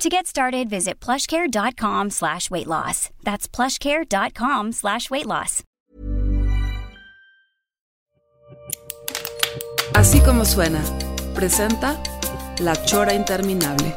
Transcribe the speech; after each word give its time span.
To 0.00 0.08
get 0.08 0.26
started, 0.26 0.70
visit 0.70 0.98
plushcare.com 0.98 2.08
slash 2.08 2.50
weight 2.50 2.66
loss. 2.66 3.10
That's 3.22 3.46
plushcare.com 3.46 4.72
slash 4.72 5.10
weight 5.10 5.26
loss. 5.26 5.62
Así 9.92 10.20
como 10.20 10.46
suena, 10.46 10.80
presenta 11.34 12.02
La 12.60 12.74
Chora 12.86 13.12
Interminable. 13.12 13.92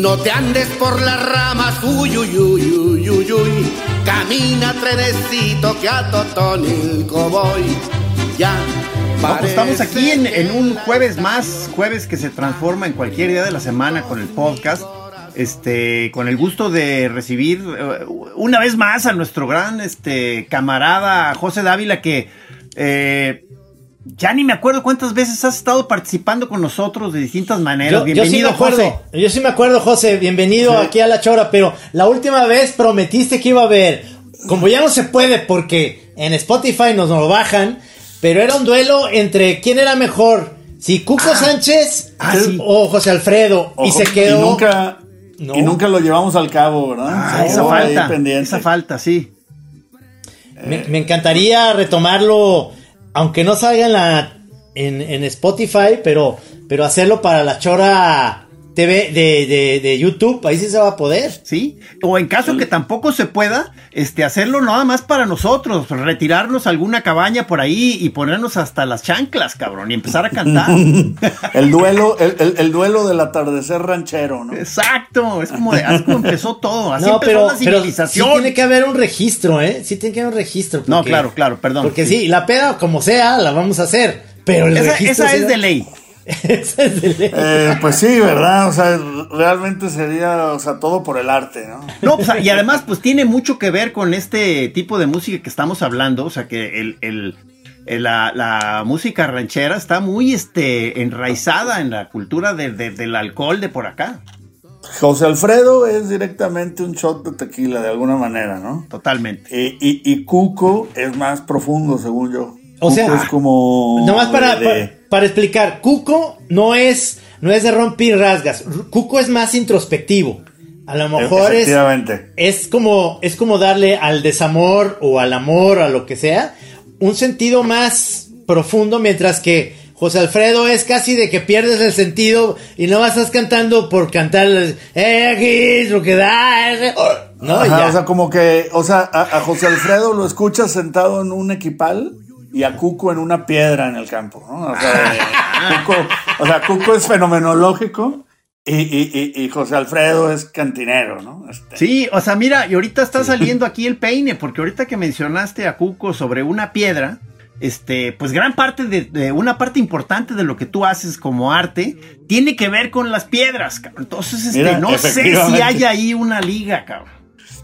No 0.00 0.16
te 0.16 0.30
andes 0.30 0.66
por 0.78 0.98
las 1.02 1.22
ramas, 1.22 1.84
uy, 1.84 2.16
uy, 2.16 2.38
uy, 2.38 2.62
uy, 2.72 3.10
uy, 3.10 3.32
uy. 3.32 3.72
Camina 4.02 4.72
trenecito 4.72 5.78
que 5.78 5.90
a 5.90 6.10
Totonilco 6.10 7.28
voy. 7.28 7.76
Ya. 8.38 8.54
No, 9.20 9.36
pues 9.36 9.50
estamos 9.50 9.78
aquí 9.82 10.10
en, 10.10 10.50
un 10.52 10.74
jueves 10.74 11.18
más, 11.20 11.68
jueves 11.76 12.06
que 12.06 12.16
se 12.16 12.30
transforma 12.30 12.86
en 12.86 12.94
cualquier 12.94 13.28
día 13.28 13.44
de 13.44 13.50
la 13.50 13.60
semana 13.60 14.00
con 14.00 14.22
el 14.22 14.28
podcast. 14.28 14.84
Este, 15.34 16.10
con 16.12 16.28
el 16.28 16.38
gusto 16.38 16.70
de 16.70 17.10
recibir 17.10 17.62
eh, 17.78 18.06
una 18.36 18.58
vez 18.58 18.78
más 18.78 19.04
a 19.04 19.12
nuestro 19.12 19.46
gran 19.46 19.82
este, 19.82 20.46
camarada 20.48 21.34
José 21.34 21.62
Dávila, 21.62 22.00
que 22.00 22.30
eh, 22.74 23.44
ya 24.04 24.32
ni 24.32 24.44
me 24.44 24.52
acuerdo 24.52 24.82
cuántas 24.82 25.12
veces 25.14 25.44
has 25.44 25.56
estado 25.56 25.86
participando 25.86 26.48
con 26.48 26.60
nosotros 26.60 27.12
de 27.12 27.20
distintas 27.20 27.60
maneras. 27.60 27.92
Yo, 27.92 28.06
yo 28.06 28.06
sí 28.06 28.12
Bienvenido, 28.14 28.48
me 28.48 28.54
acuerdo, 28.54 28.76
José. 28.90 29.20
yo 29.20 29.30
sí 29.30 29.40
me 29.40 29.48
acuerdo, 29.48 29.80
José, 29.80 30.16
bienvenido 30.16 30.78
aquí 30.78 31.00
a 31.00 31.06
La 31.06 31.20
Chora, 31.20 31.50
pero 31.50 31.74
la 31.92 32.08
última 32.08 32.46
vez 32.46 32.72
prometiste 32.72 33.40
que 33.40 33.50
iba 33.50 33.62
a 33.62 33.66
haber, 33.66 34.04
como 34.46 34.68
ya 34.68 34.80
no 34.80 34.88
se 34.88 35.04
puede 35.04 35.38
porque 35.38 36.12
en 36.16 36.32
Spotify 36.34 36.94
nos 36.94 37.10
lo 37.10 37.28
bajan, 37.28 37.78
pero 38.20 38.40
era 38.42 38.56
un 38.56 38.64
duelo 38.64 39.08
entre 39.10 39.60
quién 39.60 39.78
era 39.78 39.96
mejor, 39.96 40.54
si 40.78 41.00
Cuco 41.00 41.34
Sánchez 41.34 42.14
ah, 42.18 42.34
sí. 42.36 42.58
o 42.58 42.88
José 42.88 43.10
Alfredo, 43.10 43.74
y 43.84 43.90
se 43.90 44.04
quedó... 44.04 44.38
Y 44.38 44.48
nunca, 44.48 44.98
No. 45.38 45.54
y 45.54 45.62
nunca 45.62 45.88
lo 45.88 46.00
llevamos 46.00 46.36
al 46.36 46.50
cabo, 46.50 46.88
¿verdad? 46.90 47.12
Ah, 47.12 47.44
esa 47.46 47.64
falta, 47.64 48.10
esa 48.14 48.60
falta, 48.60 48.98
sí. 48.98 49.32
Me, 50.66 50.84
me 50.88 50.98
encantaría 50.98 51.72
retomarlo, 51.74 52.72
aunque 53.12 53.44
no 53.44 53.56
salga 53.56 53.86
en 53.86 53.92
la 53.92 54.36
en, 54.74 55.00
en 55.00 55.24
Spotify, 55.24 55.98
pero, 56.02 56.38
pero 56.68 56.84
hacerlo 56.84 57.20
para 57.20 57.44
la 57.44 57.58
Chora 57.58 58.46
TV 58.74 59.10
de, 59.12 59.46
de, 59.46 59.80
de 59.82 59.98
YouTube, 59.98 60.46
ahí 60.46 60.56
sí 60.58 60.68
se 60.70 60.78
va 60.78 60.88
a 60.88 60.96
poder. 60.96 61.30
¿Sí? 61.44 61.78
O 62.02 62.18
en 62.18 62.28
caso 62.28 62.56
que 62.56 62.66
tampoco 62.66 63.12
se 63.12 63.26
pueda, 63.26 63.72
este, 63.92 64.24
hacerlo 64.24 64.60
nada 64.60 64.84
más 64.84 65.02
para 65.02 65.26
nosotros, 65.26 65.88
retirarnos 65.88 66.66
a 66.66 66.70
alguna 66.70 67.02
cabaña 67.02 67.46
por 67.46 67.60
ahí 67.60 67.98
y 68.00 68.10
ponernos 68.10 68.56
hasta 68.56 68.86
las 68.86 69.02
chanclas, 69.02 69.54
cabrón, 69.56 69.90
y 69.90 69.94
empezar 69.94 70.24
a 70.24 70.30
cantar. 70.30 70.70
El 71.54 71.70
duelo, 71.70 72.16
el, 72.18 72.36
el- 72.38 72.54
el 72.58 72.72
duelo 72.72 73.06
del 73.06 73.20
atardecer 73.20 73.80
ranchero, 73.82 74.44
¿no? 74.44 74.54
Exacto, 74.54 75.42
es 75.42 75.50
como, 75.50 75.74
de- 75.74 75.82
así 75.84 76.04
como 76.04 76.16
empezó 76.18 76.56
todo, 76.56 76.92
así 76.94 77.06
no, 77.06 77.14
empezó 77.14 77.26
pero, 77.30 77.40
la 77.42 77.46
pero 77.48 77.58
sí 77.58 77.64
civilización. 77.64 78.32
tiene 78.34 78.54
que 78.54 78.62
haber 78.62 78.84
un 78.84 78.94
registro, 78.94 79.60
¿eh? 79.60 79.82
Sí 79.84 79.96
tiene 79.96 80.14
que 80.14 80.20
haber 80.20 80.32
un 80.34 80.38
registro. 80.38 80.82
No, 80.86 80.98
porque- 80.98 81.10
claro, 81.10 81.32
claro, 81.34 81.60
perdón. 81.60 81.82
Porque 81.84 82.06
sí, 82.06 82.28
la 82.28 82.46
peda, 82.46 82.78
como 82.78 83.02
sea, 83.02 83.38
la 83.38 83.52
vamos 83.52 83.78
a 83.80 83.84
hacer. 83.84 84.22
Pero 84.44 84.68
el 84.68 84.76
Esa, 84.76 84.92
registro. 84.92 85.24
esa 85.26 85.34
es 85.36 85.42
da- 85.42 85.48
de 85.48 85.56
ley. 85.58 85.86
Eh, 86.42 87.76
pues 87.80 87.96
sí, 87.96 88.20
¿verdad? 88.20 88.68
O 88.68 88.72
sea, 88.72 88.98
realmente 89.30 89.88
sería, 89.90 90.46
o 90.52 90.58
sea, 90.58 90.78
todo 90.78 91.02
por 91.02 91.18
el 91.18 91.30
arte, 91.30 91.66
¿no? 91.68 91.80
No, 92.02 92.16
pues, 92.16 92.28
y 92.42 92.48
además, 92.50 92.82
pues 92.86 93.00
tiene 93.00 93.24
mucho 93.24 93.58
que 93.58 93.70
ver 93.70 93.92
con 93.92 94.14
este 94.14 94.68
tipo 94.68 94.98
de 94.98 95.06
música 95.06 95.42
que 95.42 95.48
estamos 95.48 95.82
hablando. 95.82 96.24
O 96.24 96.30
sea, 96.30 96.48
que 96.48 96.80
el, 96.80 96.98
el- 97.00 97.36
el- 97.86 98.02
la, 98.02 98.32
la 98.34 98.82
música 98.84 99.26
ranchera 99.26 99.76
está 99.76 100.00
muy 100.00 100.32
este, 100.34 101.02
enraizada 101.02 101.80
en 101.80 101.90
la 101.90 102.08
cultura 102.08 102.54
de- 102.54 102.70
de- 102.72 102.90
del 102.90 103.16
alcohol 103.16 103.60
de 103.60 103.68
por 103.68 103.86
acá. 103.86 104.20
José 105.00 105.26
Alfredo 105.26 105.86
es 105.86 106.08
directamente 106.08 106.82
un 106.82 106.92
shot 106.92 107.22
de 107.24 107.32
tequila, 107.36 107.80
de 107.82 107.88
alguna 107.88 108.16
manera, 108.16 108.58
¿no? 108.58 108.86
Totalmente. 108.88 109.48
Y, 109.54 109.76
y, 109.80 110.02
y 110.04 110.24
Cuco 110.24 110.88
es 110.94 111.16
más 111.16 111.42
profundo, 111.42 111.98
según 111.98 112.32
yo. 112.32 112.56
O 112.80 112.90
sea, 112.90 113.06
es 113.22 113.28
como. 113.28 114.02
Nomás 114.06 114.28
para, 114.28 114.56
de- 114.56 114.64
para, 114.66 114.90
para 115.08 115.26
explicar, 115.26 115.80
Cuco 115.80 116.38
no 116.48 116.74
es, 116.74 117.18
no 117.40 117.52
es 117.52 117.62
de 117.62 117.70
romper 117.70 118.18
rasgas. 118.18 118.64
Cuco 118.90 119.18
es 119.20 119.28
más 119.28 119.54
introspectivo. 119.54 120.40
A 120.86 120.96
lo 120.96 121.08
mejor 121.08 121.54
es, 121.54 121.68
es 122.36 122.66
como, 122.66 123.18
es 123.22 123.36
como 123.36 123.58
darle 123.58 123.96
al 123.96 124.22
desamor 124.22 124.98
o 125.00 125.20
al 125.20 125.32
amor 125.32 125.78
o 125.78 125.84
a 125.84 125.88
lo 125.88 126.04
que 126.04 126.16
sea 126.16 126.54
un 126.98 127.14
sentido 127.14 127.62
más 127.62 128.28
profundo, 128.46 128.98
mientras 128.98 129.40
que 129.40 129.74
José 129.94 130.18
Alfredo 130.18 130.66
es 130.66 130.84
casi 130.84 131.14
de 131.14 131.30
que 131.30 131.40
pierdes 131.40 131.80
el 131.80 131.92
sentido 131.92 132.56
y 132.76 132.88
no 132.88 133.04
estás 133.06 133.30
cantando 133.30 133.88
por 133.88 134.10
cantar, 134.10 134.48
eh, 134.94 135.32
aquí 135.34 135.46
es 135.86 135.90
lo 135.90 136.02
que 136.02 136.16
da, 136.16 136.72
eh". 136.74 136.94
no, 137.40 137.54
Ajá, 137.54 137.66
ya. 137.80 137.86
O 137.86 137.92
sea, 137.92 138.04
como 138.04 138.28
que, 138.28 138.68
o 138.72 138.82
sea, 138.82 139.08
a, 139.12 139.22
a 139.38 139.40
José 139.42 139.66
Alfredo 139.68 140.12
lo 140.12 140.26
escuchas 140.26 140.72
sentado 140.72 141.22
en 141.22 141.30
un 141.32 141.50
equipal 141.52 142.16
y 142.52 142.62
a 142.64 142.76
Cuco 142.76 143.12
en 143.12 143.18
una 143.18 143.46
piedra 143.46 143.88
en 143.88 143.96
el 143.96 144.08
campo, 144.08 144.44
¿no? 144.48 144.72
O 144.72 144.76
sea, 144.80 145.14
eh, 145.14 145.18
Cuco, 145.86 145.98
o 146.40 146.46
sea, 146.46 146.60
Cuco 146.66 146.94
es 146.94 147.06
fenomenológico 147.06 148.26
y, 148.64 148.76
y, 148.76 149.32
y, 149.36 149.42
y 149.44 149.48
José 149.48 149.76
Alfredo 149.76 150.32
es 150.32 150.44
cantinero, 150.46 151.22
¿no? 151.22 151.44
Este, 151.50 151.76
Sí, 151.76 152.08
o 152.12 152.20
sea, 152.20 152.36
mira, 152.36 152.66
y 152.66 152.74
ahorita 152.74 153.02
está 153.02 153.24
saliendo 153.24 153.64
aquí 153.66 153.86
el 153.86 153.96
peine, 153.96 154.34
porque 154.34 154.60
ahorita 154.60 154.86
que 154.86 154.96
mencionaste 154.96 155.66
a 155.66 155.76
Cuco 155.76 156.12
sobre 156.12 156.42
una 156.42 156.72
piedra, 156.72 157.18
este, 157.60 158.12
pues 158.12 158.32
gran 158.32 158.54
parte 158.54 158.84
de, 158.84 159.02
de- 159.02 159.32
una 159.32 159.58
parte 159.58 159.78
importante 159.80 160.34
de 160.34 160.44
lo 160.44 160.56
que 160.56 160.66
tú 160.66 160.84
haces 160.86 161.18
como 161.18 161.52
arte 161.52 161.98
tiene 162.26 162.56
que 162.56 162.68
ver 162.68 162.90
con 162.90 163.10
las 163.10 163.24
piedras, 163.26 163.80
cabrón. 163.80 164.04
Entonces, 164.04 164.46
este, 164.46 164.58
Mira, 164.58 164.78
no 164.78 164.96
sé 164.98 165.12
si 165.46 165.60
hay 165.60 165.84
ahí 165.84 166.14
una 166.14 166.40
liga, 166.40 166.84
cabrón. 166.86 167.19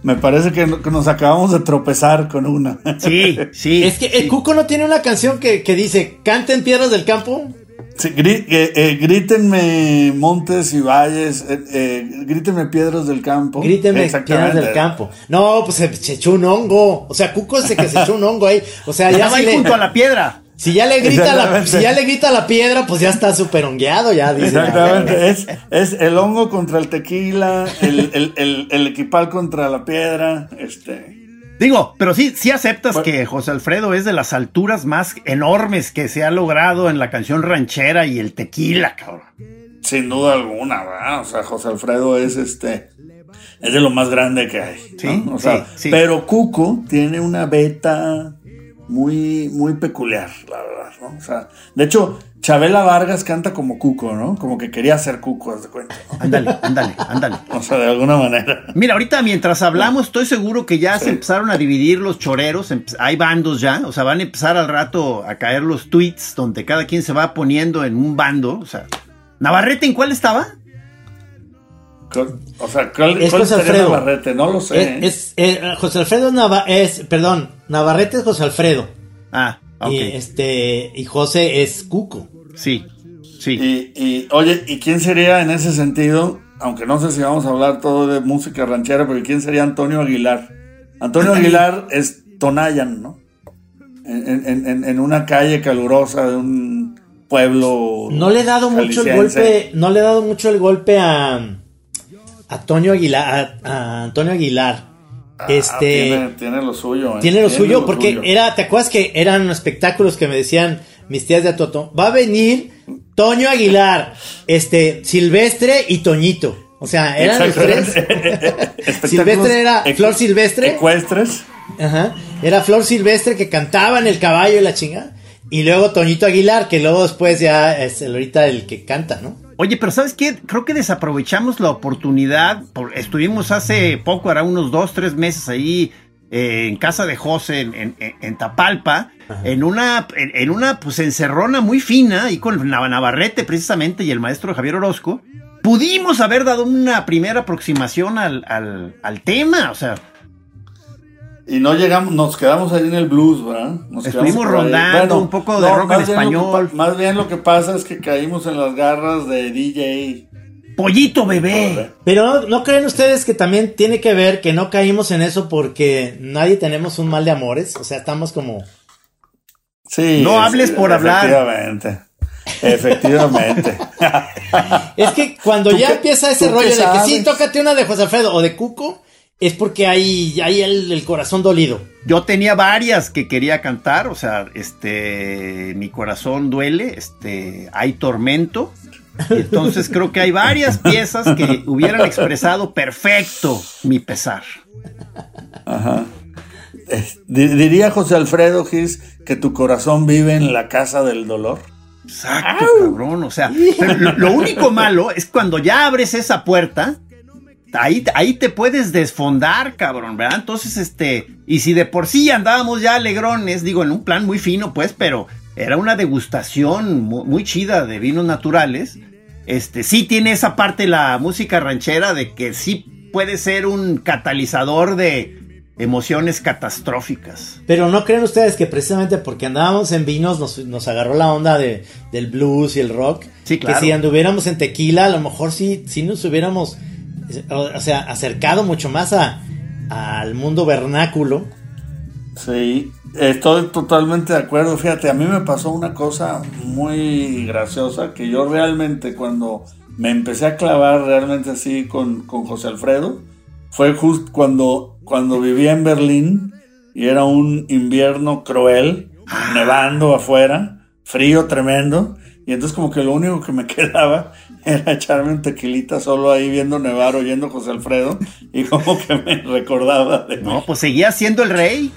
Me 0.06 0.14
parece 0.14 0.52
que, 0.52 0.64
que 0.82 0.90
nos 0.92 1.08
acabamos 1.08 1.50
de 1.50 1.58
tropezar 1.58 2.28
con 2.28 2.46
una. 2.46 2.78
Sí, 2.98 3.36
sí. 3.52 3.82
Es 3.82 3.98
que 3.98 4.06
el 4.06 4.28
Cuco 4.28 4.54
no 4.54 4.64
tiene 4.64 4.84
una 4.84 5.02
canción 5.02 5.40
que, 5.40 5.64
que 5.64 5.74
dice, 5.74 6.20
canten 6.22 6.62
piedras 6.62 6.92
del 6.92 7.04
campo. 7.04 7.48
Sí, 7.98 8.10
grí- 8.10 8.44
eh, 8.48 8.72
eh, 8.76 8.98
grítenme 9.00 10.12
montes 10.14 10.72
y 10.74 10.80
valles, 10.80 11.44
eh, 11.48 11.58
eh, 11.72 12.08
grítenme 12.24 12.66
piedras 12.66 13.08
del 13.08 13.20
campo. 13.20 13.60
Grítenme 13.60 14.04
Exactamente. 14.04 14.52
piedras 14.52 14.64
del 14.66 14.74
campo. 14.74 15.10
No, 15.28 15.62
pues 15.64 15.76
se, 15.78 15.92
se 15.96 16.12
echó 16.12 16.34
un 16.34 16.44
hongo. 16.44 17.06
O 17.08 17.14
sea, 17.14 17.32
Cuco 17.34 17.58
es 17.58 17.68
el 17.70 17.76
que 17.76 17.88
se 17.88 18.00
echó 18.00 18.14
un 18.14 18.22
hongo 18.22 18.46
ahí. 18.46 18.62
O 18.86 18.92
sea, 18.92 19.10
ya 19.10 19.16
Estaba 19.16 19.38
ahí 19.38 19.46
le, 19.46 19.54
junto 19.54 19.74
a 19.74 19.78
la 19.78 19.92
piedra. 19.92 20.42
Si 20.56 20.72
ya 20.72 20.86
le 20.86 21.00
grita 21.00 21.24
la, 21.34 21.42
Exactamente. 21.44 21.70
si 21.70 21.80
ya 21.82 21.92
le 21.92 22.02
grita 22.04 22.30
la 22.30 22.46
piedra, 22.46 22.86
pues 22.86 23.00
ya 23.00 23.10
está 23.10 23.34
súper 23.34 23.64
hongueado, 23.66 24.12
ya 24.12 24.32
dice. 24.34 24.48
Exactamente, 24.48 25.28
es, 25.28 25.46
es 25.70 25.92
el 25.94 26.16
hongo 26.18 26.48
contra 26.48 26.78
el 26.78 26.88
tequila, 26.88 27.66
el, 27.82 28.10
el, 28.14 28.32
el, 28.36 28.68
el 28.70 28.86
equipal 28.86 29.28
contra 29.28 29.68
la 29.68 29.84
piedra, 29.84 30.48
este... 30.58 31.14
Digo, 31.58 31.94
pero 31.98 32.12
sí, 32.12 32.34
sí 32.36 32.50
aceptas 32.50 32.92
Bueno. 32.94 33.04
que 33.04 33.24
José 33.24 33.50
Alfredo 33.50 33.94
es 33.94 34.04
de 34.04 34.12
las 34.12 34.34
alturas 34.34 34.84
más 34.84 35.14
enormes 35.24 35.90
que 35.90 36.08
se 36.08 36.22
ha 36.22 36.30
logrado 36.30 36.90
en 36.90 36.98
la 36.98 37.08
canción 37.08 37.42
ranchera 37.42 38.04
y 38.04 38.18
el 38.18 38.34
tequila, 38.34 38.94
cabrón. 38.94 39.22
Sin 39.80 40.10
duda 40.10 40.34
alguna, 40.34 40.84
¿verdad? 40.84 41.20
O 41.20 41.24
sea, 41.24 41.42
José 41.44 41.68
Alfredo 41.68 42.18
es 42.18 42.36
este. 42.36 42.90
Es 43.62 43.72
de 43.72 43.80
lo 43.80 43.88
más 43.88 44.10
grande 44.10 44.48
que 44.48 44.60
hay. 44.60 44.76
¿no? 44.92 44.98
Sí, 44.98 45.24
O 45.32 45.38
sea, 45.38 45.64
sí, 45.64 45.72
sí. 45.76 45.90
Pero 45.90 46.26
Cuco 46.26 46.84
tiene 46.90 47.20
una 47.20 47.46
beta 47.46 48.35
muy, 48.88 49.48
muy 49.52 49.74
peculiar, 49.74 50.30
la 50.48 50.62
verdad, 50.62 50.92
¿no? 51.00 51.18
O 51.18 51.20
sea, 51.20 51.48
de 51.74 51.84
hecho, 51.84 52.18
Chabela 52.40 52.84
Vargas 52.84 53.24
canta 53.24 53.52
como 53.52 53.78
Cuco, 53.78 54.14
¿no? 54.14 54.36
Como 54.36 54.56
que 54.56 54.70
quería 54.70 54.96
ser 54.98 55.20
Cuco, 55.20 55.52
haz 55.52 55.64
de 55.64 55.68
cuenta. 55.68 55.96
¿no? 56.12 56.18
Ándale, 56.20 56.56
ándale, 56.62 56.94
ándale. 56.96 57.36
O 57.50 57.62
sea, 57.62 57.78
de 57.78 57.90
alguna 57.90 58.16
manera. 58.16 58.64
Mira, 58.74 58.92
ahorita 58.92 59.22
mientras 59.22 59.62
hablamos, 59.62 60.06
estoy 60.06 60.26
seguro 60.26 60.66
que 60.66 60.78
ya 60.78 60.98
se 60.98 61.10
empezaron 61.10 61.50
a 61.50 61.56
dividir 61.56 61.98
los 61.98 62.18
choreros. 62.18 62.72
Hay 62.98 63.16
bandos 63.16 63.60
ya, 63.60 63.82
o 63.84 63.92
sea, 63.92 64.04
van 64.04 64.20
a 64.20 64.22
empezar 64.22 64.56
al 64.56 64.68
rato 64.68 65.24
a 65.26 65.36
caer 65.36 65.62
los 65.62 65.90
tweets 65.90 66.34
donde 66.36 66.64
cada 66.64 66.86
quien 66.86 67.02
se 67.02 67.12
va 67.12 67.34
poniendo 67.34 67.84
en 67.84 67.96
un 67.96 68.16
bando. 68.16 68.60
O 68.60 68.66
sea, 68.66 68.86
Navarrete, 69.40 69.86
¿en 69.86 69.94
cuál 69.94 70.12
estaba? 70.12 70.46
O 72.58 72.68
sea, 72.68 72.92
¿cuál, 72.92 73.20
Es 73.22 73.30
cuál 73.30 73.42
José 73.42 73.54
sería 73.56 73.70
Alfredo. 73.70 73.88
Navarrete? 73.90 74.34
No 74.34 74.52
lo 74.52 74.60
sé. 74.60 74.82
¿eh? 74.82 74.98
Es, 75.02 75.32
es, 75.36 75.56
eh, 75.56 75.60
José 75.78 75.98
Alfredo 76.00 76.30
Nava- 76.32 76.64
es, 76.66 77.00
perdón, 77.08 77.50
Navarrete 77.68 78.18
es 78.18 78.22
José 78.24 78.44
Alfredo. 78.44 78.86
Ah, 79.32 79.58
ok. 79.80 79.92
Y 79.92 79.98
este, 80.00 80.92
y 80.94 81.04
José 81.04 81.62
es 81.62 81.82
Cuco. 81.84 82.28
Sí, 82.54 82.84
sí. 83.40 83.52
Y, 83.52 83.92
y, 84.02 84.28
oye, 84.30 84.64
¿y 84.66 84.78
quién 84.78 85.00
sería 85.00 85.42
en 85.42 85.50
ese 85.50 85.72
sentido? 85.72 86.40
Aunque 86.60 86.86
no 86.86 86.98
sé 87.00 87.10
si 87.12 87.20
vamos 87.20 87.44
a 87.44 87.50
hablar 87.50 87.80
todo 87.80 88.06
de 88.06 88.20
música 88.20 88.64
ranchera, 88.64 89.06
pero 89.06 89.22
¿quién 89.22 89.42
sería 89.42 89.62
Antonio 89.62 90.00
Aguilar? 90.00 90.48
Antonio 91.00 91.34
Aguilar 91.34 91.86
es 91.90 92.22
Tonayan, 92.38 93.02
¿no? 93.02 93.18
En, 94.06 94.46
en- 94.46 94.66
en- 94.66 94.84
en 94.84 95.00
una 95.00 95.26
calle 95.26 95.60
calurosa 95.60 96.30
de 96.30 96.36
un 96.36 96.98
pueblo. 97.28 98.08
No 98.10 98.30
le 98.30 98.40
he 98.40 98.44
dado 98.44 98.70
mucho 98.70 99.02
el 99.02 99.16
golpe, 99.16 99.70
no 99.74 99.90
le 99.90 99.98
he 99.98 100.02
dado 100.02 100.22
mucho 100.22 100.48
el 100.48 100.58
golpe 100.58 100.98
a, 100.98 101.58
a 102.48 102.62
Toño 102.66 102.92
Aguilar, 102.92 103.58
a, 103.64 103.70
a 103.70 104.04
Antonio 104.04 104.32
Aguilar. 104.32 104.84
Ah, 105.38 105.46
Este, 105.48 106.04
tiene, 106.08 106.28
tiene 106.38 106.62
lo 106.62 106.72
suyo. 106.72 107.16
¿eh? 107.16 107.20
Tiene 107.20 107.42
lo 107.42 107.50
suyo, 107.50 107.80
lo 107.80 107.86
porque 107.86 108.08
suyo. 108.14 108.22
era, 108.24 108.54
¿te 108.54 108.62
acuerdas 108.62 108.88
que 108.90 109.12
eran 109.14 109.50
espectáculos 109.50 110.16
que 110.16 110.28
me 110.28 110.36
decían 110.36 110.80
mis 111.08 111.26
tías 111.26 111.42
de 111.42 111.50
Atoto? 111.50 111.92
Va 111.98 112.06
a 112.06 112.10
venir 112.10 112.70
Toño 113.14 113.48
Aguilar, 113.48 114.14
este, 114.46 115.02
Silvestre 115.04 115.84
y 115.88 115.98
Toñito. 115.98 116.56
O 116.78 116.86
sea, 116.86 117.18
eran 117.18 117.38
los 117.46 117.54
tres. 117.54 117.94
Silvestre 119.04 119.60
era 119.60 119.84
Flor 119.94 120.14
Silvestre. 120.14 120.68
Ecuestres. 120.72 121.44
Ajá. 121.78 122.14
Era 122.42 122.62
Flor 122.62 122.84
Silvestre 122.84 123.36
que 123.36 123.48
cantaba 123.48 123.98
en 123.98 124.06
el 124.06 124.18
caballo 124.18 124.58
y 124.58 124.62
la 124.62 124.74
chinga. 124.74 125.12
Y 125.50 125.62
luego 125.62 125.92
Toñito 125.92 126.26
Aguilar, 126.26 126.68
que 126.68 126.80
luego 126.80 127.02
después 127.02 127.40
ya 127.40 127.72
es 127.82 128.02
el, 128.02 128.12
ahorita 128.12 128.46
el 128.46 128.66
que 128.66 128.84
canta, 128.84 129.20
¿no? 129.22 129.36
Oye, 129.58 129.76
pero 129.78 129.90
¿sabes 129.90 130.12
qué? 130.14 130.36
Creo 130.46 130.64
que 130.64 130.74
desaprovechamos 130.74 131.60
la 131.60 131.70
oportunidad. 131.70 132.62
por- 132.72 132.96
estuvimos 132.96 133.50
hace 133.50 133.96
poco, 134.04 134.28
ahora 134.28 134.42
unos 134.42 134.70
dos, 134.70 134.92
tres 134.92 135.14
meses 135.14 135.48
ahí 135.48 135.92
eh, 136.30 136.66
en 136.68 136.76
casa 136.76 137.06
de 137.06 137.16
José, 137.16 137.60
en, 137.60 137.74
en- 137.74 137.96
en 138.20 138.36
Tapalpa, 138.36 139.10
en 139.44 139.62
una, 139.64 140.06
en, 140.16 140.30
en 140.34 140.50
una 140.50 140.78
pues 140.80 140.98
encerrona 140.98 141.60
muy 141.60 141.80
fina, 141.80 142.30
y 142.30 142.38
con 142.38 142.58
Nav- 142.68 142.88
Navarrete 142.90 143.44
precisamente 143.44 144.04
y 144.04 144.10
el 144.10 144.20
maestro 144.20 144.54
Javier 144.54 144.74
Orozco. 144.76 145.22
Pudimos 145.62 146.20
haber 146.20 146.44
dado 146.44 146.64
una 146.64 147.06
primera 147.06 147.40
aproximación 147.40 148.18
al, 148.18 148.44
al, 148.48 148.94
al 149.02 149.20
tema, 149.22 149.70
o 149.70 149.74
sea, 149.74 149.94
Y 151.48 151.60
no 151.60 151.74
llegamos, 151.74 152.12
nos 152.12 152.36
quedamos 152.36 152.72
ahí 152.72 152.88
en 152.88 152.94
el 152.94 153.08
blues, 153.08 153.44
¿verdad? 153.44 153.74
Nos 153.88 154.04
Estuvimos 154.06 154.44
rondando 154.46 155.16
un 155.18 155.30
poco 155.30 155.60
de 155.60 155.68
rock 155.72 155.92
en 155.92 155.96
que 156.04 156.10
español. 156.12 156.68
pa- 156.70 156.74
más 156.74 156.96
bien 156.96 157.16
lo 157.16 157.28
que 157.28 157.36
pasa 157.36 157.76
es 157.76 157.84
que 157.84 157.98
caímos 158.00 158.46
en 158.46 158.58
las 158.58 158.74
garras 158.74 159.28
de 159.28 159.50
DJ. 159.52 160.28
pollito 160.76 161.24
bebé. 161.24 161.92
Pero 162.04 162.24
¿no, 162.42 162.48
¿no 162.48 162.62
creen 162.64 162.84
ustedes 162.84 163.24
que 163.24 163.32
también 163.32 163.74
tiene 163.76 164.00
que 164.00 164.12
ver 164.12 164.40
que 164.40 164.52
no 164.52 164.70
caímos 164.70 165.10
en 165.12 165.22
eso 165.22 165.48
porque 165.48 166.18
nadie 166.20 166.56
tenemos 166.56 166.98
un 166.98 167.08
mal 167.08 167.24
de 167.24 167.30
amores? 167.30 167.76
O 167.76 167.84
sea, 167.84 167.98
estamos 167.98 168.32
como... 168.32 168.62
Sí. 169.88 170.20
No 170.24 170.42
hables 170.42 170.72
por 170.72 170.92
hablar. 170.92 171.24
Efectivamente. 171.26 172.00
Efectivamente. 172.62 173.78
Es 174.96 175.10
que 175.12 175.36
cuando 175.42 175.70
¿Tú 175.70 175.76
ya 175.78 175.88
qué- 175.88 175.92
empieza 175.94 176.30
ese 176.30 176.48
rollo 176.48 176.68
de 176.68 176.74
que 176.92 177.00
sí, 177.04 177.22
tócate 177.24 177.60
una 177.60 177.74
de 177.74 177.84
José 177.84 178.02
Alfredo 178.02 178.32
o 178.34 178.40
de 178.42 178.54
Cuco, 178.56 179.02
es 179.40 179.52
porque 179.52 179.86
hay, 179.86 180.40
hay 180.40 180.62
el, 180.62 180.90
el 180.92 181.04
corazón 181.04 181.42
dolido. 181.42 181.80
Yo 182.06 182.22
tenía 182.22 182.54
varias 182.54 183.10
que 183.10 183.28
quería 183.28 183.60
cantar, 183.60 184.06
o 184.08 184.14
sea, 184.14 184.46
este, 184.54 185.74
mi 185.76 185.88
corazón 185.90 186.50
duele, 186.50 186.94
este, 186.96 187.68
hay 187.72 187.94
tormento. 187.94 188.72
Entonces 189.30 189.88
creo 189.88 190.12
que 190.12 190.20
hay 190.20 190.30
varias 190.30 190.78
piezas 190.78 191.34
que 191.36 191.62
hubieran 191.66 192.02
expresado 192.02 192.74
perfecto 192.74 193.62
mi 193.82 193.98
pesar. 193.98 194.42
Ajá. 195.64 196.04
Eh, 196.88 197.04
di- 197.26 197.48
diría 197.48 197.90
José 197.90 198.14
Alfredo 198.14 198.64
Gis 198.64 199.00
que 199.24 199.34
tu 199.36 199.52
corazón 199.52 200.06
vive 200.06 200.34
en 200.34 200.52
la 200.52 200.68
casa 200.68 201.02
del 201.02 201.26
dolor. 201.26 201.60
Exacto, 202.04 202.66
cabrón. 202.78 203.24
O 203.24 203.30
sea, 203.30 203.50
lo 204.16 204.30
único 204.32 204.70
malo 204.70 205.10
es 205.10 205.26
cuando 205.26 205.58
ya 205.58 205.86
abres 205.86 206.14
esa 206.14 206.44
puerta, 206.44 206.96
ahí, 207.72 208.04
ahí 208.14 208.34
te 208.34 208.48
puedes 208.50 208.92
desfondar, 208.92 209.76
cabrón, 209.76 210.16
¿verdad? 210.16 210.38
Entonces, 210.40 210.76
este, 210.76 211.28
y 211.46 211.60
si 211.60 211.72
de 211.72 211.84
por 211.86 212.06
sí 212.06 212.30
andábamos 212.30 212.80
ya 212.80 212.94
alegrones, 212.96 213.62
digo, 213.62 213.82
en 213.82 213.90
un 213.90 214.04
plan 214.04 214.24
muy 214.26 214.38
fino, 214.38 214.72
pues, 214.74 214.94
pero 214.96 215.26
era 215.56 215.76
una 215.76 215.96
degustación 215.96 217.02
mu- 217.02 217.24
muy, 217.24 217.44
chida 217.44 217.86
de 217.86 217.98
vinos 217.98 218.24
naturales. 218.24 218.98
Este, 219.46 219.82
sí 219.84 220.02
tiene 220.04 220.32
esa 220.32 220.56
parte 220.56 220.86
la 220.86 221.18
música 221.18 221.60
ranchera 221.60 222.14
de 222.14 222.34
que 222.34 222.52
sí 222.54 223.08
puede 223.12 223.38
ser 223.38 223.66
un 223.66 223.98
catalizador 223.98 224.96
de 224.96 225.62
emociones 225.78 226.40
catastróficas. 226.40 227.60
Pero 227.66 227.88
no 227.90 228.04
creen 228.04 228.22
ustedes 228.22 228.56
que 228.56 228.66
precisamente 228.66 229.18
porque 229.18 229.46
andábamos 229.46 229.92
en 229.92 230.04
vinos 230.04 230.40
nos, 230.40 230.58
nos 230.58 230.88
agarró 230.88 231.14
la 231.14 231.32
onda 231.32 231.58
de, 231.58 231.84
del 232.12 232.28
blues 232.28 232.76
y 232.76 232.80
el 232.80 232.88
rock. 232.88 233.24
Sí, 233.44 233.58
claro. 233.58 233.78
Que 233.78 233.86
si 233.86 233.92
anduviéramos 233.92 234.46
en 234.46 234.58
tequila, 234.58 235.06
a 235.06 235.08
lo 235.10 235.20
mejor 235.20 235.52
sí, 235.52 235.84
sí 235.86 236.02
nos 236.02 236.24
hubiéramos, 236.24 236.78
o, 237.50 237.80
sea, 237.80 238.00
acercado 238.00 238.64
mucho 238.64 238.88
más 238.88 239.12
a, 239.12 239.42
al 239.90 240.34
mundo 240.34 240.66
vernáculo. 240.66 241.46
Sí, 242.36 242.92
estoy 243.14 243.68
totalmente 243.68 244.32
de 244.32 244.40
acuerdo. 244.40 244.76
Fíjate, 244.76 245.08
a 245.08 245.14
mí 245.14 245.24
me 245.24 245.40
pasó 245.40 245.70
una 245.70 245.94
cosa 245.94 246.42
muy 246.64 247.46
graciosa 247.46 248.12
que 248.12 248.28
yo 248.28 248.48
realmente 248.48 249.14
cuando 249.14 249.64
me 249.96 250.10
empecé 250.10 250.46
a 250.46 250.56
clavar 250.56 251.02
realmente 251.02 251.50
así 251.50 251.86
con, 251.86 252.22
con 252.22 252.44
José 252.44 252.68
Alfredo, 252.68 253.20
fue 253.70 253.94
justo 253.94 254.30
cuando, 254.32 254.98
cuando 255.04 255.40
vivía 255.40 255.72
en 255.72 255.84
Berlín 255.84 256.52
y 256.94 257.08
era 257.08 257.24
un 257.24 257.66
invierno 257.68 258.44
cruel, 258.44 259.10
nevando 259.54 260.14
afuera, 260.14 260.86
frío 261.04 261.46
tremendo. 261.46 262.16
Y 262.46 262.52
entonces 262.52 262.74
como 262.74 262.90
que 262.90 263.02
lo 263.02 263.12
único 263.12 263.40
que 263.40 263.52
me 263.52 263.66
quedaba 263.66 264.32
era 264.66 264.92
echarme 264.92 265.32
un 265.32 265.42
tequilita 265.42 266.00
solo 266.00 266.30
ahí 266.32 266.50
viendo 266.50 266.78
nevar, 266.78 267.16
oyendo 267.16 267.48
José 267.48 267.70
Alfredo 267.70 268.18
y 268.52 268.64
como 268.64 268.98
que 268.98 269.14
me 269.16 269.36
recordaba 269.42 270.24
de 270.26 270.38
No, 270.38 270.64
pues 270.66 270.80
seguía 270.80 271.12
siendo 271.12 271.42
el 271.42 271.50
rey. 271.50 271.92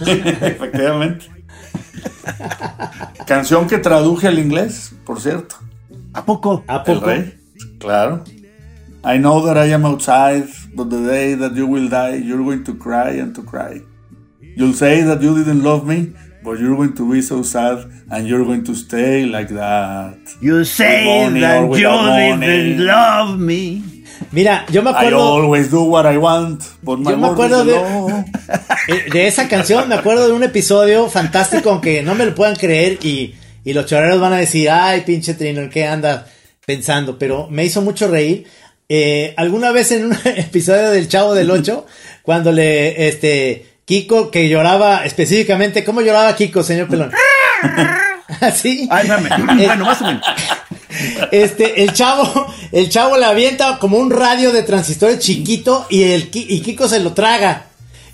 Efectivamente. 0.06 1.26
Canción 3.26 3.66
que 3.66 3.78
traduje 3.78 4.28
al 4.28 4.38
inglés, 4.38 4.94
por 5.04 5.20
cierto. 5.20 5.56
¿A 6.12 6.24
poco? 6.24 6.64
¿A 6.68 6.76
El 6.86 6.94
poco? 6.94 7.06
rey. 7.06 7.34
Claro. 7.78 8.22
I 9.04 9.18
know 9.18 9.44
that 9.44 9.56
I 9.56 9.72
am 9.72 9.84
outside, 9.84 10.46
but 10.74 10.88
the 10.88 11.00
day 11.06 11.34
that 11.34 11.54
you 11.54 11.66
will 11.66 11.88
die, 11.88 12.16
you're 12.16 12.42
going 12.42 12.64
to 12.64 12.74
cry 12.74 13.18
and 13.20 13.34
to 13.34 13.42
cry. 13.42 13.82
You'll 14.56 14.72
say 14.74 15.02
that 15.02 15.20
you 15.20 15.34
didn't 15.36 15.62
love 15.62 15.86
me, 15.86 16.12
but 16.44 16.58
you're 16.60 16.76
going 16.76 16.94
to 16.94 17.10
be 17.10 17.22
so 17.22 17.42
sad 17.42 17.90
and 18.10 18.28
you're 18.28 18.44
going 18.44 18.62
to 18.64 18.74
stay 18.74 19.24
like 19.24 19.48
that. 19.48 20.14
You 20.40 20.64
say 20.64 21.30
that 21.40 21.62
you 21.70 22.40
didn't 22.40 22.86
love 22.86 23.38
me. 23.38 23.82
Mira, 24.30 24.64
yo 24.70 24.82
me 24.82 24.90
I 24.90 24.92
acuerdo 24.92 25.18
always 25.18 25.70
do 25.70 25.82
what 25.84 26.06
I 26.06 26.18
want, 26.18 26.62
but 26.82 26.98
my 26.98 27.12
Yo 27.12 27.16
me 27.16 27.28
acuerdo 27.28 27.64
de- 27.64 27.74
eh, 28.88 29.10
de 29.10 29.26
esa 29.26 29.48
canción, 29.48 29.88
me 29.88 29.94
acuerdo 29.94 30.26
de 30.28 30.32
un 30.32 30.42
episodio 30.42 31.08
fantástico, 31.08 31.70
aunque 31.70 32.02
no 32.02 32.14
me 32.14 32.26
lo 32.26 32.34
puedan 32.34 32.54
creer 32.56 32.98
y, 33.02 33.34
y 33.64 33.72
los 33.72 33.86
choreros 33.86 34.20
van 34.20 34.32
a 34.32 34.36
decir, 34.36 34.70
ay, 34.70 35.00
pinche 35.00 35.34
Trino, 35.34 35.62
¿en 35.62 35.70
qué 35.70 35.86
anda 35.86 36.26
pensando? 36.66 37.18
Pero 37.18 37.48
me 37.50 37.64
hizo 37.64 37.80
mucho 37.82 38.06
reír. 38.08 38.46
Eh, 38.88 39.34
alguna 39.36 39.72
vez 39.72 39.90
en 39.92 40.06
un 40.06 40.16
episodio 40.24 40.90
del 40.90 41.08
Chavo 41.08 41.34
del 41.34 41.50
8, 41.50 41.86
cuando 42.22 42.52
le, 42.52 43.08
este, 43.08 43.66
Kiko, 43.84 44.30
que 44.30 44.48
lloraba 44.48 45.04
específicamente, 45.04 45.84
¿cómo 45.84 46.00
lloraba 46.00 46.34
Kiko, 46.36 46.62
señor 46.62 46.88
Pelón? 46.88 47.12
Así. 48.40 48.88
Ay, 48.90 49.06
espérame. 49.08 49.56
Bueno, 49.56 49.84
más 49.84 50.00
o 50.00 50.06
menos. 50.06 50.26
Este, 51.32 51.82
el 51.82 51.92
chavo, 51.92 52.46
el 52.72 52.88
chavo 52.88 53.18
le 53.18 53.26
avienta 53.26 53.78
como 53.78 53.98
un 53.98 54.10
radio 54.10 54.52
de 54.52 54.62
transistores 54.62 55.18
chiquito 55.18 55.86
y 55.90 56.04
el 56.04 56.30
y 56.32 56.60
Kiko 56.60 56.88
se 56.88 57.00
lo 57.00 57.12
traga. 57.12 57.66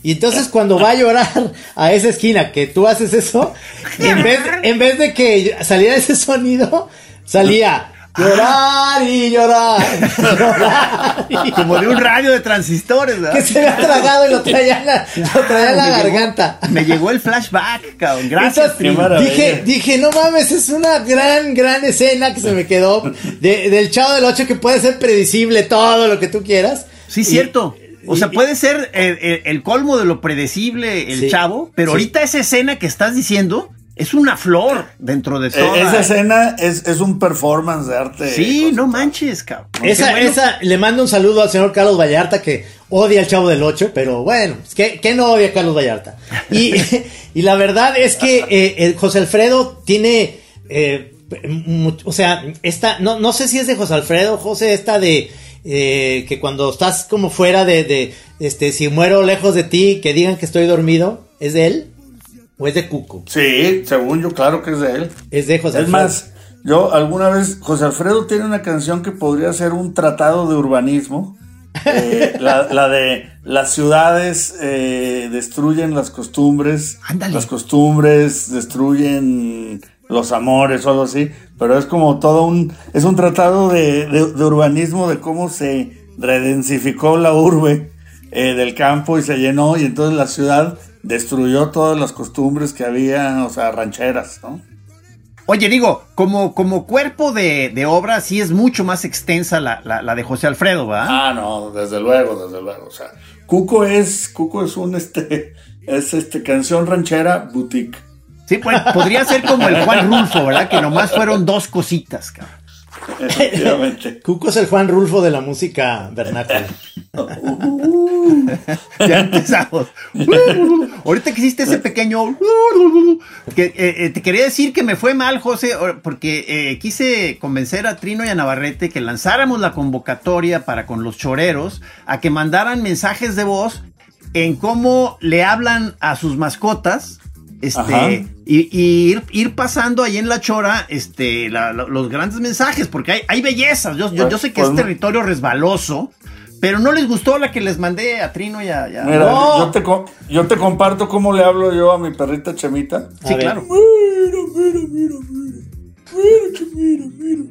Y 0.03 0.13
entonces 0.13 0.49
cuando 0.49 0.79
va 0.79 0.91
a 0.91 0.95
llorar 0.95 1.53
a 1.77 1.93
esa 1.93 2.09
esquina 2.09 2.53
que 2.53 2.67
tú 2.67 2.89
haces 2.89 3.13
eso, 3.13 3.53
en 3.99 4.23
vez, 4.23 4.41
en 4.63 4.79
vez 4.79 4.99
de 4.99 5.13
que 5.13 5.57
saliera 5.63 5.95
ese 5.95 6.17
sonido, 6.17 6.89
salía 7.27 7.93
llorar 8.17 9.03
y 9.09 9.31
llorar, 9.31 9.81
llorar 10.19 11.27
y 11.47 11.51
Como 11.53 11.79
de 11.79 11.89
un 11.89 11.97
radio 11.99 12.33
de 12.33 12.41
transistores, 12.41 13.21
¿verdad? 13.21 13.35
que 13.39 13.43
se 13.47 13.59
había 13.59 13.77
tragado 13.77 14.27
y 14.29 14.31
lo 14.33 14.43
traía 14.43 14.81
en 14.81 14.87
la, 14.87 15.07
lo 15.35 15.41
traía 15.43 15.71
en 15.71 15.77
la 15.77 15.85
Me 15.85 15.91
llegó- 15.91 16.03
garganta. 16.05 16.59
Me 16.71 16.85
llegó 16.85 17.11
el 17.11 17.21
flashback, 17.21 17.97
cabrón. 17.97 18.29
Gracias, 18.29 18.79
dije, 18.79 19.63
dije, 19.65 19.99
no 19.99 20.11
mames, 20.11 20.51
es 20.53 20.69
una 20.71 20.99
gran, 21.01 21.55
gran 21.55 21.85
escena 21.85 22.35
que 22.35 22.41
se 22.41 22.53
me 22.53 22.67
quedó 22.67 23.03
de- 23.41 23.71
del 23.71 23.91
Chavo 23.91 24.13
del 24.15 24.25
8 24.25 24.47
que 24.47 24.57
puede 24.57 24.81
ser 24.81 24.99
predecible 24.99 25.63
todo 25.63 26.09
lo 26.09 26.19
que 26.19 26.29
tú 26.29 26.43
quieras. 26.43 26.87
Sí, 27.09 27.21
Y- 27.23 27.25
cierto. 27.25 27.77
O 28.07 28.17
sea, 28.17 28.31
puede 28.31 28.57
ser 28.57 28.91
eh, 28.95 29.19
eh, 29.21 29.43
el 29.45 29.63
colmo 29.63 29.99
de 29.99 30.07
lo 30.07 30.23
predecible 30.23 31.13
el 31.13 31.21
Sí, 31.21 31.29
chavo, 31.29 31.71
pero 31.75 31.91
sí. 31.91 31.93
ahorita 31.93 32.23
esa 32.23 32.39
escena 32.39 32.79
que 32.79 32.87
estás 32.87 33.15
diciendo 33.15 33.69
es 33.97 34.15
una 34.15 34.37
flor 34.37 34.87
dentro 34.99 35.39
de 35.41 35.49
Eh, 35.49 35.53
todo. 35.53 35.75
esa 35.75 36.01
escena 36.01 36.57
es, 36.59 36.87
es 36.87 37.01
un 37.01 37.19
performance 37.19 37.87
de 37.89 37.97
arte. 37.97 38.31
Sí, 38.35 38.71
no 38.73 38.87
manches, 38.87 39.43
cabrón. 39.43 39.69
Esa, 39.83 40.13
bueno. 40.13 40.29
esa, 40.31 40.59
le 40.63 40.79
mando 40.79 41.03
un 41.03 41.09
saludo 41.09 41.43
al 41.43 41.51
señor 41.51 41.73
Carlos 41.73 41.99
Vallarta 41.99 42.41
que 42.41 42.65
odia 42.89 43.21
al 43.21 43.27
Chavo 43.27 43.49
del 43.49 43.63
Ocho, 43.63 43.91
pero 43.95 44.23
bueno, 44.23 44.57
¿qué, 44.75 45.01
qué 45.03 45.15
no 45.15 45.33
odia 45.33 45.49
a 45.49 45.53
Carlos 45.53 45.77
Vallarta? 45.77 46.17
Y, 46.51 46.75
y 47.35 47.43
la 47.43 47.55
verdad 47.57 47.95
es 47.99 48.17
que 48.17 48.45
eh, 48.49 48.75
el 48.79 48.97
José 48.97 49.19
Alfredo 49.19 49.83
tiene, 49.85 50.39
eh, 50.69 51.13
o 52.05 52.13
sea, 52.13 52.45
esta, 52.63 52.99
no, 53.01 53.21
no 53.21 53.33
sé 53.33 53.49
si 53.49 53.59
es 53.59 53.67
de 53.67 53.77
José 53.77 53.95
Alfredo, 53.95 54.39
José, 54.39 54.73
esta 54.73 54.99
de 54.99 55.31
eh, 55.65 56.25
que 56.29 56.41
cuando 56.41 56.71
estás 56.71 57.05
como 57.05 57.29
fuera 57.31 57.65
de, 57.65 57.85
de, 57.85 58.15
este, 58.41 58.73
si 58.73 58.89
muero 58.89 59.23
lejos 59.23 59.55
de 59.55 59.63
ti, 59.65 60.01
que 60.03 60.15
digan 60.15 60.37
que 60.39 60.47
estoy 60.47 60.67
dormido, 60.67 61.29
¿es 61.39 61.53
de 61.53 61.67
él? 61.67 61.90
¿O 62.61 62.69
es 62.69 62.75
de 62.75 62.89
Cuco? 62.89 63.25
Sí, 63.27 63.83
según 63.87 64.21
yo, 64.23 64.31
claro 64.33 64.63
que 64.63 64.71
es 64.73 64.81
de 64.81 64.93
él. 64.95 65.11
Es 65.31 65.47
de 65.49 65.59
José 65.59 65.79
Es 65.79 65.85
Alfredo. 65.87 66.03
más, 66.05 66.33
yo 66.63 66.93
alguna 66.95 67.31
vez, 67.31 67.59
José 67.61 67.87
Alfredo 67.87 68.27
tiene 68.27 68.45
una 68.45 68.63
canción 68.63 69.03
que 69.03 69.11
podría 69.13 69.53
ser 69.55 69.73
un 69.73 69.95
tratado 69.95 70.47
de 70.49 70.55
urbanismo. 70.57 71.37
Eh, 71.87 72.35
la, 72.41 72.65
la 72.73 72.89
de 72.89 73.31
las 73.45 73.73
ciudades 73.73 74.55
eh, 74.61 75.29
destruyen 75.33 75.95
las 75.95 76.11
costumbres, 76.11 76.99
Ándale. 77.09 77.33
las 77.33 77.47
costumbres 77.47 78.51
destruyen 78.53 79.81
los 80.09 80.33
amores 80.33 80.85
o 80.85 80.91
algo 80.91 81.03
así, 81.05 81.31
pero 81.59 81.79
es 81.79 81.87
como 81.87 82.19
todo 82.19 82.43
un, 82.45 82.73
es 82.93 83.05
un 83.05 83.15
tratado 83.15 83.69
de, 83.69 84.07
de- 84.09 84.33
de 84.33 84.45
urbanismo 84.45 85.09
de 85.09 85.21
cómo 85.21 85.49
se 85.49 85.97
redensificó 86.19 87.17
la 87.17 87.33
urbe 87.33 87.93
eh, 88.33 88.55
del 88.55 88.75
campo 88.75 89.19
y 89.19 89.23
se 89.23 89.37
llenó 89.39 89.77
y 89.77 89.85
entonces 89.85 90.17
la 90.17 90.27
ciudad 90.27 90.77
destruyó 91.03 91.71
todas 91.71 91.99
las 91.99 92.13
costumbres 92.13 92.73
que 92.73 92.85
había, 92.85 93.45
o 93.45 93.51
sea, 93.51 93.71
rancheras, 93.73 94.41
¿no? 94.43 94.61
Oye, 95.47 95.69
digo, 95.69 96.05
como, 96.15 96.55
como 96.55 96.87
cuerpo 96.87 97.33
de, 97.33 97.71
de 97.75 97.85
obra, 97.85 98.21
sí 98.21 98.41
es 98.41 98.53
mucho 98.53 98.85
más 98.85 99.05
extensa 99.05 99.59
la, 99.59 99.81
la, 99.85 100.01
la 100.01 100.15
de 100.15 100.23
José 100.23 100.47
Alfredo, 100.47 100.87
¿verdad? 100.87 101.07
Ah, 101.09 101.33
no, 101.35 101.73
desde 101.73 101.99
luego, 102.01 102.47
desde 102.47 102.63
luego. 102.63 102.87
O 102.87 102.91
sea, 102.91 103.11
Cuco 103.47 103.85
es, 103.85 104.29
Cuco 104.29 104.65
es 104.65 104.77
un 104.77 104.95
este, 104.95 105.55
es 105.89 106.15
este 106.15 106.45
canción 106.45 106.87
ranchera 106.87 107.49
boutique. 107.53 107.99
Sí, 108.47 108.59
pues, 108.59 108.81
podría 108.95 109.25
ser 109.25 109.43
como 109.43 109.67
el 109.67 109.85
Juan 109.85 110.09
Rulfo, 110.09 110.47
¿verdad? 110.47 110.69
Que 110.69 110.81
nomás 110.81 111.11
fueron 111.11 111.45
dos 111.45 111.67
cositas, 111.67 112.31
cabrón. 112.31 112.61
Efectivamente. 113.21 114.21
Cuco 114.25 114.51
es 114.51 114.57
el 114.57 114.67
Juan 114.67 114.89
Rulfo 114.89 115.21
de 115.21 115.31
la 115.31 115.41
música 115.41 116.11
vernácula. 116.13 116.67
Ya 119.07 119.21
empezamos. 119.21 119.89
Ahorita 121.05 121.33
que 121.33 121.41
hiciste 121.41 121.63
ese 121.65 121.79
pequeño. 121.79 122.37
Que, 123.55 123.65
eh, 123.67 123.75
eh, 124.05 124.11
te 124.11 124.23
quería 124.23 124.45
decir 124.45 124.73
que 124.73 124.83
me 124.83 124.97
fue 124.97 125.15
mal, 125.15 125.39
José, 125.41 125.75
or- 125.75 126.01
porque 126.03 126.45
eh, 126.49 126.79
quise 126.79 127.39
convencer 127.41 127.87
a 127.87 127.97
Trino 127.97 128.25
y 128.25 128.29
a 128.29 128.35
Navarrete 128.35 128.89
que 128.91 129.01
lanzáramos 129.01 129.61
la 129.61 129.73
convocatoria 129.73 130.65
para 130.65 130.87
con 130.87 131.03
los 131.03 131.17
choreros 131.17 131.83
a 132.07 132.21
que 132.21 132.31
mandaran 132.31 132.83
mensajes 132.83 133.37
de 133.37 133.45
voz 133.45 133.83
en 134.35 134.57
cómo 134.57 135.19
le 135.21 135.45
hablan 135.45 135.95
a 136.01 136.17
sus 136.17 136.37
mascotas. 136.37 137.19
Este, 137.63 138.27
y, 138.47 138.69
y 138.73 139.11
ir, 139.13 139.23
ir 139.33 139.55
pasando 139.55 140.03
ahí 140.03 140.17
en 140.17 140.31
la 140.31 140.41
chora 140.41 140.87
este, 140.89 141.51
la- 141.51 141.75
la- 141.75 141.85
los 141.87 142.09
grandes 142.09 142.41
mensajes, 142.41 142.89
porque 142.89 143.13
hay, 143.13 143.21
hay 143.29 143.43
bellezas. 143.43 143.99
Yo, 143.99 144.13
yo, 144.15 144.31
yo 144.31 144.39
sé 144.39 144.53
que 144.53 144.63
Pues, 144.63 144.71
es 144.71 144.77
territorio 144.77 145.23
resbaloso, 145.23 146.11
pero 146.61 146.79
no 146.79 146.93
les 146.93 147.09
gustó 147.09 147.39
la 147.39 147.51
que 147.51 147.61
les 147.61 147.79
mandé 147.79 148.21
a 148.21 148.33
Trino 148.33 148.63
y 148.63 148.69
a. 148.69 148.89
y 148.89 148.97
a- 148.97 149.05
Mira, 149.05 149.19
No. 149.31 149.59
yo, 149.59 149.71
te, 149.71 149.83
co- 149.83 150.05
yo 150.29 150.47
te 150.47 150.57
comparto 150.57 151.09
cómo 151.09 151.33
le 151.33 151.43
hablo 151.45 151.73
yo 151.75 151.93
a 151.93 151.99
mi 151.99 152.11
perrita 152.13 152.55
Chemita. 152.55 153.09
Sí, 153.25 153.35
claro. 153.37 153.63
Mira, 153.63 154.39
mira, 154.55 154.81
mira, 154.89 155.17
mira. 155.31 155.57
Mira, 156.13 157.11
mira. 157.17 157.45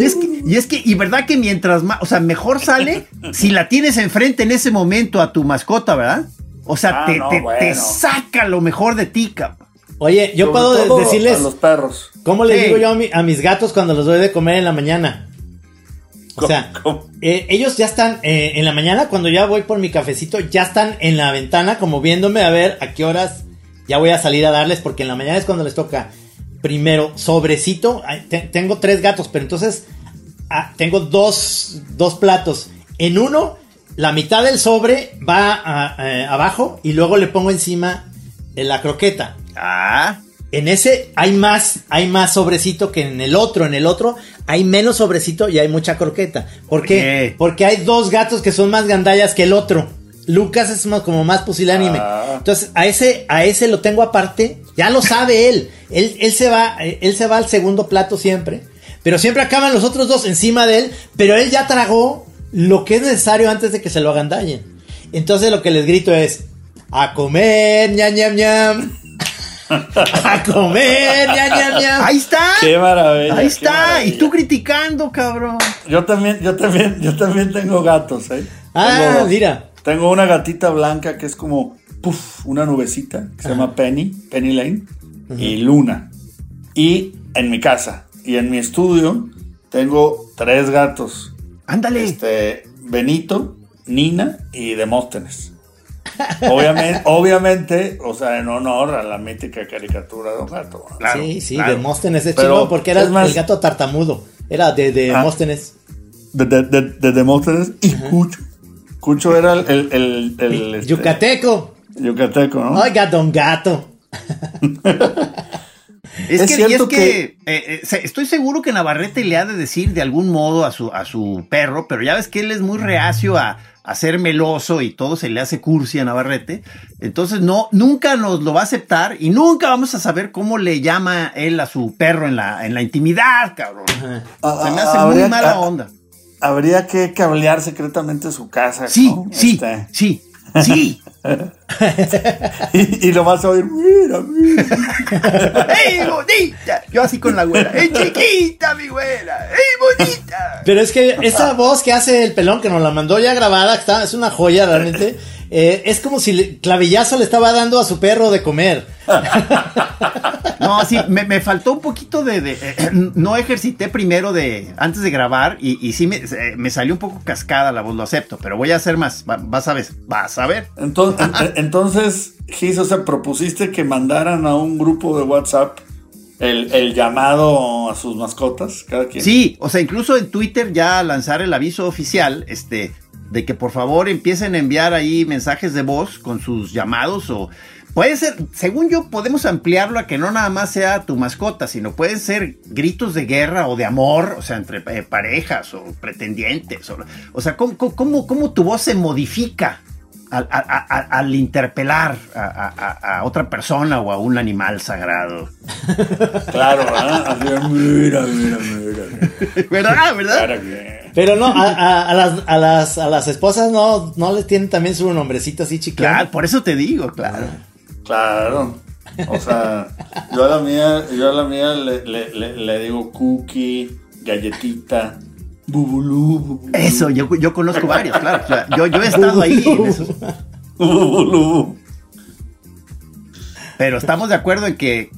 Y 0.00 0.04
es, 0.04 0.14
que, 0.16 0.42
y 0.44 0.56
es 0.56 0.66
que, 0.66 0.80
y 0.84 0.94
verdad 0.94 1.26
que 1.26 1.36
mientras 1.36 1.82
más, 1.82 1.98
o 2.02 2.06
sea, 2.06 2.20
mejor 2.20 2.60
sale 2.60 3.06
si 3.32 3.50
la 3.50 3.68
tienes 3.68 3.96
enfrente 3.98 4.42
en 4.42 4.52
ese 4.52 4.70
momento 4.70 5.20
a 5.20 5.32
tu 5.32 5.44
mascota, 5.44 5.94
¿verdad? 5.94 6.26
O 6.64 6.76
sea, 6.76 7.02
Ah, 7.02 7.06
te, 7.06 7.18
no, 7.18 7.28
te- 7.28 7.40
bueno. 7.40 7.58
te 7.60 7.74
saca 7.74 8.48
lo 8.48 8.60
mejor 8.60 8.94
de 8.94 9.06
ti, 9.06 9.28
cabrón. 9.34 9.58
Oye, 9.98 10.32
yo 10.36 10.46
Sobre 10.46 10.52
puedo 10.86 10.98
decirles 10.98 11.36
A 11.38 11.42
los 11.42 11.54
perros. 11.54 12.10
cómo 12.22 12.44
les 12.44 12.58
Sí. 12.60 12.66
digo 12.66 12.78
yo 12.78 12.90
a, 12.90 12.94
mi- 12.94 13.10
a 13.12 13.22
mis 13.22 13.40
gatos 13.40 13.72
cuando 13.72 13.94
los 13.94 14.04
doy 14.06 14.18
de 14.20 14.32
comer 14.32 14.56
en 14.56 14.64
la 14.64 14.72
mañana. 14.72 15.28
O 16.36 16.46
sea, 16.46 16.72
eh, 17.22 17.46
ellos 17.48 17.76
ya 17.76 17.86
están 17.86 18.18
eh, 18.22 18.52
en 18.56 18.64
la 18.64 18.72
mañana 18.72 19.08
cuando 19.08 19.28
ya 19.28 19.46
voy 19.46 19.62
por 19.62 19.78
mi 19.78 19.90
cafecito, 19.90 20.38
ya 20.40 20.62
están 20.64 20.96
en 21.00 21.16
la 21.16 21.32
ventana 21.32 21.78
como 21.78 22.00
viéndome 22.00 22.42
a 22.42 22.50
ver 22.50 22.78
a 22.80 22.92
qué 22.92 23.04
horas 23.04 23.44
ya 23.88 23.98
voy 23.98 24.10
a 24.10 24.18
salir 24.18 24.44
a 24.46 24.50
darles 24.50 24.80
porque 24.80 25.02
en 25.04 25.08
la 25.08 25.16
mañana 25.16 25.38
es 25.38 25.44
cuando 25.44 25.64
les 25.64 25.74
toca 25.74 26.10
primero 26.60 27.12
sobrecito. 27.16 28.02
Tengo 28.52 28.78
tres 28.78 29.00
gatos, 29.00 29.28
pero 29.28 29.44
entonces 29.44 29.84
ah, 30.50 30.72
tengo 30.76 31.00
dos, 31.00 31.82
dos 31.96 32.14
platos. 32.16 32.70
En 32.98 33.16
uno, 33.18 33.56
la 33.96 34.12
mitad 34.12 34.42
del 34.42 34.58
sobre 34.58 35.12
va 35.26 35.60
a- 35.64 35.96
eh, 36.00 36.26
abajo 36.28 36.80
y 36.82 36.94
luego 36.94 37.16
le 37.16 37.28
pongo 37.28 37.50
encima 37.50 38.06
la 38.56 38.82
croqueta. 38.82 39.36
Ah, 39.54 40.18
En 40.58 40.68
ese 40.68 41.10
hay 41.16 41.32
más, 41.32 41.80
hay 41.88 42.06
más 42.06 42.34
sobrecito 42.34 42.92
que 42.92 43.02
en 43.02 43.20
el 43.20 43.34
otro. 43.36 43.66
En 43.66 43.74
el 43.74 43.86
otro 43.86 44.16
hay 44.46 44.64
menos 44.64 44.96
sobrecito 44.96 45.48
y 45.48 45.58
hay 45.58 45.68
mucha 45.68 45.98
croqueta. 45.98 46.46
¿Por 46.68 46.82
qué? 46.82 46.88
qué? 46.88 47.34
Porque 47.36 47.64
hay 47.66 47.78
dos 47.78 48.10
gatos 48.10 48.42
que 48.42 48.52
son 48.52 48.70
más 48.70 48.86
gandallas 48.86 49.34
que 49.34 49.42
el 49.44 49.52
otro. 49.52 49.88
Lucas 50.26 50.70
es 50.70 50.86
más- 50.86 51.02
como 51.02 51.24
más 51.24 51.42
pusilánime. 51.42 51.98
Ah. 52.00 52.34
Entonces, 52.38 52.70
a 52.74 52.86
ese, 52.86 53.26
a 53.28 53.44
ese 53.44 53.68
lo 53.68 53.80
tengo 53.80 54.02
aparte. 54.02 54.58
Ya 54.76 54.90
lo 54.90 55.02
sabe 55.02 55.48
él. 55.48 55.70
Él, 55.90 56.16
él 56.20 56.32
se 56.32 56.48
va, 56.48 56.76
él 56.80 57.14
se 57.16 57.26
va 57.26 57.36
al 57.36 57.48
segundo 57.48 57.88
plato 57.88 58.16
siempre. 58.18 58.62
Pero 59.02 59.18
siempre 59.18 59.42
acaban 59.42 59.72
los 59.72 59.84
otros 59.84 60.08
dos 60.08 60.26
encima 60.26 60.66
de 60.66 60.78
él. 60.78 60.90
Pero 61.16 61.36
él 61.36 61.50
ya 61.50 61.66
tragó 61.66 62.26
lo 62.52 62.84
que 62.84 62.96
es 62.96 63.02
necesario 63.02 63.50
antes 63.50 63.72
de 63.72 63.80
que 63.82 63.90
se 63.90 64.00
lo 64.00 64.10
agandallen. 64.10 64.62
Entonces 65.12 65.50
lo 65.50 65.62
que 65.62 65.70
les 65.70 65.86
grito 65.86 66.12
es, 66.14 66.40
a 66.90 67.14
comer, 67.14 67.90
ñam, 67.92 68.14
ñam, 68.14 68.34
ñam. 68.34 68.98
A 69.68 70.42
comer, 70.44 71.28
ñam, 71.28 71.48
ñam, 71.58 71.80
ñam. 71.80 72.04
ahí 72.04 72.16
está. 72.18 72.54
Qué 72.60 72.78
maravilla. 72.78 73.36
Ahí 73.36 73.46
está. 73.46 73.72
maravilla. 73.72 74.04
Y 74.14 74.18
tú 74.18 74.30
criticando, 74.30 75.10
cabrón. 75.10 75.58
Yo 75.88 76.04
también, 76.04 76.40
yo 76.40 76.56
también, 76.56 77.00
yo 77.00 77.16
también 77.16 77.52
tengo 77.52 77.82
gatos, 77.82 78.30
¿eh? 78.30 78.46
Ah, 78.74 79.14
Tengo 79.14 79.26
mira. 79.28 79.70
Tengo 79.82 80.10
una 80.10 80.26
gatita 80.26 80.70
blanca 80.70 81.16
que 81.16 81.26
es 81.26 81.36
como 81.36 81.76
puff, 82.00 82.44
una 82.44 82.66
nubecita 82.66 83.28
que 83.36 83.42
se 83.44 83.48
llama 83.50 83.74
Penny, 83.74 84.06
Penny 84.30 84.52
Lane, 84.52 84.82
y 85.38 85.58
Luna. 85.58 86.10
Y 86.74 87.14
en 87.34 87.50
mi 87.50 87.60
casa 87.60 88.06
y 88.24 88.36
en 88.36 88.50
mi 88.50 88.58
estudio 88.58 89.28
tengo 89.70 90.30
tres 90.36 90.70
gatos. 90.70 91.34
Ándale. 91.66 92.04
Este, 92.04 92.64
Benito, 92.82 93.56
Nina 93.86 94.38
y 94.52 94.74
Demóstenes. 94.74 95.52
Obviamente, 96.50 97.00
obviamente, 97.04 97.98
o 98.04 98.14
sea, 98.14 98.38
en 98.38 98.48
honor 98.48 98.94
a 98.94 99.02
la 99.02 99.18
mítica 99.18 99.66
caricatura 99.66 100.32
de 100.32 100.38
un 100.38 100.46
gato. 100.46 100.84
¿no? 100.90 100.98
Claro, 100.98 101.22
sí, 101.22 101.40
sí, 101.40 101.54
claro. 101.56 101.72
Demóstenes 101.72 102.26
es 102.26 102.34
chido 102.36 102.68
porque 102.68 102.90
era 102.92 103.04
más- 103.10 103.28
el 103.28 103.34
gato 103.34 103.58
tartamudo. 103.60 104.24
Era 104.48 104.72
de, 104.72 104.92
de 104.92 105.10
Ah. 105.14 105.18
Demóstenes. 105.18 105.74
De, 106.32 106.44
de, 106.44 106.62
de- 106.62 106.82
de 106.82 107.12
Demóstenes 107.12 107.72
y 107.80 107.92
Cucho. 107.94 108.40
Cucho 109.00 109.36
era 109.36 109.52
el, 109.54 109.64
el, 109.68 109.92
el- 109.92 110.36
el, 110.38 110.74
este, 110.76 110.86
Yucateco. 110.88 111.74
yucateco, 111.96 112.58
¿no? 112.64 112.80
Oiga, 112.80 113.06
don 113.06 113.32
gato. 113.32 113.88
Es, 116.30 116.40
Es 116.40 116.48
que, 116.56 116.62
y 116.62 116.66
cierto 116.66 116.84
es 116.84 116.88
que, 116.90 117.20
eh, 117.24 117.36
eh, 117.46 118.00
estoy 118.02 118.24
seguro 118.24 118.62
que 118.62 118.72
Navarrete 118.72 119.22
le 119.22 119.36
ha 119.36 119.44
de 119.44 119.54
decir 119.54 119.90
de 119.92 120.00
algún 120.00 120.30
modo 120.30 120.64
a 120.64 120.72
su, 120.72 120.88
a 120.90 121.04
su 121.04 121.46
perro, 121.50 121.86
pero 121.88 122.02
ya 122.02 122.14
ves 122.14 122.28
que 122.28 122.40
él 122.40 122.50
es 122.52 122.62
muy 122.62 122.78
reacio 122.78 123.36
a, 123.36 123.58
a 123.86 123.94
ser 123.94 124.18
meloso 124.18 124.82
y 124.82 124.90
todo 124.90 125.16
se 125.16 125.28
le 125.28 125.40
hace 125.40 125.60
cursi 125.60 125.98
a 126.00 126.04
Navarrete. 126.04 126.62
Entonces 127.00 127.40
no, 127.40 127.68
nunca 127.72 128.16
nos 128.16 128.42
lo 128.42 128.52
va 128.52 128.60
a 128.60 128.64
aceptar 128.64 129.16
y 129.20 129.30
nunca 129.30 129.68
vamos 129.70 129.94
a 129.94 130.00
saber 130.00 130.32
cómo 130.32 130.58
le 130.58 130.80
llama 130.80 131.32
él 131.36 131.58
a 131.60 131.66
su 131.66 131.94
perro 131.96 132.26
en 132.26 132.36
la, 132.36 132.66
en 132.66 132.74
la 132.74 132.82
intimidad, 132.82 133.54
cabrón. 133.56 133.84
Ah, 134.42 134.62
Se 134.64 134.70
me 134.72 134.80
hace 134.80 134.98
habría- 134.98 135.20
muy 135.22 135.30
mala 135.30 135.60
onda. 135.60 135.86
Habría 136.38 136.86
que 136.86 137.14
cablear 137.14 137.62
secretamente 137.62 138.30
su 138.30 138.50
casa. 138.50 138.88
Sí, 138.88 139.08
¿no? 139.08 139.24
sí, 139.32 139.52
Este, 139.54 139.86
sí, 139.90 140.22
sí. 140.62 141.02
y, 142.72 143.08
y 143.08 143.12
lo 143.12 143.24
vas 143.24 143.44
a 143.44 143.50
oír, 143.50 143.64
mira, 143.64 144.20
mira. 144.20 145.66
¡Ey, 145.86 146.06
bonita! 146.08 146.82
Yo 146.92 147.02
así 147.02 147.18
con 147.18 147.34
la 147.34 147.44
güera. 147.44 147.72
¡Ey, 147.74 147.92
chiquita, 147.92 148.74
mi 148.74 148.88
güera! 148.88 149.50
¡Ey, 149.50 149.98
bonita! 149.98 150.62
Pero 150.64 150.80
es 150.80 150.92
que 150.92 151.18
esa 151.22 151.54
voz 151.54 151.82
que 151.82 151.92
hace 151.92 152.24
el 152.24 152.32
pelón 152.32 152.60
que 152.60 152.70
nos 152.70 152.80
la 152.80 152.90
mandó 152.90 153.18
ya 153.18 153.34
grabada, 153.34 153.74
está, 153.74 154.02
es 154.02 154.14
una 154.14 154.30
joya 154.30 154.66
realmente. 154.66 155.16
Eh, 155.50 155.82
es 155.86 156.00
como 156.00 156.20
si 156.20 156.32
le- 156.32 156.58
clavillazo 156.58 157.16
le 157.18 157.24
estaba 157.24 157.52
dando 157.52 157.78
a 157.80 157.84
su 157.84 157.98
perro 158.00 158.30
de 158.30 158.42
comer. 158.42 158.86
No, 160.58 160.84
sí, 160.84 160.96
me, 161.08 161.24
me 161.24 161.40
faltó 161.40 161.74
un 161.74 161.80
poquito 161.80 162.24
de, 162.24 162.40
de- 162.40 162.58
eh, 162.60 162.90
no 163.14 163.36
ejercité 163.36 163.88
primero 163.88 164.32
de 164.32 164.72
antes 164.78 165.02
de 165.02 165.10
grabar 165.10 165.58
y, 165.60 165.78
y 165.86 165.92
sí 165.92 166.06
me, 166.06 166.16
eh, 166.16 166.54
me 166.56 166.70
salió 166.70 166.94
un 166.94 166.98
poco 166.98 167.20
cascada 167.24 167.72
la 167.72 167.82
voz, 167.82 167.94
lo 167.94 168.02
acepto, 168.02 168.38
pero 168.42 168.56
voy 168.56 168.70
a 168.72 168.76
hacer 168.76 168.96
más, 168.96 169.24
Va- 169.28 169.36
vas 169.38 169.68
a 169.68 169.74
ver, 169.74 169.86
vas 170.06 170.38
a 170.38 170.46
ver. 170.46 170.68
Entonces, 170.76 171.28
entonces 171.56 172.34
Gis, 172.48 172.78
o 172.78 172.84
sea, 172.84 173.04
propusiste 173.04 173.70
que 173.70 173.84
mandaran 173.84 174.46
a 174.46 174.54
un 174.56 174.78
grupo 174.78 175.16
de 175.18 175.24
WhatsApp 175.24 175.78
el, 176.38 176.72
el 176.72 176.94
llamado 176.94 177.90
a 177.90 177.94
sus 177.94 178.16
mascotas, 178.16 178.84
cada 178.88 179.06
quien. 179.08 179.22
Sí, 179.22 179.56
o 179.60 179.68
sea, 179.68 179.80
incluso 179.80 180.16
en 180.16 180.30
Twitter 180.30 180.72
ya 180.72 181.02
lanzar 181.02 181.42
el 181.42 181.52
aviso 181.54 181.86
oficial, 181.86 182.44
este, 182.48 182.92
de 183.30 183.44
que 183.44 183.54
por 183.54 183.70
favor 183.70 184.08
empiecen 184.08 184.54
a 184.54 184.58
enviar 184.58 184.94
ahí 184.94 185.24
mensajes 185.24 185.74
de 185.74 185.82
voz 185.82 186.18
con 186.18 186.40
sus 186.40 186.72
llamados 186.72 187.30
o 187.30 187.50
puede 187.94 188.16
ser, 188.16 188.36
según 188.52 188.90
yo, 188.90 189.08
podemos 189.08 189.46
ampliarlo 189.46 189.98
a 189.98 190.06
que 190.06 190.18
no 190.18 190.30
nada 190.30 190.50
más 190.50 190.70
sea 190.70 191.06
tu 191.06 191.16
mascota, 191.16 191.66
sino 191.66 191.96
pueden 191.96 192.20
ser 192.20 192.58
gritos 192.66 193.14
de 193.14 193.24
guerra 193.24 193.68
o 193.68 193.76
de 193.76 193.84
amor, 193.86 194.36
o 194.38 194.42
sea, 194.42 194.56
entre 194.56 194.82
eh, 194.86 195.02
parejas 195.02 195.72
o 195.74 195.84
pretendientes, 196.00 196.90
o, 196.90 196.98
o 197.32 197.40
sea, 197.40 197.56
¿cómo, 197.56 197.76
cómo, 197.76 198.26
cómo 198.26 198.52
tu 198.52 198.64
voz 198.64 198.82
se 198.82 198.94
modifica? 198.94 199.80
Al, 200.28 200.48
a- 200.50 200.58
a- 200.58 200.86
a- 200.98 201.18
al 201.18 201.34
interpelar 201.36 202.16
a, 202.34 202.40
a- 202.40 202.74
a- 202.76 203.18
a 203.18 203.24
otra 203.24 203.48
persona 203.48 204.00
o 204.00 204.10
a 204.10 204.18
un 204.18 204.38
animal 204.38 204.80
sagrado. 204.80 205.48
Claro, 206.50 206.84
¿verdad? 206.84 207.26
Así, 207.28 207.68
mira, 207.70 208.22
mira, 208.22 208.58
mira. 208.60 209.04
¿Verdad? 209.70 210.16
¿Verdad? 210.16 210.36
Claro 210.46 210.60
que- 210.62 211.10
Pero 211.14 211.36
no, 211.36 211.46
a, 211.46 211.62
a- 211.68 212.08
a 212.10 212.14
las, 212.14 212.42
a, 212.46 212.58
las, 212.58 212.98
a 212.98 213.08
las 213.08 213.28
esposas 213.28 213.70
no, 213.70 214.12
no 214.16 214.32
les 214.32 214.46
tienen 214.46 214.68
también 214.68 214.94
su 214.96 215.12
nombrecito 215.12 215.62
así 215.62 215.78
chiclán. 215.78 216.12
Claro, 216.14 216.30
por 216.32 216.44
eso 216.44 216.62
te 216.62 216.74
digo, 216.76 217.12
claro. 217.12 217.46
Claro. 218.04 218.78
O 219.28 219.38
sea, 219.38 219.86
yo 220.34 220.44
a 220.44 220.48
la 220.48 220.58
mía, 220.58 221.04
yo 221.16 221.30
a 221.30 221.32
la 221.32 221.44
mía 221.44 221.72
le, 221.74 222.04
le- 222.04 222.34
le- 222.34 222.56
le 222.56 222.78
digo 222.80 223.12
cookie, 223.12 223.96
galletita, 224.22 225.18
bubulú, 225.66 226.38
bubulú, 226.38 226.70
Eso, 226.74 227.10
yo, 227.10 227.28
yo 227.36 227.52
conozco 227.52 227.86
varios, 227.86 228.16
claro. 228.18 228.44
Yo, 228.76 228.86
yo 228.86 229.02
he 229.02 229.06
estado 229.06 229.40
ahí. 229.42 229.62
en 229.66 229.86
esos. 229.86 230.08
bubulú. 230.76 231.76
pero 233.78 233.98
estamos 233.98 234.28
de 234.28 234.34
acuerdo 234.34 234.66
en 234.66 234.76
que 234.76 235.10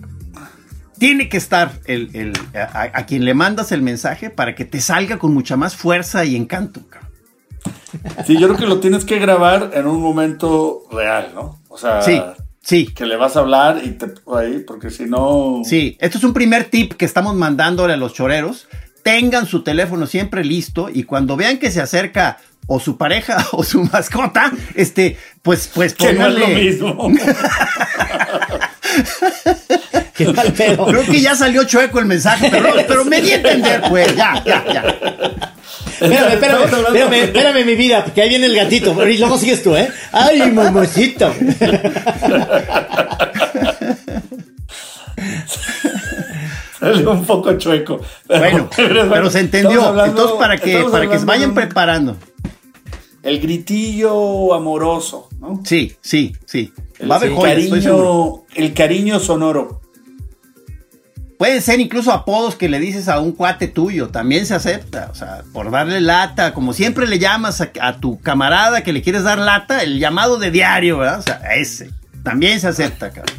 tiene 0.99 1.29
que 1.29 1.37
estar 1.37 1.73
el, 1.85 2.11
el- 2.15 2.33
a, 2.57 2.83
a 2.93 3.07
quien 3.07 3.25
le 3.25 3.35
mandas 3.35 3.71
el 3.73 3.83
mensaje 3.83 4.31
para 4.31 4.55
que 4.55 4.65
te 4.65 4.81
salga 4.81 5.19
con 5.19 5.33
mucha 5.33 5.57
más 5.57 5.77
fuerza 5.77 6.25
y 6.25 6.35
encanto. 6.35 6.81
cabrón. 6.89 7.09
Sí, 8.27 8.39
yo 8.39 8.49
creo 8.49 8.59
que 8.59 8.67
lo 8.67 8.81
tienes 8.81 9.05
que 9.05 9.19
grabar 9.19 9.71
en 9.75 9.87
un 9.87 10.01
momento 10.03 10.83
real, 10.91 11.31
¿no? 11.35 11.61
O 11.69 11.79
sea, 11.79 12.03
Sí, 12.03 12.21
sí, 12.63 12.87
que 12.87 13.07
le 13.07 13.17
vas 13.17 13.37
a 13.37 13.41
hablar 13.41 13.81
y 13.85 13.91
te 13.93 14.07
ahí, 14.37 14.65
porque 14.67 14.91
si 14.91 15.05
no. 15.05 15.61
sí. 15.65 15.97
Esto 16.01 16.19
es 16.19 16.25
un 16.25 16.33
primer 16.33 16.65
tip 16.65 16.95
que 16.95 17.05
estamos 17.05 17.35
mandándole 17.37 17.93
a 17.95 17.97
los 17.97 18.13
choreros. 18.15 18.67
Tengan 19.09 19.47
su 19.47 19.63
teléfono 19.63 20.07
siempre 20.07 20.45
listo 20.45 20.91
y 20.93 21.05
cuando 21.05 21.37
vean 21.37 21.59
que 21.59 21.71
se 21.71 21.81
acerca 21.81 22.39
o 22.67 22.79
su 22.81 22.97
pareja 22.99 23.47
o 23.53 23.65
su 23.65 23.83
mascota, 23.85 24.53
este, 24.75 25.17
pues, 25.43 25.71
pues 25.75 25.95
Que 25.95 26.13
no 26.13 26.27
es 26.27 26.35
lo 26.35 26.47
pónganle- 26.47 26.55
mismo. 26.63 27.13
Qué 30.15 30.27
mal 30.33 30.53
pedo. 30.53 30.87
Creo 30.87 31.05
que 31.05 31.21
ya 31.21 31.35
salió 31.37 31.65
chueco 31.65 31.99
el 32.01 32.07
mensaje, 32.07 32.49
pero, 32.51 32.71
pero 32.87 33.05
me 33.05 33.21
di 33.23 33.31
a 33.33 33.37
entender, 33.37 33.83
pues, 33.89 34.15
ya, 34.17 34.43
ya, 34.45 34.65
ya. 34.73 34.83
Espérame, 36.01 36.33
espérame, 36.35 36.65
espérame, 36.65 37.15
espérame, 37.25 37.65
mi 37.65 37.75
vida, 37.77 38.05
porque 38.05 38.23
ahí 38.23 38.29
viene 38.29 38.47
el 38.47 38.55
gatito. 38.57 39.09
Y 39.09 39.19
luego 39.19 39.39
sigues 39.39 39.63
tú, 39.63 39.77
¿eh? 39.77 39.89
¡Ay, 40.13 40.51
mamacita! 40.53 41.33
Salió 46.79 47.11
un 47.13 47.25
poco 47.25 47.53
chueco. 47.59 48.01
Pero- 48.27 48.41
Bueno, 48.41 48.71
pero 49.11 49.31
se 49.31 49.41
entendió. 49.41 49.83
hablando- 49.83 50.13
Entonces, 50.13 50.37
para 50.39 50.57
que, 50.59 50.85
para 50.91 51.09
que 51.09 51.19
se 51.19 51.25
vayan 51.25 51.51
un- 51.51 51.55
preparando. 51.55 52.17
El 53.23 53.41
gritillo 53.41 54.55
amoroso, 54.55 55.29
¿no? 55.41 55.61
Sí, 55.65 55.97
sí, 56.01 56.35
sí. 56.47 56.73
El, 56.99 57.11
Va 57.11 57.17
a 57.17 57.19
haber 57.19 57.31
el 57.31 57.37
joyas, 57.37 57.55
cariño, 57.69 58.43
el 58.55 58.75
cariño 58.75 59.19
sonoro. 59.19 59.81
Pueden 61.37 61.63
ser 61.63 61.79
incluso 61.79 62.11
apodos 62.13 62.57
que 62.57 62.69
le 62.69 62.81
dices 62.81 63.09
a 63.09 63.21
un 63.21 63.31
cuate 63.33 63.69
tuyo, 63.69 64.09
también 64.09 64.45
se 64.47 64.55
acepta. 64.55 65.09
O 65.13 65.15
sea, 65.15 65.43
por 65.53 65.71
darle 65.71 66.01
lata, 66.01 66.53
como 66.53 66.73
siempre 66.73 67.07
le 67.07 67.19
llamas 67.21 67.61
a, 67.61 67.71
a 67.81 68.01
tu 68.01 68.19
camarada 68.21 68.83
que 68.83 68.93
le 68.93 69.03
quieres 69.03 69.23
dar 69.23 69.39
lata, 69.39 69.83
el 69.85 70.01
llamado 70.01 70.39
de 70.39 70.51
diario, 70.51 70.99
¿verdad? 70.99 71.21
O 71.21 71.23
sea, 71.23 71.37
ese. 71.57 71.91
También 72.25 72.61
se 72.61 72.67
acepta, 72.69 73.11
cabrón. 73.11 73.37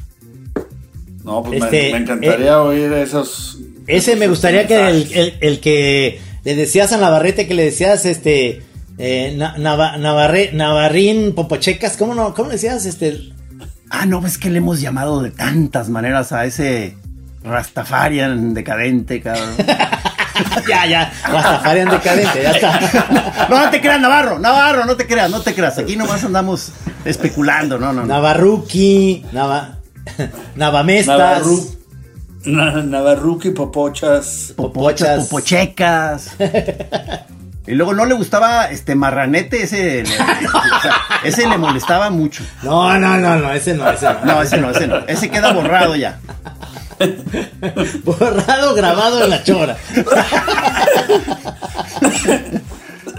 No, 1.24 1.44
pues 1.44 1.60
me- 1.60 1.66
Este, 1.66 1.92
me, 1.92 1.98
encantaría 2.00 2.62
oír 2.62 2.92
esos. 2.94 3.60
Ese 3.88 4.16
me 4.16 4.28
gustaría 4.28 4.68
que 4.68 4.88
el, 4.88 5.12
el- 5.14 5.34
el 5.42 5.60
que 5.60 6.22
le 6.44 6.56
decías 6.56 6.92
a 6.94 6.98
Navarrete, 6.98 7.48
que 7.48 7.54
le 7.54 7.66
decías, 7.66 8.06
este, 8.06 8.64
eh, 8.98 9.34
Na- 9.38 9.56
Nava- 9.58 9.98
Navarre- 9.98 10.52
Navarrín 10.54 11.34
Popochecas, 11.34 11.98
¿cómo 11.98 12.14
no? 12.16 12.34
¿Cómo 12.34 12.50
le 12.50 12.56
decías, 12.56 12.86
este? 12.86 13.32
Ah, 13.90 14.06
no, 14.06 14.26
es 14.26 14.38
que 14.38 14.50
le 14.50 14.60
hemos 14.60 14.80
llamado 14.82 15.22
de 15.22 15.32
tantas 15.32 15.90
maneras 15.90 16.32
a 16.32 16.46
ese 16.46 16.96
Rastafarian 17.44 18.54
decadente, 18.54 19.22
cabrón. 19.22 19.56
ya, 20.68 20.86
ya, 20.86 21.12
Rastafarian 21.28 21.90
decadente, 21.90 22.44
ya 22.44 22.52
está. 22.52 22.80
No, 23.50 23.66
no 23.66 23.72
te 23.72 23.82
creas, 23.82 24.00
Navarro, 24.00 24.38
Navarro, 24.38 24.86
no 24.86 24.96
te 24.96 25.08
creas, 25.08 25.32
no 25.32 25.42
te 25.42 25.56
creas. 25.56 25.80
Aquí 25.80 25.96
nomás 25.96 26.24
andamos 26.24 26.72
especulando, 27.04 27.80
no, 27.80 27.92
no, 27.92 28.02
no. 28.02 28.06
Navarruki, 28.08 29.26
Nava, 29.32 29.79
Navamestas. 30.56 31.18
Navarru, 31.18 31.76
Na- 32.46 32.84
Navarruki, 32.84 33.52
Popochas. 33.52 34.54
Popochas, 34.56 35.26
popochecas. 35.28 36.32
Y 37.68 37.74
luego 37.76 37.94
no 37.94 38.04
le 38.06 38.16
gustaba 38.16 38.66
este 38.72 38.96
marranete, 38.96 39.62
ese, 39.62 40.02
le, 40.02 40.02
o 40.04 40.82
sea, 40.82 40.96
ese 41.24 41.46
le 41.48 41.56
molestaba 41.56 42.10
mucho. 42.10 42.44
No, 42.64 42.98
no, 42.98 43.18
no, 43.18 43.36
no, 43.36 43.54
ese 43.54 43.76
no, 43.76 43.88
ese 43.92 44.08
no. 44.12 44.26
No, 44.26 44.42
ese 44.42 44.58
no, 44.58 44.72
ese 44.72 44.88
no. 44.88 44.98
Ese 45.06 45.30
queda 45.30 45.54
borrado 45.54 45.96
ya. 45.96 46.18
Borrado, 48.04 48.74
grabado 48.74 49.24
en 49.24 49.30
la 49.30 49.44
chora. 49.44 49.78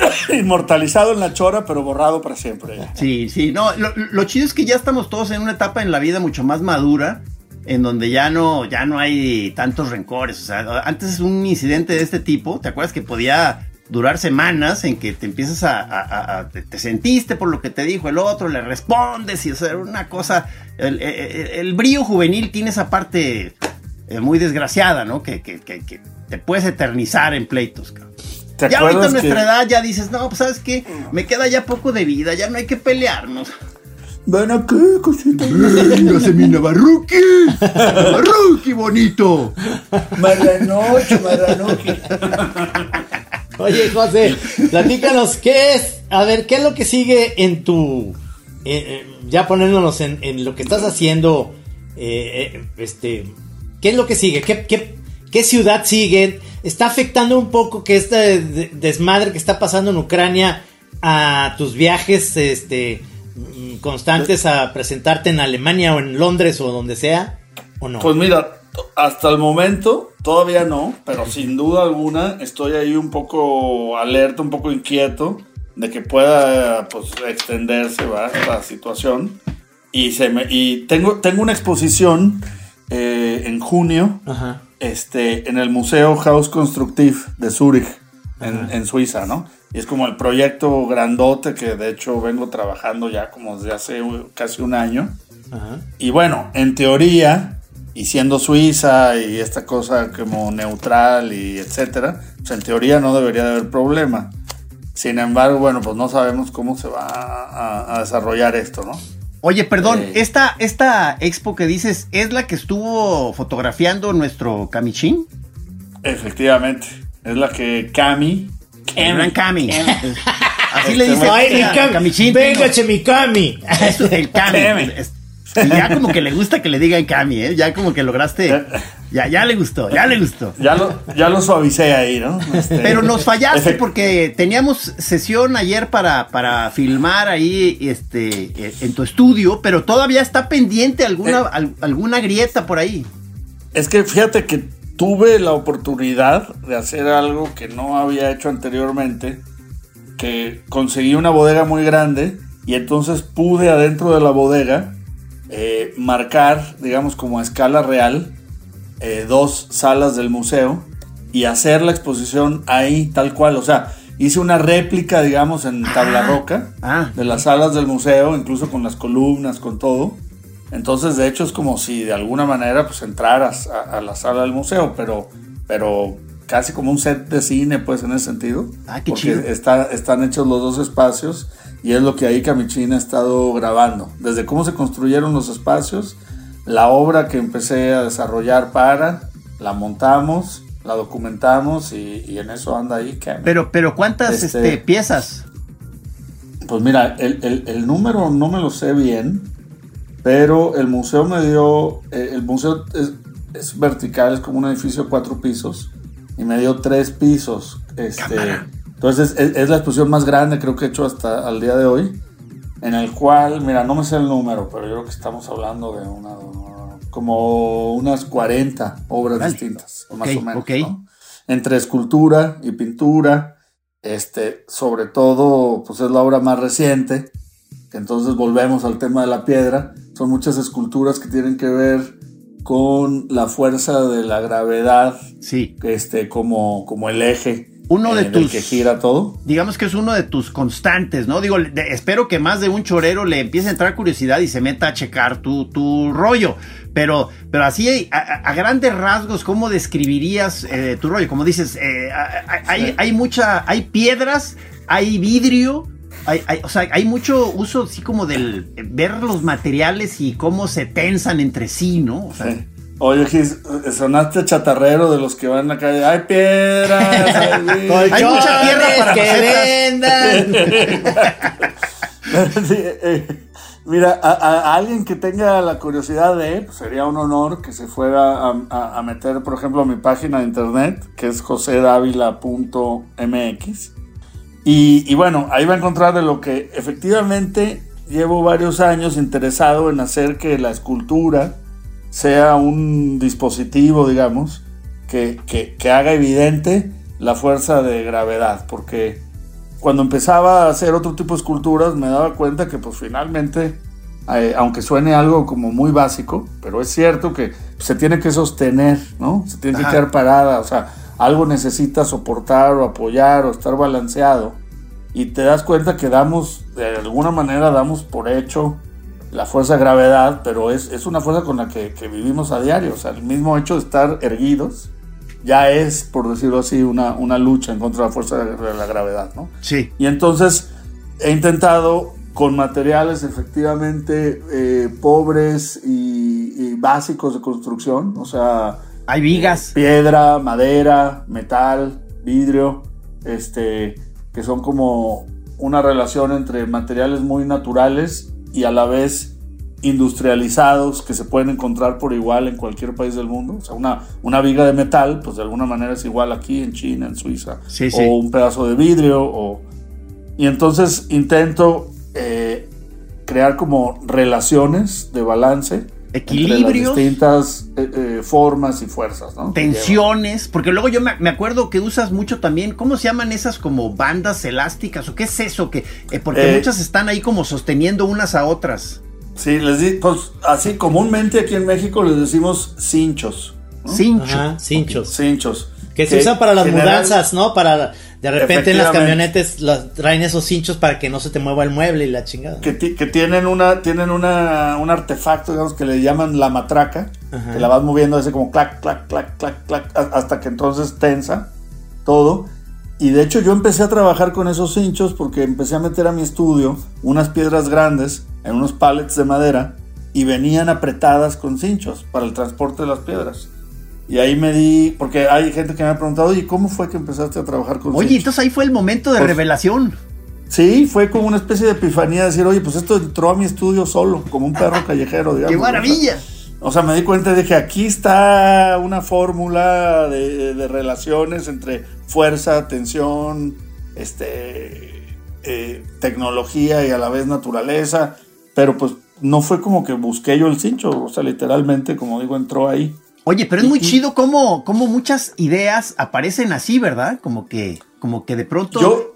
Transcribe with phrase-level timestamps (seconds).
[0.33, 2.79] Inmortalizado en la chora, pero borrado para siempre.
[2.95, 3.53] Sí, sí.
[3.53, 6.21] No, lo, lo chido es que ya estamos todos en una etapa en la vida
[6.21, 7.23] mucho más madura.
[7.67, 10.41] En donde ya no, ya no hay tantos rencores.
[10.41, 14.97] O sea, antes un incidente de este tipo, ¿te acuerdas que podía durar semanas en
[14.97, 18.17] que te empiezas a, a- a- te, te sentiste por lo que te dijo el
[18.19, 20.47] otro, le respondes y o sea, una cosa,
[20.79, 23.53] el, el- el brío juvenil tiene esa parte
[24.09, 25.23] eh, muy desgraciada, ¿no?
[25.23, 27.93] Que, que- que- que te puedes eternizar en pleitos.
[27.93, 28.15] cabrón.
[28.69, 31.27] ¿Te Ya ahorita a acuerdas nuestra que- edad ya dices, no, pues sabes qué, me
[31.27, 33.49] queda ya poco de vida, ya no hay que pelearnos.
[34.27, 35.45] Ven aquí, cosita.
[35.47, 37.17] Véngase mi Navarruki,
[37.61, 39.55] Navarruki bonito.
[40.19, 41.97] Marranoche, marranoche.
[43.59, 44.35] Oye, José,
[44.71, 46.01] platícanos, ¿qué es?
[46.11, 48.15] A ver, ¿qué es lo que sigue en tu.
[48.65, 51.55] eh, eh, ya poniéndonos en, en lo que estás haciendo,
[51.97, 53.27] eh, eh, este.
[53.81, 54.43] ¿Qué es lo que sigue?
[54.43, 54.97] ¿Qué, qué,
[55.31, 56.41] qué ciudad sigue?
[56.63, 60.65] ¿Está afectando un poco que este de- desmadre que está pasando en Ucrania
[61.03, 63.03] a tus viajes este,
[63.81, 67.39] constantes a presentarte en Alemania o en Londres o donde sea?
[67.79, 67.99] ¿O no?
[68.01, 68.61] Pues mira,
[68.97, 74.51] hasta el momento todavía no, pero sin duda alguna estoy ahí un poco alerta, un
[74.51, 75.39] poco inquieto
[75.77, 78.27] de que pueda pues, extenderse ¿va?
[78.27, 79.41] esta situación.
[79.93, 82.41] Y, se me, y tengo, tengo una exposición
[82.91, 84.63] eh, en junio Ajá.
[84.81, 87.87] Este, en el Museo Haus Constructiv de Zurich,
[88.41, 89.47] en, en Suiza, ¿no?
[89.73, 94.03] Y es como el proyecto grandote que de hecho vengo trabajando ya como desde hace
[94.35, 95.11] casi un año.
[95.99, 97.61] Y bueno, en teoría,
[97.95, 103.45] y siendo Suiza y esta cosa como neutral y etcétera, pues en teoría no debería
[103.45, 104.31] de haber problema.
[104.95, 108.93] Sin embargo, bueno, pues no sabemos cómo se va a, a desarrollar esto, ¿no?
[109.43, 115.27] Oye, perdón, eh, esta, esta expo que dices, ¿es la que estuvo fotografiando nuestro Camichín?
[116.03, 116.87] Efectivamente,
[117.25, 118.51] es la que Cami.
[118.95, 119.71] Gran Cami.
[120.73, 121.29] Así le dice.
[121.29, 122.33] Ay, mi Cami.
[122.33, 123.59] Venga, mi Cami.
[124.11, 124.93] el Cami.
[125.57, 127.57] Y ya como que le gusta que le digan Cami, ¿eh?
[127.57, 128.65] Ya como que lograste.
[129.11, 130.55] Ya, ya le gustó, ya le gustó.
[130.59, 132.39] Ya lo, ya lo suavicé ahí, ¿no?
[132.55, 138.95] Este, Pero nos fallaste porque teníamos sesión ayer para, para filmar ahí este, eh, en
[138.95, 141.69] tu estudio, pero todavía está pendiente alguna, eh.
[141.81, 143.05] alguna grieta por ahí.
[143.75, 149.41] Es que fíjate que tuve la oportunidad de hacer algo que no había hecho anteriormente,
[150.19, 154.95] que conseguí una bodega muy grande y entonces pude adentro de la bodega
[155.51, 158.33] eh, marcar, digamos, como a escala real,
[159.01, 160.85] eh, dos salas del museo
[161.33, 163.57] y hacer la exposición ahí tal cual.
[163.57, 167.11] O sea, hice una réplica, digamos, en tabla roca ah.
[167.15, 170.17] de las salas del museo, incluso con las columnas, con todo.
[170.71, 174.53] Entonces, de hecho, es como si de alguna manera pues entraras a, la sala del
[174.53, 175.29] museo, pero,
[175.67, 176.17] pero
[176.51, 178.67] casi como un set de cine, pues, en ese sentido.
[178.89, 181.49] Ah, qué porque Está, están hechos los dos espacios
[181.85, 184.11] y es lo que ahí Camichín ha estado grabando.
[184.19, 186.17] Desde cómo se construyeron los espacios,
[186.67, 192.97] la obra que empecé a desarrollar para, la montamos, la documentamos y, en eso anda
[192.97, 193.21] ahí.
[193.45, 195.45] Pero, pero ¿cuántas este, este, piezas?
[196.67, 199.41] Pues mira, el, número no me lo sé bien,
[200.25, 205.09] pero el museo me dio, eh, el museo es, vertical, es como un edificio de
[205.09, 205.93] cuatro pisos
[206.41, 207.83] y me dio tres pisos.
[207.97, 208.35] Este,
[208.87, 212.21] entonces es, la exposición más grande creo que he hecho hasta al día de hoy,
[212.81, 215.93] en el cual, mira, no me sé el número, pero yo creo que estamos hablando
[216.01, 216.35] de una,
[217.11, 220.65] como unas 40 obras distintas, más o menos.
[221.47, 223.57] Entre escultura y pintura,
[224.01, 227.31] este, sobre todo, pues es la obra más reciente,
[227.93, 229.95] entonces volvemos al tema de la piedra.
[230.15, 232.19] Son muchas esculturas que tienen que ver
[232.63, 235.77] con la fuerza de la gravedad, sí.
[235.83, 239.37] este, como, como el eje uno de tus que gira todo.
[239.45, 241.41] Digamos que es uno de tus constantes, ¿no?
[241.41, 244.87] Digo, espero que más de un chorero le empiece a entrar curiosidad y se meta
[244.87, 246.57] a checar tu, tu rollo.
[246.95, 251.27] Pero, pero así a, grandes rasgos, ¿cómo describirías eh, tu rollo?
[251.27, 252.11] Como dices, eh,
[252.69, 255.89] hay, hay mucha, hay piedras, hay vidrio,
[256.27, 260.87] hay, o sea, hay mucho uso así como del ver los materiales y cómo se
[260.87, 262.27] tensan entre sí, ¿no?
[262.27, 262.57] O sea,
[263.03, 263.27] Oye,
[263.93, 266.05] sonaste chatarrero de los que van a la calle.
[266.05, 267.35] ¡Hay piedras!
[267.35, 270.53] hay mucha tierra para que vendan.
[272.33, 273.27] Eh,
[273.87, 278.53] mira, a, alguien que tenga la curiosidad de, pues sería un honor que se fuera
[278.71, 283.95] a, meter, por ejemplo, a mi página de internet, que es josedavila.mx.
[284.65, 289.89] Y, y bueno, ahí va a encontrar de lo que efectivamente llevo varios años interesado
[289.89, 291.55] en hacer que la escultura
[292.11, 294.63] sea un dispositivo, digamos,
[295.09, 299.23] que, haga evidente la fuerza de gravedad, porque
[299.79, 303.79] cuando empezaba a hacer otro tipo de esculturas me daba cuenta que pues finalmente,
[304.35, 308.99] eh, aunque suene algo como muy básico, pero es cierto que se tiene que sostener,
[309.19, 309.45] ¿no?
[309.47, 314.55] Se tiene que quedar parada, o sea, algo necesita soportar o apoyar o estar balanceado.
[315.13, 318.77] Y te das cuenta que damos, de alguna manera damos por hecho
[319.31, 322.95] la fuerza de gravedad, pero es, es una fuerza con la que, vivimos a diario.
[322.95, 324.89] O sea, el mismo hecho de estar erguidos
[325.45, 328.87] ya es, por decirlo así, una, una lucha en contra de la fuerza de la
[328.87, 329.51] gravedad, ¿no?
[329.61, 329.93] Sí.
[329.99, 330.71] Y entonces
[331.21, 338.79] he intentado con materiales efectivamente eh, pobres y, básicos de construcción, o sea...
[339.07, 339.73] Hay vigas.
[339.75, 342.83] piedra, madera, metal, vidrio,
[343.25, 343.95] este,
[344.33, 345.27] que son como
[345.59, 349.37] una relación entre materiales muy naturales y a la vez
[349.83, 353.57] industrializados que se pueden encontrar por igual en cualquier país del mundo.
[353.59, 356.73] O sea, una, una viga de metal, pues de alguna manera es igual aquí en
[356.73, 357.61] China, en Suiza.
[357.95, 359.23] O un pedazo de vidrio.
[359.23, 359.61] O...
[360.37, 362.69] Y entonces intento eh,
[363.25, 369.53] crear como relaciones de balance equilibrios, distintas eh, eh, formas y fuerzas, ¿no?
[369.53, 373.95] Tensiones, porque luego yo me, acuerdo que usas mucho también, ¿cómo se llaman esas como
[373.95, 375.71] bandas elásticas o qué es eso?
[375.71, 379.03] Que eh, porque muchas están ahí como sosteniendo unas a otras.
[379.35, 383.55] Sí, les digo, pues así comúnmente aquí en México les decimos cinchos.
[383.87, 384.63] Cinchos.
[384.63, 385.09] cinchos.
[385.15, 385.71] Cinchos.
[385.95, 387.53] Que se usan para las mudanzas, ¿no?
[387.55, 387.93] Para
[388.23, 391.65] de repente en las camionetas las- traen esos cinchos para que no se te mueva
[391.65, 392.61] el mueble y la chingada.
[392.61, 397.11] que, ti- que tienen una tienen una un artefacto digamos que le llaman la matraca
[397.33, 397.53] Ajá.
[397.53, 401.49] que la vas moviendo así como clac clac clac clac clac hasta que entonces tensa
[402.05, 402.47] todo
[402.99, 406.13] y de hecho yo empecé a trabajar con esos cinchos porque empecé a meter a
[406.13, 409.77] mi estudio unas piedras grandes en unos pallets de madera
[410.13, 413.49] y venían apretadas con cinchos para el transporte de las piedras
[414.11, 416.97] y ahí me di porque hay gente que me ha preguntado y cómo fue que
[416.97, 419.95] empezaste a trabajar con Oye, cinchos?" entonces ahí fue el momento de Pues- revelación.
[420.49, 423.87] Sí, fue como una especie de epifanía, decir, oye, pues esto entró a mi estudio
[423.87, 425.53] solo, como un perro callejero, digamos.
[425.53, 426.19] ¡Qué maravilla!
[426.59, 431.85] O sea, me di cuenta de que aquí está una fórmula de, de relaciones entre
[432.09, 433.55] fuerza, tensión,
[433.95, 435.05] este,
[435.45, 438.17] eh, tecnología y a la vez naturaleza,
[438.55, 442.37] pero pues no fue como que busqué yo el cincho, o sea, literalmente, como digo,
[442.37, 442.95] entró ahí.
[443.25, 447.21] Oye, pero es muy chido cómo, cómo muchas ideas aparecen así, ¿verdad?
[447.21, 448.81] Como que, como que de pronto.
[448.81, 449.15] Yo,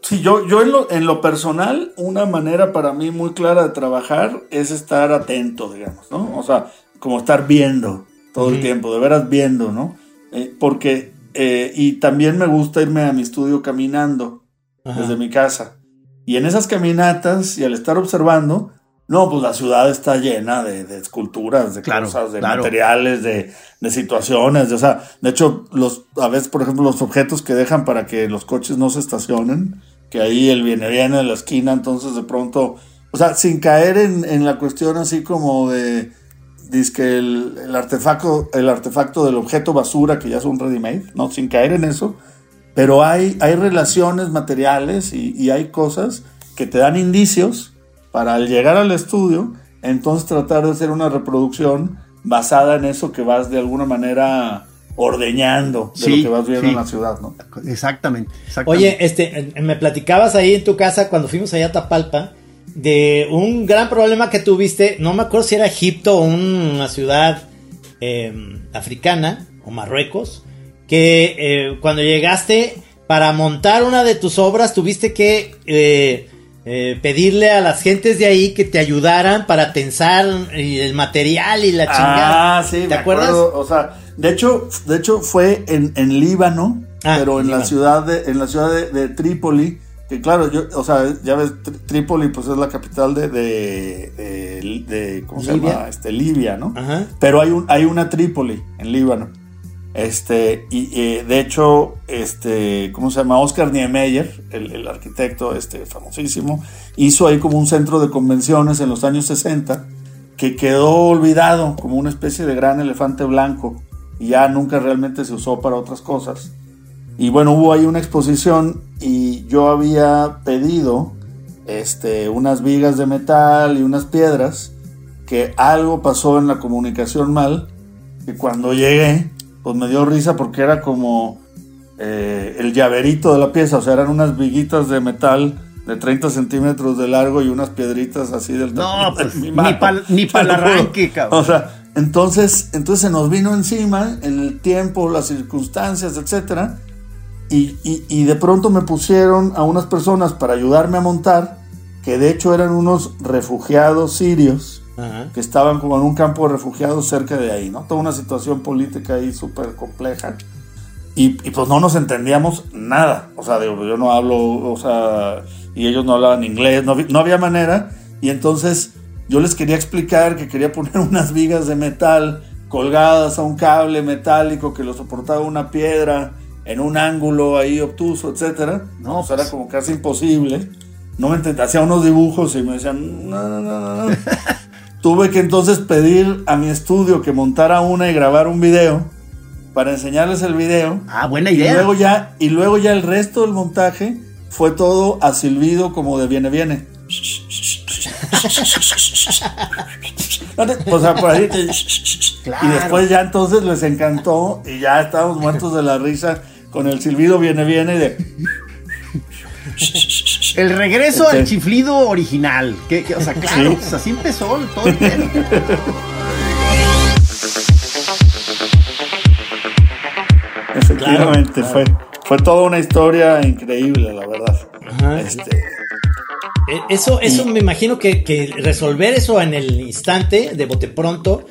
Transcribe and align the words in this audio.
sí, 0.00 0.20
yo, 0.20 0.46
yo 0.46 0.62
en, 0.62 0.70
lo, 0.70 0.90
en 0.90 1.06
lo 1.06 1.20
personal, 1.20 1.92
una 1.96 2.24
manera 2.24 2.72
para 2.72 2.92
mí 2.92 3.10
muy 3.10 3.32
clara 3.32 3.64
de 3.64 3.70
trabajar 3.70 4.42
es 4.50 4.70
estar 4.70 5.12
atento, 5.12 5.72
digamos, 5.72 6.10
¿no? 6.10 6.36
O 6.36 6.42
sea, 6.42 6.72
como 6.98 7.18
estar 7.18 7.46
viendo 7.46 8.06
todo 8.32 8.50
el 8.50 8.60
tiempo, 8.60 8.92
de 8.92 9.00
veras 9.00 9.28
viendo, 9.28 9.72
¿no? 9.72 9.96
Eh, 10.32 10.54
porque, 10.58 11.12
eh, 11.34 11.72
y 11.74 11.94
también 11.94 12.38
me 12.38 12.46
gusta 12.46 12.82
irme 12.82 13.02
a 13.02 13.12
mi 13.12 13.22
estudio 13.22 13.62
caminando 13.62 14.44
Ajá. 14.84 15.00
desde 15.00 15.16
mi 15.16 15.30
casa. 15.30 15.76
Y 16.26 16.36
en 16.36 16.46
esas 16.46 16.66
caminatas 16.66 17.58
y 17.58 17.64
al 17.64 17.74
estar 17.74 17.98
observando, 17.98 18.72
no, 19.06 19.28
pues 19.28 19.42
la 19.42 19.52
ciudad 19.52 19.90
está 19.90 20.16
llena 20.16 20.64
de, 20.64 20.84
de 20.84 20.98
esculturas, 20.98 21.74
de 21.74 21.82
Claro, 21.82 22.06
cosas, 22.06 22.32
de 22.32 22.38
claro. 22.38 22.62
materiales, 22.62 23.22
de, 23.22 23.52
de 23.80 23.90
situaciones. 23.90 24.70
De, 24.70 24.76
o 24.76 24.78
sea, 24.78 25.02
de 25.20 25.30
hecho, 25.30 25.66
los, 25.72 26.04
a 26.16 26.28
veces, 26.28 26.48
por 26.48 26.62
ejemplo, 26.62 26.82
los 26.84 27.02
objetos 27.02 27.42
que 27.42 27.54
dejan 27.54 27.84
para 27.84 28.06
que 28.06 28.28
los 28.28 28.46
coches 28.46 28.78
no 28.78 28.88
se 28.88 29.00
estacionen, 29.00 29.82
que 30.10 30.22
ahí 30.22 30.48
el 30.48 30.62
viene 30.62 30.88
viene 30.88 31.18
de 31.18 31.24
la 31.24 31.34
esquina, 31.34 31.72
entonces 31.72 32.14
de 32.14 32.22
pronto, 32.22 32.76
o 33.10 33.16
sea, 33.18 33.34
sin 33.34 33.60
caer 33.60 33.98
en, 33.98 34.24
en 34.24 34.44
la 34.44 34.58
cuestión 34.58 34.96
así 34.96 35.22
como 35.22 35.70
de, 35.70 36.12
que 36.94 37.18
el, 37.18 37.56
el 37.62 37.76
artefacto, 37.76 38.48
el 38.54 38.68
artefacto 38.68 39.26
del 39.26 39.34
objeto 39.36 39.74
basura, 39.74 40.18
que 40.18 40.30
ya 40.30 40.38
es 40.38 40.44
un 40.44 40.58
ready-made, 40.58 41.12
¿no? 41.14 41.30
Sin 41.30 41.48
caer 41.48 41.72
en 41.72 41.84
eso, 41.84 42.16
pero 42.74 43.04
hay, 43.04 43.36
hay 43.40 43.54
relaciones 43.54 44.30
materiales 44.30 45.12
y, 45.12 45.34
y 45.36 45.50
hay 45.50 45.68
cosas 45.68 46.22
que 46.56 46.66
te 46.66 46.78
dan 46.78 46.96
indicios 46.96 47.73
para 48.14 48.34
al 48.36 48.46
llegar 48.46 48.76
al 48.76 48.92
estudio, 48.92 49.54
entonces 49.82 50.28
tratar 50.28 50.64
de 50.64 50.70
hacer 50.70 50.92
una 50.92 51.08
reproducción 51.08 51.98
basada 52.22 52.76
en 52.76 52.84
eso 52.84 53.10
que 53.10 53.22
vas 53.22 53.50
de 53.50 53.58
alguna 53.58 53.86
manera 53.86 54.66
ordeñando 54.94 55.92
de 55.96 56.00
Sí, 56.00 56.16
lo 56.18 56.22
que 56.22 56.28
vas 56.28 56.46
viendo 56.46 56.62
sí. 56.62 56.68
en 56.68 56.76
la 56.76 56.86
ciudad, 56.86 57.18
¿no? 57.20 57.34
Exactamente, 57.66 58.32
exactamente. 58.46 58.70
Oye, 58.70 59.04
este, 59.04 59.52
me 59.60 59.74
platicabas 59.74 60.36
ahí 60.36 60.54
en 60.54 60.62
tu 60.62 60.76
casa 60.76 61.10
cuando 61.10 61.26
fuimos 61.26 61.52
allá 61.54 61.66
a 61.66 61.72
Tapalpa 61.72 62.34
de 62.76 63.26
un 63.32 63.66
gran 63.66 63.88
problema 63.88 64.30
que 64.30 64.38
tuviste, 64.38 64.96
no 65.00 65.12
me 65.12 65.22
acuerdo 65.24 65.48
si 65.48 65.56
era 65.56 65.66
Egipto 65.66 66.18
o 66.18 66.22
una 66.22 66.86
ciudad 66.86 67.42
eh, 68.00 68.32
africana 68.72 69.48
o 69.64 69.72
Marruecos, 69.72 70.44
que 70.86 71.34
eh, 71.36 71.78
cuando 71.80 72.00
llegaste 72.00 72.76
para 73.08 73.32
montar 73.32 73.82
una 73.82 74.04
de 74.04 74.14
tus 74.14 74.38
obras 74.38 74.72
tuviste 74.72 75.12
que 75.12 75.56
eh, 75.66 76.28
eh, 76.66 76.98
pedirle 77.02 77.50
a 77.50 77.60
las 77.60 77.82
gentes 77.82 78.18
de 78.18 78.26
ahí 78.26 78.54
que 78.54 78.64
te 78.64 78.78
ayudaran 78.78 79.46
para 79.46 79.72
tensar 79.72 80.26
y 80.56 80.78
el 80.80 80.94
material 80.94 81.64
y 81.64 81.72
la 81.72 81.84
chingada. 81.86 82.58
Ah, 82.58 82.62
sí, 82.62 82.82
¿Te 82.82 82.88
me 82.88 82.94
acuerdas? 82.94 83.28
acuerdo, 83.30 83.52
O 83.58 83.66
sea, 83.66 83.98
de 84.16 84.30
hecho, 84.30 84.68
de 84.86 84.96
hecho 84.96 85.20
fue 85.20 85.64
en, 85.68 85.92
en 85.96 86.20
Líbano, 86.20 86.82
Ah, 87.06 87.16
pero 87.18 87.38
en 87.40 87.50
la 87.50 87.64
ciudad 87.66 88.02
de, 88.04 88.30
en 88.30 88.38
la 88.38 88.46
ciudad 88.46 88.72
de, 88.72 88.86
de 88.90 89.08
Trípoli, 89.10 89.78
que 90.08 90.22
claro, 90.22 90.50
yo, 90.50 90.62
o 90.74 90.82
sea, 90.84 91.04
ya 91.22 91.34
ves, 91.34 91.52
Trípoli 91.86 92.28
pues 92.28 92.46
es 92.48 92.56
la 92.56 92.68
capital 92.68 93.14
de, 93.14 93.28
de, 93.28 94.10
de- 94.16 94.84
de- 94.88 95.24
¿cómo 95.26 95.42
se 95.42 95.52
Libia. 95.52 95.72
llama? 95.72 95.88
Este, 95.88 96.10
Libia, 96.12 96.56
¿no? 96.56 96.72
Ajá. 96.74 97.04
Pero 97.20 97.42
hay 97.42 97.50
un, 97.50 97.66
hay 97.68 97.84
una 97.84 98.08
Trípoli 98.08 98.62
en 98.78 98.90
Líbano. 98.92 99.28
Este, 99.94 100.66
y 100.70 100.90
eh, 101.00 101.24
de 101.26 101.38
hecho, 101.38 101.94
este, 102.08 102.90
¿cómo 102.92 103.12
se 103.12 103.20
llama? 103.20 103.38
Oscar 103.38 103.72
Niemeyer, 103.72 104.44
el, 104.50 104.72
el 104.72 104.88
arquitecto 104.88 105.54
este, 105.54 105.86
famosísimo, 105.86 106.62
hizo 106.96 107.28
ahí 107.28 107.38
como 107.38 107.58
un 107.58 107.68
centro 107.68 108.00
de 108.00 108.10
convenciones 108.10 108.80
en 108.80 108.88
los 108.88 109.04
años 109.04 109.26
60 109.26 109.86
que 110.36 110.56
quedó 110.56 110.90
olvidado 111.06 111.76
como 111.76 111.96
una 111.96 112.10
especie 112.10 112.44
de 112.44 112.56
gran 112.56 112.80
elefante 112.80 113.22
blanco 113.22 113.80
y 114.18 114.28
ya 114.28 114.48
nunca 114.48 114.80
realmente 114.80 115.24
se 115.24 115.32
usó 115.32 115.60
para 115.60 115.76
otras 115.76 116.00
cosas. 116.00 116.52
Y 117.16 117.30
bueno, 117.30 117.52
hubo 117.52 117.72
ahí 117.72 117.84
una 117.84 118.00
exposición 118.00 118.82
y 119.00 119.46
yo 119.46 119.68
había 119.68 120.40
pedido 120.44 121.12
este, 121.66 122.28
unas 122.28 122.62
vigas 122.62 122.96
de 122.98 123.06
metal 123.06 123.78
y 123.78 123.82
unas 123.82 124.06
piedras 124.06 124.72
que 125.26 125.54
algo 125.56 126.02
pasó 126.02 126.38
en 126.38 126.48
la 126.48 126.58
comunicación 126.58 127.32
mal 127.32 127.68
y 128.26 128.32
cuando 128.32 128.72
llegué 128.72 129.30
pues 129.64 129.74
me 129.76 129.88
dio 129.88 130.04
risa 130.04 130.36
porque 130.36 130.62
era 130.62 130.80
como 130.80 131.40
eh, 131.98 132.56
el 132.60 132.72
llaverito 132.72 133.32
de 133.32 133.38
la 133.40 133.50
pieza, 133.52 133.78
o 133.78 133.82
sea, 133.82 133.94
eran 133.94 134.08
unas 134.08 134.36
viguitas 134.38 134.88
de 134.88 135.00
metal 135.00 135.58
de 135.86 135.96
30 135.96 136.30
centímetros 136.30 136.96
de 136.98 137.08
largo 137.08 137.42
y 137.42 137.48
unas 137.48 137.70
piedritas 137.70 138.32
así 138.32 138.52
del 138.52 138.72
No, 138.74 138.82
tamaño 138.82 139.16
de 139.16 139.22
pues, 139.24 139.34
mi 139.36 139.50
ni 139.50 140.26
lo 140.44 140.54
juro. 140.54 140.66
arranque, 140.66 141.10
cabrón. 141.10 141.40
O 141.40 141.44
sea, 141.44 141.82
entonces, 141.96 142.70
entonces 142.74 143.02
se 143.02 143.10
nos 143.10 143.28
vino 143.30 143.52
encima 143.54 144.16
el 144.22 144.60
tiempo, 144.60 145.08
las 145.10 145.26
circunstancias, 145.26 146.16
etcétera. 146.16 146.78
Y, 147.50 147.76
y- 147.84 148.04
y 148.08 148.24
de 148.24 148.36
pronto 148.36 148.70
me 148.70 148.82
pusieron 148.82 149.52
a 149.56 149.62
unas 149.62 149.86
personas 149.86 150.32
para 150.32 150.54
ayudarme 150.54 150.96
a 150.98 151.00
montar, 151.02 151.58
que 152.02 152.18
de 152.18 152.30
hecho 152.30 152.54
eran 152.54 152.70
unos 152.70 153.12
refugiados 153.20 154.14
sirios 154.14 154.82
Ajá. 154.96 155.28
que 155.34 155.40
estaban 155.40 155.80
como 155.80 155.96
en 155.96 156.02
un 156.02 156.14
campo 156.14 156.46
de 156.46 156.52
refugiados 156.54 157.08
cerca 157.08 157.36
de 157.36 157.50
ahí, 157.50 157.70
¿no? 157.70 157.82
Toda 157.82 158.00
una 158.00 158.12
situación 158.12 158.60
política 158.60 159.14
ahí 159.14 159.32
súper 159.32 159.74
compleja. 159.74 160.36
Y, 161.16 161.36
y 161.46 161.50
pues 161.50 161.68
no 161.68 161.80
nos 161.80 161.94
entendíamos 161.94 162.64
nada. 162.72 163.30
O 163.36 163.42
sea, 163.42 163.58
digo, 163.60 163.84
yo 163.84 163.96
no 163.96 164.12
hablo, 164.12 164.36
o 164.36 164.76
sea, 164.76 165.42
y 165.74 165.86
ellos 165.86 166.04
no 166.04 166.14
hablaban 166.14 166.44
inglés, 166.44 166.84
no, 166.84 167.18
había 167.18 167.38
manera. 167.38 167.90
Y 168.20 168.30
entonces 168.30 168.94
yo 169.28 169.40
les 169.40 169.54
quería 169.54 169.76
explicar 169.76 170.36
que 170.36 170.48
quería 170.48 170.72
poner 170.72 170.98
unas 170.98 171.32
vigas 171.32 171.66
de 171.66 171.76
metal 171.76 172.44
colgadas 172.68 173.38
a 173.38 173.42
un 173.42 173.56
cable 173.56 174.02
metálico 174.02 174.74
que 174.74 174.82
lo 174.82 174.94
soportaba 174.94 175.40
una 175.40 175.70
piedra 175.70 176.32
en 176.64 176.80
un 176.80 176.96
ángulo 176.96 177.58
ahí 177.58 177.80
obtuso, 177.80 178.30
etcétera. 178.30 178.84
No, 179.00 179.20
No, 179.20 179.26
pues 179.26 179.30
era 179.30 179.50
como 179.50 179.68
casi 179.68 179.92
imposible. 179.92 180.70
No 181.18 181.28
me 181.28 181.36
entendía, 181.36 181.64
hacía 181.64 181.80
unos 181.82 182.04
dibujos 182.04 182.56
y 182.56 182.62
me 182.62 182.72
decían, 182.72 183.30
no, 183.30 183.48
no, 183.48 183.60
no, 183.60 184.04
no. 184.06 184.16
Tuve 185.04 185.28
que 185.28 185.38
entonces 185.40 185.80
pedir 185.80 186.44
a 186.46 186.56
mi 186.56 186.70
estudio 186.70 187.20
que 187.20 187.30
montara 187.30 187.82
una 187.82 188.10
y 188.10 188.14
grabar 188.14 188.48
un 188.48 188.58
video 188.58 189.04
para 189.74 189.90
enseñarles 189.90 190.40
el 190.40 190.54
video. 190.54 191.02
Ah, 191.08 191.26
buena 191.26 191.50
Y 191.50 191.56
idea. 191.56 191.74
luego 191.74 191.92
ya, 191.92 192.34
y 192.38 192.48
luego 192.48 192.78
ya 192.78 192.92
el 192.94 193.02
resto 193.02 193.42
del 193.42 193.50
montaje 193.50 194.16
fue 194.48 194.70
todo 194.70 195.18
a 195.20 195.34
silbido 195.34 195.92
como 195.92 196.18
de 196.18 196.26
viene, 196.26 196.48
viene. 196.48 196.86
O 200.90 200.98
sea, 200.98 201.14
por 201.16 201.32
ahí. 201.32 201.50
Y 202.62 202.68
después 202.68 203.10
ya 203.10 203.20
entonces 203.20 203.62
les 203.62 203.82
encantó 203.82 204.62
y 204.64 204.80
ya 204.80 205.02
estábamos 205.02 205.36
muertos 205.36 205.74
de 205.74 205.82
la 205.82 205.98
risa 205.98 206.42
con 206.70 206.86
el 206.88 207.02
silbido 207.02 207.38
viene, 207.38 207.66
viene 207.66 207.96
y 207.96 207.98
de. 207.98 208.16
El 210.56 210.70
regreso 210.76 211.28
al 211.28 211.44
chiflido 211.44 211.96
original. 212.08 212.76
Que, 212.88 213.02
que- 213.02 213.14
o 213.16 213.20
sea, 213.20 213.34
claro, 213.34 213.70
Sí. 213.70 213.76
pues 213.76 213.92
así 213.92 214.10
empezó 214.10 214.46
todo 214.74 214.88
el 214.88 214.94
pedo. 214.96 215.24
Efectivamente, 220.76 221.62
fue, 221.62 221.84
fue 222.24 222.36
toda 222.38 222.62
una 222.62 222.78
historia 222.78 223.40
increíble, 223.46 224.12
la 224.12 224.26
verdad. 224.26 224.58
Ajá. 224.90 225.20
Este, 225.20 225.42
Eh, 226.66 226.80
Eso, 226.88 227.20
eso 227.20 227.44
me 227.44 227.60
imagino 227.60 227.98
que, 227.98 228.24
que 228.24 228.50
resolver 228.56 229.12
eso 229.12 229.38
en 229.42 229.52
el 229.52 229.80
instante, 229.82 230.52
de 230.54 230.64
bote 230.64 230.88
pronto, 230.88 231.44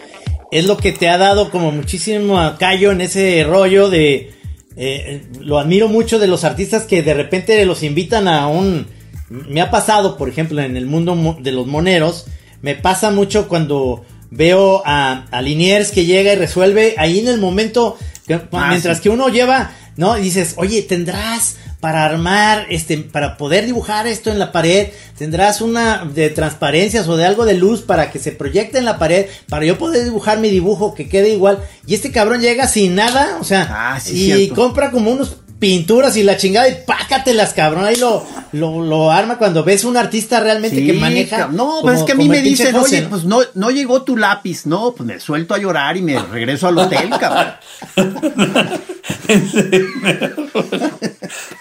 es 0.51 0.65
lo 0.65 0.75
que 0.75 0.91
te 0.91 1.07
ha 1.07 1.19
dado 1.19 1.51
como 1.51 1.71
muchísimo 1.71 2.39
callo 2.57 2.91
en 2.91 3.01
ese 3.01 3.43
rollo 3.47 3.89
de, 3.91 4.33
eh, 4.75 5.23
lo 5.39 5.59
admiro 5.59 5.87
mucho 5.87 6.19
de 6.19 6.27
los 6.27 6.43
artistas 6.43 6.83
que 6.83 7.03
de 7.03 7.13
repente 7.13 7.63
los 7.65 7.83
invitan 7.83 8.27
a 8.27 8.47
un... 8.47 8.87
Me 9.29 9.61
ha 9.61 9.71
pasado, 9.71 10.17
por 10.17 10.29
ejemplo, 10.29 10.61
en 10.61 10.77
el 10.77 10.85
mundo 10.85 11.37
de 11.39 11.51
los 11.51 11.65
moneros, 11.65 12.25
me 12.61 12.75
pasa 12.75 13.09
mucho 13.09 13.47
cuando 13.47 14.05
veo 14.29 14.81
a, 14.85 15.25
a 15.31 15.41
Liniers 15.41 15.91
que 15.91 16.05
llega 16.05 16.33
y 16.33 16.35
resuelve 16.35 16.95
ahí 16.97 17.19
en 17.19 17.27
el 17.27 17.39
momento, 17.39 17.97
ah, 18.29 18.67
mientras 18.69 19.01
que 19.01 19.09
uno 19.09 19.29
lleva, 19.29 19.71
¿no? 19.97 20.17
Y 20.17 20.21
dices, 20.21 20.53
oye, 20.57 20.81
tendrás 20.81 21.57
para 21.79 22.05
armar, 22.05 22.67
este, 22.69 22.97
para 22.97 23.35
poder 23.35 23.65
dibujar 23.65 24.07
esto 24.07 24.31
en 24.31 24.39
la 24.39 24.53
pared, 24.53 24.87
tendrás 25.17 25.59
una 25.59 26.05
de 26.05 26.29
transparencias 26.29 27.09
o 27.09 27.17
de 27.17 27.25
algo 27.25 27.43
de 27.43 27.55
luz 27.55 27.81
para 27.81 28.09
que 28.09 28.19
se 28.19 28.31
proyecte 28.31 28.77
en 28.77 28.85
la 28.85 28.97
pared, 28.97 29.25
para 29.49 29.65
yo 29.65 29.77
poder 29.77 30.05
dibujar 30.05 30.39
mi 30.39 30.49
dibujo 30.49 30.95
que 30.95 31.09
quede 31.09 31.31
igual. 31.31 31.59
Y 31.85 31.93
este 31.93 32.11
cabrón 32.11 32.39
llega 32.39 32.69
sin 32.69 32.95
nada, 32.95 33.37
o 33.41 33.43
sea, 33.43 33.67
ah, 33.69 33.99
y 34.09 34.47
compra 34.47 34.91
como 34.91 35.11
unos 35.11 35.35
pinturas 35.63 36.17
y 36.17 36.23
la 36.23 36.35
chingada 36.35 36.67
y 36.67 36.83
pácatelas, 36.85 37.53
cabrón. 37.53 37.85
Ahí 37.85 37.95
lo, 37.95 38.25
lo, 38.51 39.09
arma 39.09 39.37
cuando 39.37 39.63
ves 39.63 39.85
un 39.85 39.95
artista 39.95 40.41
realmente 40.41 40.85
que 40.85 40.91
maneja. 40.91 41.47
No, 41.47 41.79
pues 41.81 41.99
es 41.99 42.03
que 42.03 42.11
a 42.11 42.15
mí 42.15 42.27
me 42.27 42.41
dicen, 42.41 42.75
oye, 42.75 43.03
pues 43.03 43.23
no, 43.23 43.39
no 43.53 43.71
llegó 43.71 44.03
tu 44.03 44.17
lápiz. 44.17 44.65
No, 44.65 44.93
pues 44.93 45.07
me 45.07 45.21
suelto 45.21 45.53
a 45.53 45.57
llorar 45.57 45.95
y 45.95 46.01
me 46.01 46.19
regreso 46.19 46.67
al 46.67 46.79
hotel, 46.79 47.09
cabrón. 47.19 47.53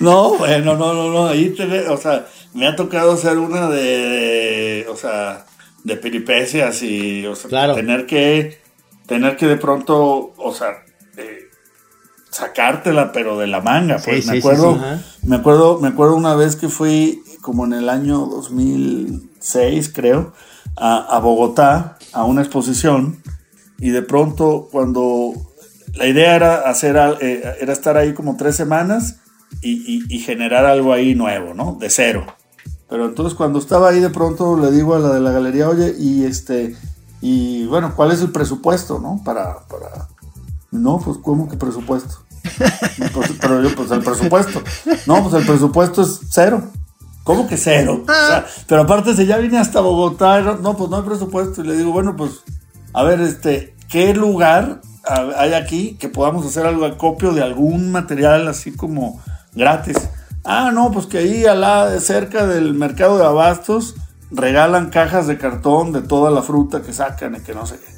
no, 0.01 0.35
bueno, 0.35 0.77
no, 0.77 0.95
no, 0.95 1.13
no. 1.13 1.29
Ahí 1.29 1.51
te, 1.51 1.89
o 1.89 1.97
sea, 1.97 2.27
me 2.55 2.67
ha 2.67 2.75
tocado 2.75 3.13
hacer 3.13 3.39
una 3.39 3.69
de, 3.69 4.85
o 4.91 4.97
sea, 4.97 5.47
de 5.85 5.97
peripecias 5.97 6.83
y, 6.83 7.25
o 7.25 7.37
sea, 7.37 7.73
tener 7.77 8.07
que, 8.07 8.59
tener 9.07 9.37
que 9.37 9.47
de 9.47 9.59
pronto, 9.59 10.35
o 10.37 10.53
sea, 10.53 10.83
sacártela, 12.33 13.13
pero 13.13 13.39
de 13.39 13.47
la 13.47 13.61
manga. 13.61 13.99
Pues 14.05 14.27
me 14.27 14.39
acuerdo, 14.39 14.81
me 15.23 15.37
acuerdo, 15.37 15.79
me 15.79 15.89
acuerdo 15.89 16.17
una 16.17 16.35
vez 16.35 16.57
que 16.57 16.69
fui 16.69 17.23
como 17.43 17.67
en 17.67 17.75
el 17.75 17.89
año 17.89 18.27
2006, 18.27 19.93
creo, 19.95 20.33
a, 20.77 21.19
Bogotá 21.19 21.99
a 22.13 22.25
una 22.25 22.41
exposición 22.41 23.23
y 23.79 23.91
de 23.91 24.03
pronto 24.03 24.69
cuando 24.73 25.35
la 25.95 26.07
idea 26.07 26.35
era 26.35 26.69
hacer, 26.71 26.97
eh, 27.21 27.57
era 27.61 27.73
estar 27.73 27.97
ahí 27.99 28.15
como 28.15 28.37
tres 28.37 28.57
semanas 28.57 29.19
y, 29.61 30.19
generar 30.21 30.65
algo 30.65 30.93
ahí 30.93 31.15
nuevo, 31.15 31.53
¿no? 31.53 31.77
De 31.79 31.91
cero. 31.91 32.25
Pero 32.89 33.07
entonces 33.07 33.35
cuando 33.35 33.59
estaba 33.59 33.91
ahí 33.91 34.01
de 34.01 34.11
pronto 34.11 34.57
le 34.57 34.71
digo 34.71 34.95
a 34.95 34.99
la 34.99 35.13
de 35.13 35.21
la 35.21 35.33
galería, 35.33 35.69
oye, 35.69 35.95
y 35.99 36.25
este, 36.25 36.77
y 37.21 37.67
bueno, 37.67 37.95
¿cuál 37.95 38.13
es 38.13 38.23
el 38.23 38.33
presupuesto, 38.33 38.99
no? 38.99 39.21
Para, 39.25 39.67
para, 39.67 40.09
no, 40.73 40.99
pues 40.99 41.19
¿cómo 41.19 41.49
que 41.49 41.57
presupuesto? 41.57 42.25
Pues, 43.13 43.33
pero 43.41 43.63
yo, 43.63 43.75
pues 43.75 43.91
el 43.91 44.03
presupuesto. 44.03 44.63
No, 45.07 45.23
pues 45.23 45.35
el 45.35 45.47
presupuesto 45.47 46.03
es 46.03 46.21
cero. 46.31 46.63
¿Cómo 47.25 47.47
que 47.47 47.57
cero? 47.57 48.05
Ah. 48.09 48.45
pero 48.67 48.83
aparte, 48.83 49.15
si 49.15 49.27
ya 49.27 49.37
vine 49.39 49.59
hasta 49.59 49.81
Bogotá, 49.81 50.41
no, 50.41 50.77
pues 50.77 50.91
no 50.91 50.97
hay 50.97 51.03
presupuesto. 51.03 51.63
Y 51.63 51.67
le 51.69 51.77
digo, 51.77 51.93
bueno, 51.93 52.17
pues, 52.17 52.43
a 52.93 53.05
ver, 53.05 53.21
este, 53.21 53.77
¿qué 53.89 54.15
lugar 54.15 54.81
hay 55.37 55.53
aquí 55.53 55.97
que 56.01 56.09
podamos 56.09 56.47
hacer 56.47 56.67
algo 56.67 56.85
acopio 56.85 57.33
de 57.33 57.43
algún 57.43 57.93
material 57.93 58.49
así 58.49 58.73
como 58.73 59.21
gratis? 59.55 59.97
Ah, 60.45 60.71
no, 60.73 60.91
pues 60.91 61.07
que 61.07 61.19
ahí 61.19 61.45
al 61.45 61.61
lado, 61.61 62.01
cerca 62.01 62.47
del 62.47 62.75
mercado 62.75 63.19
de 63.19 63.25
abastos 63.25 63.95
regalan 64.31 64.91
cajas 64.91 65.27
de 65.27 65.39
cartón 65.39 65.93
de 65.93 66.03
toda 66.03 66.31
la 66.31 66.43
fruta 66.43 66.83
que 66.83 66.93
sacan 66.93 67.37
y 67.37 67.41
que 67.41 67.55
no 67.55 67.67
sé 67.67 67.77
qué. 67.79 67.93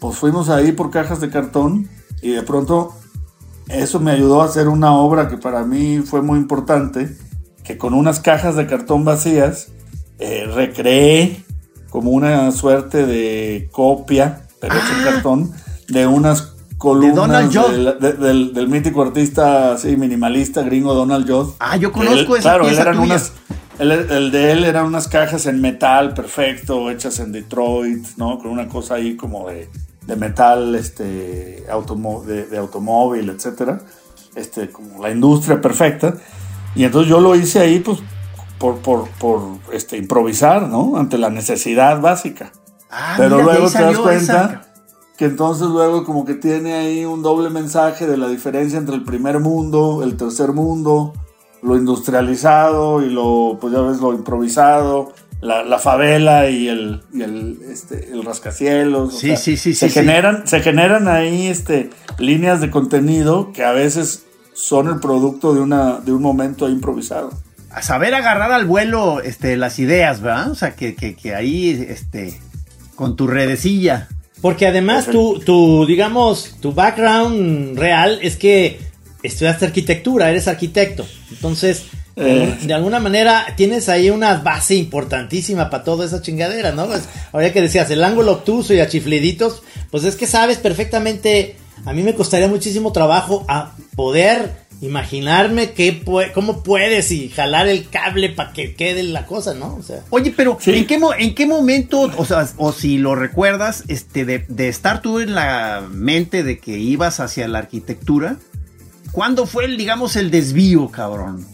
Pues 0.00 0.16
fuimos 0.16 0.48
ahí 0.48 0.72
por 0.72 0.90
cajas 0.90 1.20
de 1.20 1.30
cartón 1.30 1.88
y 2.22 2.30
de 2.30 2.42
pronto 2.42 2.94
eso 3.68 4.00
me 4.00 4.10
ayudó 4.10 4.42
a 4.42 4.46
hacer 4.46 4.68
una 4.68 4.94
obra 4.94 5.28
que 5.28 5.36
para 5.36 5.64
mí 5.64 5.98
fue 5.98 6.22
muy 6.22 6.38
importante, 6.38 7.16
que 7.64 7.76
con 7.76 7.94
unas 7.94 8.20
cajas 8.20 8.56
de 8.56 8.66
cartón 8.66 9.04
vacías 9.04 9.68
eh, 10.18 10.50
recreé 10.52 11.44
como 11.90 12.10
una 12.10 12.50
suerte 12.52 13.06
de 13.06 13.68
copia, 13.70 14.42
pero 14.60 14.74
en 14.74 14.80
ah. 14.80 15.04
cartón, 15.04 15.52
de 15.88 16.06
unas 16.06 16.54
columnas 16.76 17.52
del, 18.00 18.68
mítico 18.68 19.02
artista 19.02 19.72
así, 19.72 19.96
minimalista 19.96 20.62
gringo 20.62 20.94
Donald 20.94 21.30
Judd. 21.30 21.54
Ah, 21.58 21.76
yo 21.76 21.92
conozco 21.92 22.36
esa 22.36 22.56
Claro, 22.56 22.68
eran 22.68 22.98
unas, 22.98 23.32
el, 23.78 23.90
el, 23.90 24.30
de 24.30 24.52
él 24.52 24.64
eran 24.64 24.86
unas 24.86 25.08
cajas 25.08 25.46
en 25.46 25.60
metal 25.60 26.14
perfecto, 26.14 26.90
hechas 26.90 27.18
en 27.20 27.32
Detroit, 27.32 28.06
¿no? 28.16 28.38
Con 28.38 28.50
una 28.50 28.68
cosa 28.68 28.94
ahí 28.94 29.16
como 29.16 29.48
de 29.48 29.68
de 30.08 30.16
metal, 30.16 30.74
este, 30.74 31.04
de, 31.04 31.66
automóvil, 32.58 33.28
etcétera, 33.28 33.82
este, 34.34 34.70
como 34.70 35.02
la 35.02 35.10
industria 35.10 35.60
perfecta. 35.60 36.14
Y 36.74 36.84
entonces 36.84 37.10
yo 37.10 37.20
lo 37.20 37.34
hice 37.34 37.60
ahí, 37.60 37.80
pues, 37.80 37.98
por, 38.58 38.78
por, 38.78 39.06
por 39.20 39.42
este, 39.70 39.98
improvisar, 39.98 40.62
¿no? 40.62 40.96
Ante 40.96 41.18
la 41.18 41.28
necesidad 41.28 42.00
básica. 42.00 42.52
Ah, 42.90 43.16
Pero 43.18 43.42
luego 43.42 43.70
te 43.70 43.82
das 43.82 43.98
cuenta 43.98 44.62
que 45.18 45.26
entonces 45.26 45.66
luego 45.68 46.04
como 46.04 46.24
que 46.24 46.34
tiene 46.34 46.72
ahí 46.72 47.04
un 47.04 47.22
doble 47.22 47.50
mensaje 47.50 48.06
de 48.06 48.16
la 48.16 48.28
diferencia 48.28 48.78
entre 48.78 48.94
el 48.94 49.04
primer 49.04 49.40
mundo, 49.40 50.02
el 50.02 50.16
tercer 50.16 50.52
mundo, 50.52 51.12
lo 51.60 51.76
industrializado 51.76 53.02
y 53.02 53.10
lo, 53.10 53.58
pues 53.60 53.74
ya 53.74 53.82
ves, 53.82 54.00
lo 54.00 54.14
improvisado 54.14 55.12
la, 55.40 55.78
favela 55.78 56.50
y 56.50 56.68
el, 56.68 57.02
y 57.12 57.22
el, 57.22 57.58
este, 57.70 58.10
el 58.12 58.24
rascacielos. 58.24 59.18
Sí, 59.18 59.36
sí, 59.36 59.56
sí, 59.56 59.74
se 59.74 59.88
generan, 59.88 60.46
Se 60.46 60.60
generan 60.60 61.08
ahí 61.08 61.46
este, 61.46 61.90
líneas 62.18 62.60
de 62.60 62.70
contenido 62.70 63.52
que 63.52 63.64
a 63.64 63.72
veces 63.72 64.24
son 64.54 64.88
el 64.88 64.98
producto 64.98 65.54
de, 65.54 65.60
una, 65.60 66.00
de 66.00 66.12
un 66.12 66.22
momento 66.22 66.68
improvisado. 66.68 67.30
A 67.70 67.82
saber 67.82 68.14
agarrar 68.14 68.50
al 68.50 68.66
vuelo 68.66 69.20
este, 69.20 69.56
las 69.56 69.78
ideas, 69.78 70.20
¿verdad? 70.20 70.50
O 70.50 70.54
sea, 70.54 70.74
que, 70.74 70.94
que, 70.94 71.34
ahí, 71.34 71.86
este, 71.88 72.40
con 72.96 73.14
tu 73.14 73.28
redecilla. 73.28 74.08
Porque 74.40 74.66
además 74.66 75.06
tu, 75.06 75.40
tu, 75.40 75.84
digamos, 75.86 76.56
tu 76.60 76.72
background 76.72 77.78
real 77.78 78.18
es 78.22 78.36
que 78.36 78.80
estudiaste 79.22 79.66
arquitectura, 79.66 80.30
eres 80.30 80.48
arquitecto. 80.48 81.06
Entonces, 81.30 81.86
eh. 82.18 82.58
De 82.62 82.74
alguna 82.74 83.00
manera 83.00 83.46
tienes 83.56 83.88
ahí 83.88 84.10
una 84.10 84.38
base 84.38 84.74
importantísima 84.74 85.70
para 85.70 85.84
toda 85.84 86.04
esa 86.04 86.22
chingadera, 86.22 86.72
¿no? 86.72 86.86
Pues, 86.86 87.08
ahora 87.32 87.52
que 87.52 87.62
decías 87.62 87.90
el 87.90 88.04
ángulo 88.04 88.32
obtuso 88.32 88.74
y 88.74 88.80
achifliditos, 88.80 89.62
pues 89.90 90.04
es 90.04 90.16
que 90.16 90.26
sabes 90.26 90.58
perfectamente, 90.58 91.56
a 91.84 91.92
mí 91.92 92.02
me 92.02 92.14
costaría 92.14 92.48
muchísimo 92.48 92.92
trabajo 92.92 93.44
a 93.48 93.72
poder 93.96 94.68
imaginarme 94.80 95.72
qué 95.72 96.02
cómo 96.34 96.62
puedes 96.62 97.10
y 97.10 97.28
jalar 97.30 97.66
el 97.68 97.88
cable 97.88 98.30
para 98.30 98.52
que 98.52 98.74
quede 98.74 99.02
la 99.02 99.26
cosa, 99.26 99.54
¿no? 99.54 99.74
O 99.74 99.82
sea, 99.82 100.04
Oye, 100.10 100.32
pero 100.36 100.58
¿en, 100.66 100.86
qué 100.86 101.00
¿en 101.18 101.34
qué 101.34 101.46
momento, 101.46 102.10
o 102.16 102.24
sea, 102.24 102.48
o 102.56 102.72
si 102.72 102.98
lo 102.98 103.14
recuerdas, 103.14 103.84
este, 103.88 104.24
de, 104.24 104.44
de 104.48 104.68
estar 104.68 105.02
tú 105.02 105.18
en 105.20 105.34
la 105.34 105.84
mente 105.90 106.42
de 106.42 106.58
que 106.58 106.78
ibas 106.78 107.20
hacia 107.20 107.48
la 107.48 107.58
arquitectura, 107.58 108.36
¿cuándo 109.10 109.46
fue, 109.46 109.66
digamos, 109.68 110.16
el 110.16 110.30
desvío, 110.30 110.88
cabrón? 110.90 111.46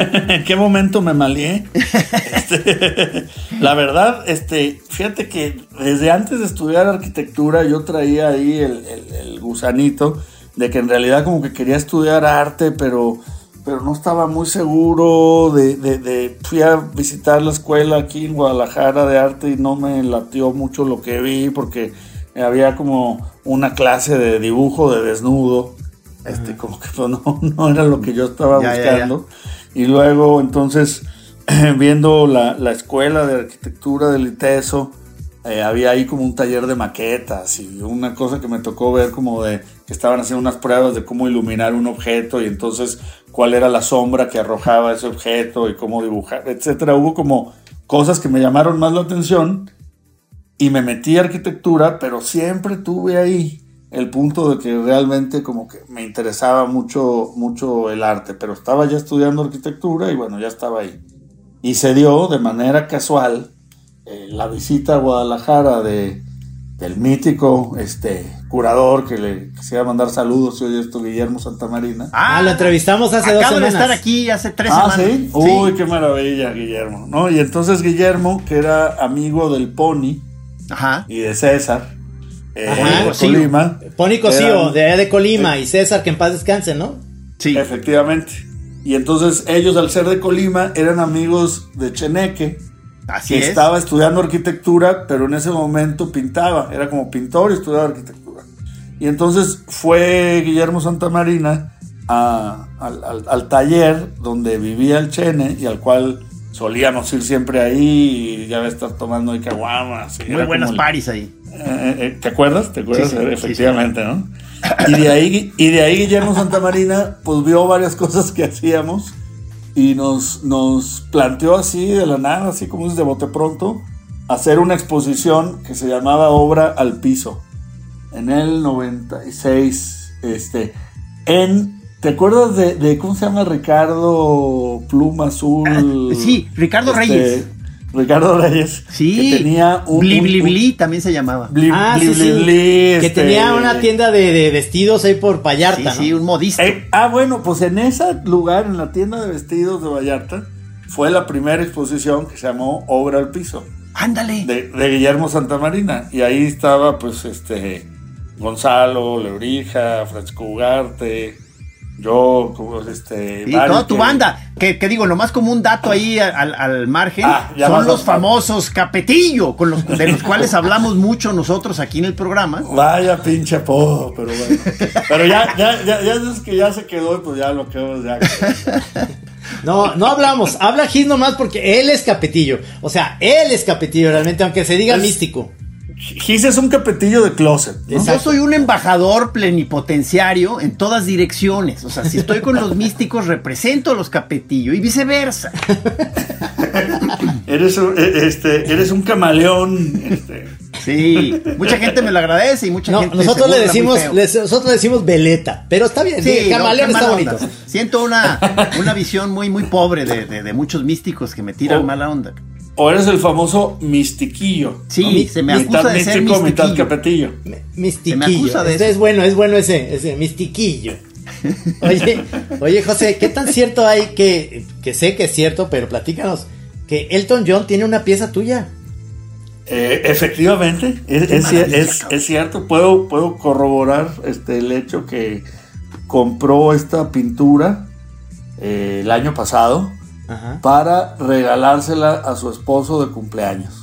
¿En 0.00 0.44
qué 0.44 0.56
momento 0.56 1.02
me 1.02 1.14
malié? 1.14 1.66
Este, 1.74 3.26
la 3.60 3.74
verdad, 3.74 4.24
este, 4.28 4.80
fíjate 4.88 5.28
que 5.28 5.60
desde 5.78 6.10
antes 6.10 6.38
de 6.38 6.46
estudiar 6.46 6.86
arquitectura 6.86 7.64
yo 7.64 7.84
traía 7.84 8.28
ahí 8.28 8.58
el, 8.58 9.40
gusanito 9.40 10.22
de 10.56 10.68
que 10.68 10.78
en 10.78 10.88
realidad 10.88 11.24
como 11.24 11.40
que 11.40 11.52
quería 11.52 11.76
estudiar 11.76 12.24
arte, 12.24 12.72
pero, 12.72 13.18
pero 13.64 13.80
no 13.80 13.92
estaba 13.92 14.26
muy 14.26 14.46
seguro 14.46 15.50
de, 15.50 16.36
Fui 16.44 16.62
a 16.62 16.76
visitar 16.76 17.40
la 17.40 17.52
escuela 17.52 17.96
aquí 17.96 18.26
en 18.26 18.34
Guadalajara 18.34 19.06
de 19.06 19.18
arte 19.18 19.50
y 19.50 19.56
no 19.56 19.76
me 19.76 20.02
latió 20.02 20.50
mucho 20.52 20.84
lo 20.84 21.00
que 21.00 21.20
vi 21.20 21.50
porque 21.50 21.92
había 22.34 22.76
como 22.76 23.30
una 23.44 23.74
clase 23.74 24.18
de 24.18 24.38
dibujo 24.38 24.92
de 24.92 25.02
desnudo. 25.02 25.74
Este, 26.24 26.56
como 26.56 26.78
que 26.78 26.88
pues, 26.94 27.08
no, 27.08 27.40
no 27.40 27.68
era 27.68 27.84
lo 27.84 28.00
que 28.00 28.12
yo 28.12 28.26
estaba 28.26 28.58
buscando. 28.58 29.26
Y 29.74 29.86
luego, 29.86 30.40
entonces, 30.40 31.02
viendo 31.78 32.26
la, 32.26 32.70
escuela 32.70 33.26
de 33.26 33.40
arquitectura 33.40 34.08
del 34.08 34.26
ITESO, 34.26 34.92
eh, 35.44 35.62
había 35.62 35.90
ahí 35.90 36.04
como 36.04 36.22
un 36.22 36.34
taller 36.34 36.66
de 36.66 36.74
maquetas 36.74 37.60
y 37.60 37.80
una 37.80 38.14
cosa 38.14 38.42
que 38.42 38.48
me 38.48 38.58
tocó 38.58 38.92
ver 38.92 39.10
como 39.10 39.42
de 39.42 39.62
que 39.86 39.92
estaban 39.94 40.20
haciendo 40.20 40.40
unas 40.40 40.56
pruebas 40.56 40.94
de 40.94 41.02
cómo 41.06 41.28
iluminar 41.28 41.72
un 41.72 41.86
objeto 41.86 42.42
y 42.42 42.44
entonces 42.44 43.00
cuál 43.32 43.54
era 43.54 43.70
la 43.70 43.80
sombra 43.80 44.28
que 44.28 44.38
arrojaba 44.38 44.92
ese 44.92 45.06
objeto 45.06 45.70
y 45.70 45.76
cómo 45.76 46.02
dibujar, 46.02 46.46
etcétera. 46.46 46.94
Hubo 46.94 47.14
como 47.14 47.54
cosas 47.86 48.20
que 48.20 48.28
me 48.28 48.40
llamaron 48.40 48.78
más 48.78 48.92
la 48.92 49.00
atención 49.00 49.70
y 50.58 50.68
me 50.68 50.82
metí 50.82 51.16
a 51.16 51.22
arquitectura, 51.22 51.98
pero 51.98 52.20
siempre 52.20 52.76
tuve 52.76 53.16
ahí 53.16 53.62
el 53.90 54.08
punto 54.10 54.50
de 54.50 54.58
que 54.62 54.78
realmente 54.80 55.42
como 55.42 55.66
que 55.66 55.78
me 55.88 56.02
interesaba 56.02 56.66
mucho, 56.66 57.32
mucho 57.36 57.90
el 57.90 58.02
arte, 58.02 58.34
pero 58.34 58.52
estaba 58.52 58.86
ya 58.86 58.96
estudiando 58.96 59.42
arquitectura 59.42 60.10
y 60.12 60.16
bueno, 60.16 60.38
ya 60.38 60.48
estaba 60.48 60.80
ahí. 60.80 61.00
Y 61.62 61.74
se 61.74 61.92
dio 61.94 62.28
de 62.28 62.38
manera 62.38 62.86
casual 62.86 63.50
eh, 64.06 64.26
la 64.30 64.46
visita 64.46 64.94
a 64.94 64.98
Guadalajara 64.98 65.82
de, 65.82 66.22
del 66.76 66.96
mítico 66.96 67.76
este, 67.78 68.24
curador 68.48 69.06
que 69.06 69.18
le 69.18 69.52
quisiera 69.52 69.84
mandar 69.84 70.08
saludos, 70.10 70.58
si 70.58 70.64
oye 70.64 70.80
esto, 70.80 71.02
Guillermo 71.02 71.38
Santamarina. 71.38 72.08
Ah, 72.12 72.40
lo 72.42 72.50
entrevistamos 72.50 73.12
hace 73.12 73.34
dos 73.34 73.42
Acabo 73.44 73.60
de 73.60 73.66
semanas. 73.70 73.74
estar 73.74 73.90
aquí 73.98 74.30
hace 74.30 74.50
tres 74.50 74.70
Ah, 74.72 74.90
semanas. 74.96 75.16
¿sí? 75.16 75.30
Uy, 75.34 75.74
qué 75.74 75.84
maravilla, 75.84 76.52
Guillermo. 76.52 77.06
¿no? 77.08 77.28
Y 77.28 77.38
entonces 77.40 77.82
Guillermo, 77.82 78.40
que 78.46 78.56
era 78.56 79.04
amigo 79.04 79.52
del 79.52 79.72
Pony 79.72 80.20
Ajá. 80.70 81.04
y 81.08 81.18
de 81.18 81.34
César, 81.34 81.94
eh, 82.54 82.70
de 83.02 83.04
Cosío. 83.08 83.28
Colima. 83.32 83.80
Pony 83.96 84.18
Cosío, 84.20 84.60
eran- 84.62 84.72
de 84.74 84.84
allá 84.84 84.96
de 84.96 85.08
Colima, 85.08 85.58
y 85.58 85.66
César, 85.66 86.02
que 86.02 86.10
en 86.10 86.18
paz 86.18 86.32
descanse, 86.32 86.74
¿no? 86.74 86.96
Sí. 87.38 87.56
Efectivamente. 87.56 88.32
Y 88.84 88.94
entonces 88.94 89.44
ellos, 89.46 89.76
al 89.76 89.90
ser 89.90 90.06
de 90.08 90.20
Colima, 90.20 90.72
eran 90.74 91.00
amigos 91.00 91.68
de 91.74 91.92
Cheneque, 91.92 92.58
Así 93.06 93.34
que 93.34 93.40
es. 93.40 93.48
estaba 93.48 93.76
estudiando 93.78 94.20
arquitectura, 94.20 95.06
pero 95.06 95.26
en 95.26 95.34
ese 95.34 95.50
momento 95.50 96.10
pintaba, 96.12 96.70
era 96.72 96.88
como 96.88 97.10
pintor 97.10 97.50
y 97.50 97.54
estudiaba 97.54 97.86
arquitectura. 97.86 98.42
Y 98.98 99.06
entonces 99.06 99.62
fue 99.68 100.42
Guillermo 100.44 100.80
Santamarina 100.80 101.72
a- 102.08 102.66
al, 102.78 103.04
al- 103.04 103.24
al 103.28 103.48
taller 103.48 104.14
donde 104.20 104.58
vivía 104.58 104.98
el 104.98 105.10
Chene 105.10 105.56
y 105.58 105.66
al 105.66 105.78
cual 105.80 106.20
solíamos 106.52 107.12
ir 107.12 107.22
siempre 107.22 107.60
ahí 107.60 108.44
y 108.44 108.46
ya 108.46 108.66
estar 108.66 108.92
tomando 108.92 109.38
caguamas. 109.40 110.18
Muy 110.28 110.44
buenas 110.44 110.72
paris 110.72 111.08
ahí. 111.08 111.34
eh, 111.52 111.96
eh, 111.98 112.18
¿Te 112.20 112.28
acuerdas? 112.28 112.72
¿Te 112.72 112.80
acuerdas? 112.80 113.10
Sí, 113.10 113.16
sí, 113.16 113.22
sí, 113.22 113.32
Efectivamente, 113.32 114.04
¿no? 114.04 114.28
Y 114.88 114.92
de 114.92 115.08
ahí, 115.08 115.52
y 115.56 115.68
de 115.68 115.82
ahí 115.82 115.96
Guillermo 115.96 116.34
Santamarina 116.34 117.16
pues 117.24 117.44
vio 117.44 117.66
varias 117.66 117.96
cosas 117.96 118.30
que 118.30 118.44
hacíamos 118.44 119.14
y 119.74 119.94
nos, 119.94 120.44
nos 120.44 121.06
planteó 121.10 121.56
así 121.56 121.86
de 121.86 122.06
la 122.06 122.18
nada, 122.18 122.48
así 122.48 122.66
como 122.66 122.86
es 122.86 122.96
de 122.96 123.02
bote 123.02 123.26
pronto, 123.28 123.80
hacer 124.28 124.58
una 124.58 124.74
exposición 124.74 125.62
que 125.62 125.74
se 125.74 125.88
llamaba 125.88 126.28
Obra 126.30 126.74
al 126.76 127.00
Piso. 127.00 127.42
En 128.12 128.30
el 128.30 128.62
96, 128.62 130.14
este, 130.22 130.74
en... 131.26 131.79
¿Te 132.00 132.08
acuerdas 132.10 132.56
de, 132.56 132.74
de 132.76 132.96
cómo 132.98 133.14
se 133.14 133.26
llama 133.26 133.44
Ricardo 133.44 134.82
Pluma 134.88 135.26
Azul? 135.26 135.68
Ah, 135.68 135.82
sí, 136.18 136.48
Ricardo 136.54 136.92
Este, 136.92 137.00
Reyes. 137.06 137.44
Ricardo 137.92 138.38
Reyes. 138.38 138.84
Sí. 138.88 139.32
Que 139.32 139.36
tenía 139.38 139.82
un... 139.86 139.98
Bli, 140.00 140.20
Bli, 140.20 140.40
un- 140.40 140.46
Bli 140.46 140.72
también 140.74 141.02
se 141.02 141.12
llamaba. 141.12 141.48
Bli- 141.50 141.70
Ah, 141.74 141.96
bli- 141.98 142.14
sí, 142.14 142.14
sí. 142.14 142.30
bli- 142.30 143.00
Que 143.00 143.06
este- 143.06 143.22
tenía 143.22 143.52
una 143.54 143.80
tienda 143.80 144.10
de, 144.12 144.32
de 144.32 144.50
vestidos 144.50 145.04
ahí 145.04 145.14
por 145.16 145.36
Sí, 145.36 145.42
Vallarta, 145.44 145.92
sí, 145.92 146.10
¿no? 146.10 146.18
un 146.18 146.24
modisto. 146.24 146.62
Eh, 146.62 146.86
ah, 146.92 147.08
bueno, 147.08 147.42
pues 147.42 147.60
en 147.62 147.78
ese 147.78 148.04
lugar, 148.24 148.66
en 148.66 148.76
la 148.78 148.92
tienda 148.92 149.20
de 149.20 149.32
vestidos 149.32 149.82
de 149.82 149.88
Vallarta, 149.88 150.44
fue 150.88 151.10
la 151.10 151.26
primera 151.26 151.62
exposición 151.62 152.26
que 152.26 152.36
se 152.36 152.46
llamó 152.46 152.84
Obra 152.88 153.18
al 153.18 153.30
Piso, 153.30 153.64
Ándale. 153.94 154.44
de, 154.46 154.68
de 154.68 154.88
Guillermo 154.88 155.28
Santamarina. 155.28 156.08
Y 156.12 156.22
ahí 156.22 156.44
estaba, 156.46 156.98
pues, 156.98 157.24
este, 157.24 157.86
Gonzalo, 158.38 159.20
Lebrija, 159.22 160.06
Francisco 160.06 160.44
Ugarte, 160.44 161.36
yo, 162.00 162.52
como, 162.56 162.80
este... 162.80 163.44
Y 163.46 163.52
toda 163.52 163.86
tu 163.86 163.94
que- 163.94 164.00
banda. 164.00 164.46
Que, 164.58 164.78
que 164.78 164.88
digo, 164.88 165.06
nomás 165.06 165.32
como 165.32 165.52
un 165.52 165.62
dato 165.62 165.90
ahí 165.90 166.18
al, 166.18 166.54
al 166.54 166.86
margen, 166.86 167.24
Ah, 167.26 167.50
son 167.58 167.82
a- 167.82 167.86
los 167.86 168.02
famosos 168.02 168.70
Capetillo, 168.70 169.56
con 169.56 169.70
los, 169.70 169.86
de 169.86 170.08
los 170.08 170.22
cuales 170.22 170.52
hablamos 170.54 170.96
mucho 170.96 171.32
nosotros 171.32 171.78
aquí 171.80 171.98
en 172.00 172.04
el 172.06 172.14
programa. 172.14 172.62
Vaya 172.72 173.16
pinche 173.22 173.56
apodo, 173.56 174.12
pero 174.14 174.28
bueno. 174.28 174.62
Pero 175.08 175.24
ya, 175.26 175.54
ya, 175.56 175.82
ya, 175.84 176.00
ya 176.02 176.14
es 176.14 176.40
que 176.40 176.56
ya 176.56 176.72
se 176.72 176.84
quedó, 176.86 177.22
pues 177.22 177.38
ya 177.38 177.52
lo 177.52 177.68
quedó 177.68 178.02
ya. 178.04 178.18
No, 179.64 179.94
no 179.96 180.06
hablamos. 180.06 180.56
Habla 180.60 180.86
Gis 180.86 181.06
nomás 181.06 181.34
porque 181.34 181.80
él 181.80 181.90
es 181.90 182.02
capetillo. 182.02 182.60
O 182.80 182.88
sea, 182.90 183.16
él 183.20 183.50
es 183.50 183.64
capetillo 183.64 184.10
realmente, 184.10 184.42
aunque 184.44 184.64
se 184.64 184.76
diga 184.76 184.96
Es- 184.96 185.02
místico. 185.02 185.50
Gis 186.00 186.44
es 186.44 186.56
un 186.56 186.70
capetillo 186.70 187.22
de 187.22 187.32
closet. 187.34 187.76
Yo 187.86 188.18
soy 188.18 188.38
un 188.38 188.54
embajador 188.54 189.32
plenipotenciario 189.32 190.58
en 190.60 190.76
todas 190.76 191.04
direcciones. 191.04 191.84
O 191.84 191.90
sea, 191.90 192.04
si 192.06 192.16
estoy 192.18 192.40
con 192.40 192.56
los 192.56 192.74
místicos, 192.74 193.26
represento 193.26 193.90
a 193.90 193.94
los 193.94 194.08
Capetillo 194.08 194.72
y 194.72 194.80
viceversa. 194.80 195.52
Eres, 197.46 197.76
un- 197.78 197.98
eh, 197.98 198.12
este, 198.22 198.72
eres 198.72 198.90
un 198.92 199.02
camaleón. 199.02 200.02
Este. 200.10 200.48
Sí, 200.84 201.42
mucha 201.58 201.76
gente 201.76 202.00
me 202.00 202.10
lo 202.10 202.18
agradece 202.20 202.68
y 202.68 202.70
mucha 202.70 202.92
No, 202.92 203.00
gente 203.00 203.16
nosotros 203.16 203.50
le 203.50 203.58
decimos, 203.60 203.98
les- 204.14 204.34
nosotros 204.36 204.66
le 204.66 204.72
decimos 204.74 205.04
veleta, 205.04 205.66
pero 205.68 205.86
está 205.86 206.02
bien, 206.02 206.22
sí, 206.22 206.30
Sí, 206.44 206.50
no, 206.50 206.56
camaleón 206.58 206.90
está 206.90 207.10
bonito. 207.10 207.36
onda. 207.36 207.48
Siento 207.66 208.02
una, 208.04 208.38
una 208.78 208.94
visión 208.94 209.30
muy, 209.30 209.50
muy 209.50 209.64
pobre 209.64 210.04
de, 210.06 210.24
de- 210.24 210.42
de 210.42 210.52
muchos 210.54 210.82
místicos 210.84 211.34
que 211.34 211.42
me 211.42 211.52
tiran 211.52 211.80
Oh. 211.80 211.84
mala 211.84 212.08
onda. 212.08 212.32
O 212.76 212.90
eres 212.90 213.06
el 213.08 213.18
famoso 213.18 213.76
mistiquillo. 213.80 214.82
Sí, 214.88 215.28
se 215.30 215.42
me 215.42 215.56
mitad 215.56 215.80
acusa 215.80 215.92
de 215.94 216.04
ser 216.04 216.22
místico, 216.22 216.42
mitad 216.42 216.64
mistiquillo. 216.68 216.88
capetillo. 216.88 217.32
Mi- 217.44 217.50
Se 217.52 217.56
me 217.58 217.62
Mistiquillo. 217.76 218.38
acusa 218.38 218.64
de 218.64 218.74
eso. 218.76 218.84
es 218.84 218.96
bueno, 218.98 219.22
es 219.22 219.34
bueno 219.34 219.56
ese, 219.56 219.94
ese 219.94 220.16
mistiquillo. 220.16 220.94
Oye, 221.82 222.24
oye, 222.60 222.82
José, 222.82 223.16
¿qué 223.18 223.28
tan 223.28 223.48
cierto 223.48 223.86
hay 223.86 224.14
que, 224.16 224.64
que 224.82 224.94
sé 224.94 225.14
que 225.16 225.24
es 225.24 225.32
cierto, 225.32 225.68
pero 225.70 225.88
platícanos, 225.88 226.46
que 226.86 227.08
Elton 227.10 227.44
John 227.46 227.66
tiene 227.66 227.84
una 227.84 228.02
pieza 228.04 228.32
tuya? 228.32 228.68
Eh, 229.66 230.02
efectivamente, 230.06 231.00
es, 231.06 231.30
es 231.52 232.04
es 232.10 232.24
cierto. 232.26 232.66
Puedo, 232.66 233.08
puedo 233.08 233.36
corroborar 233.36 234.10
este, 234.24 234.58
el 234.58 234.72
hecho 234.72 235.06
que 235.06 235.44
compró 236.08 236.72
esta 236.72 237.12
pintura 237.12 237.86
eh, 238.60 239.00
el 239.02 239.10
año 239.12 239.32
pasado 239.34 239.92
Ajá. 240.30 240.58
para 240.62 241.16
regalársela 241.16 242.14
a 242.14 242.36
su 242.36 242.50
esposo 242.50 243.04
de 243.04 243.12
cumpleaños. 243.12 243.74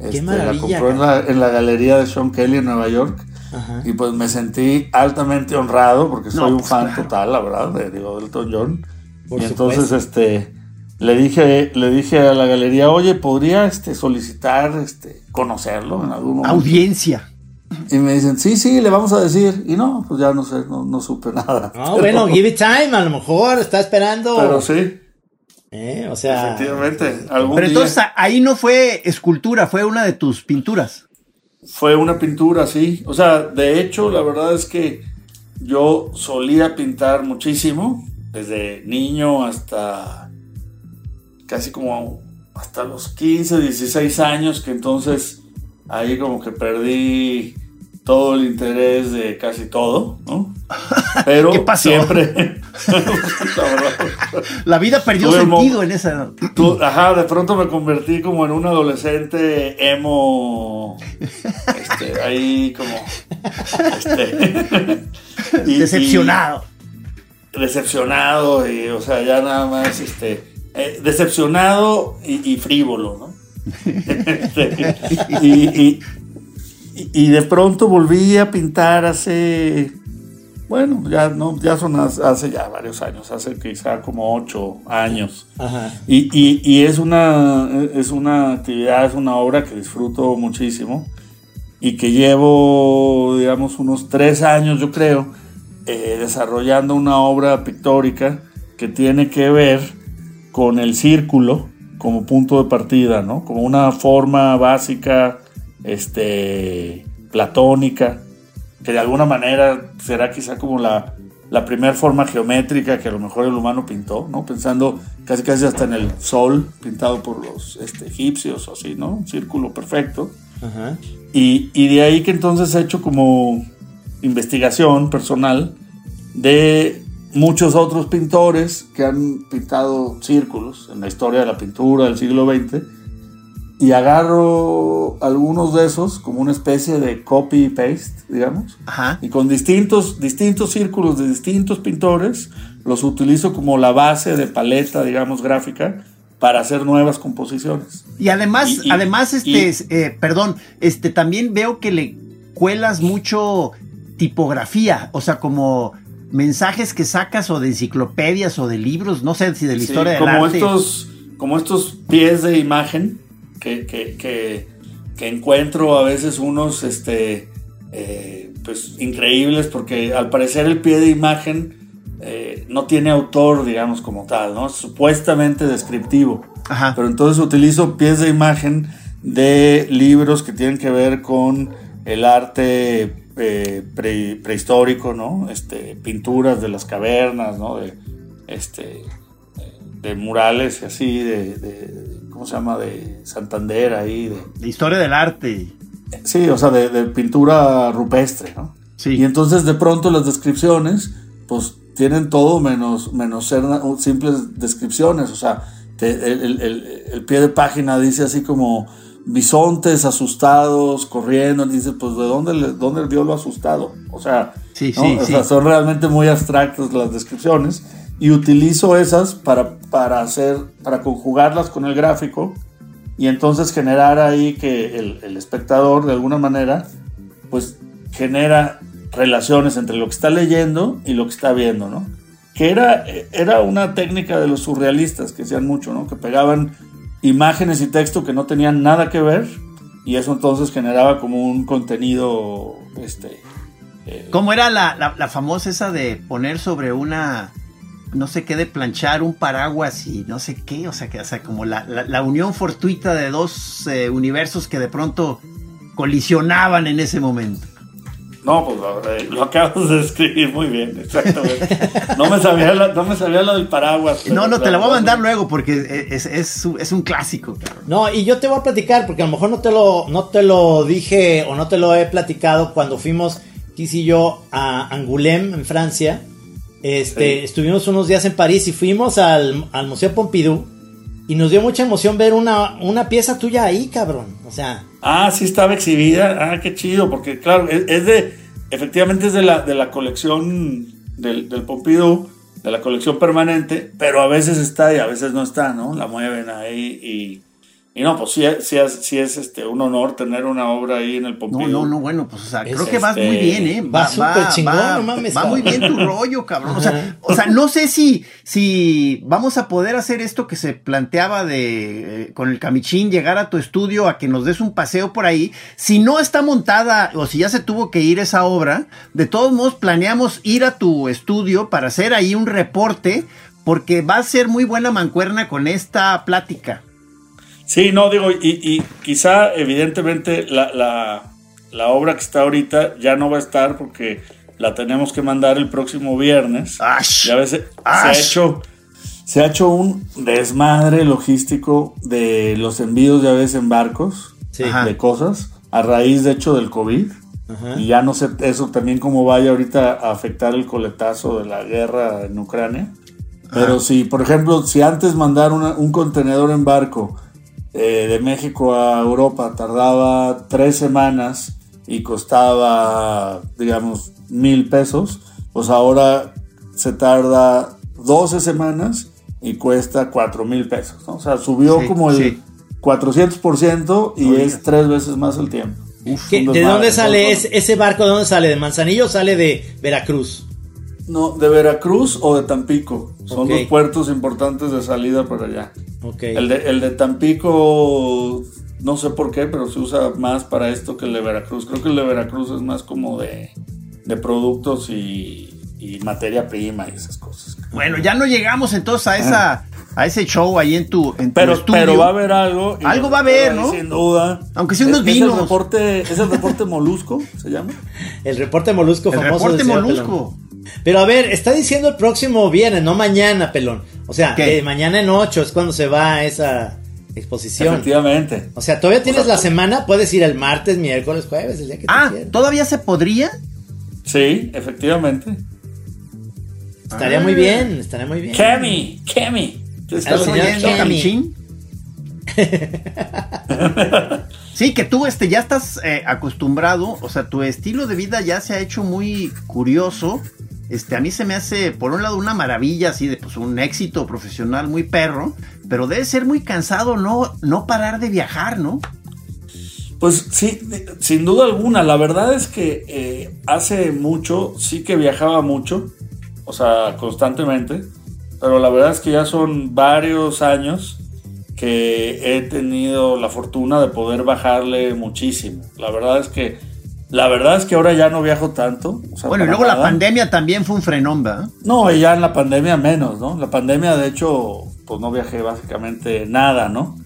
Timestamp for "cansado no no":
446.40-447.66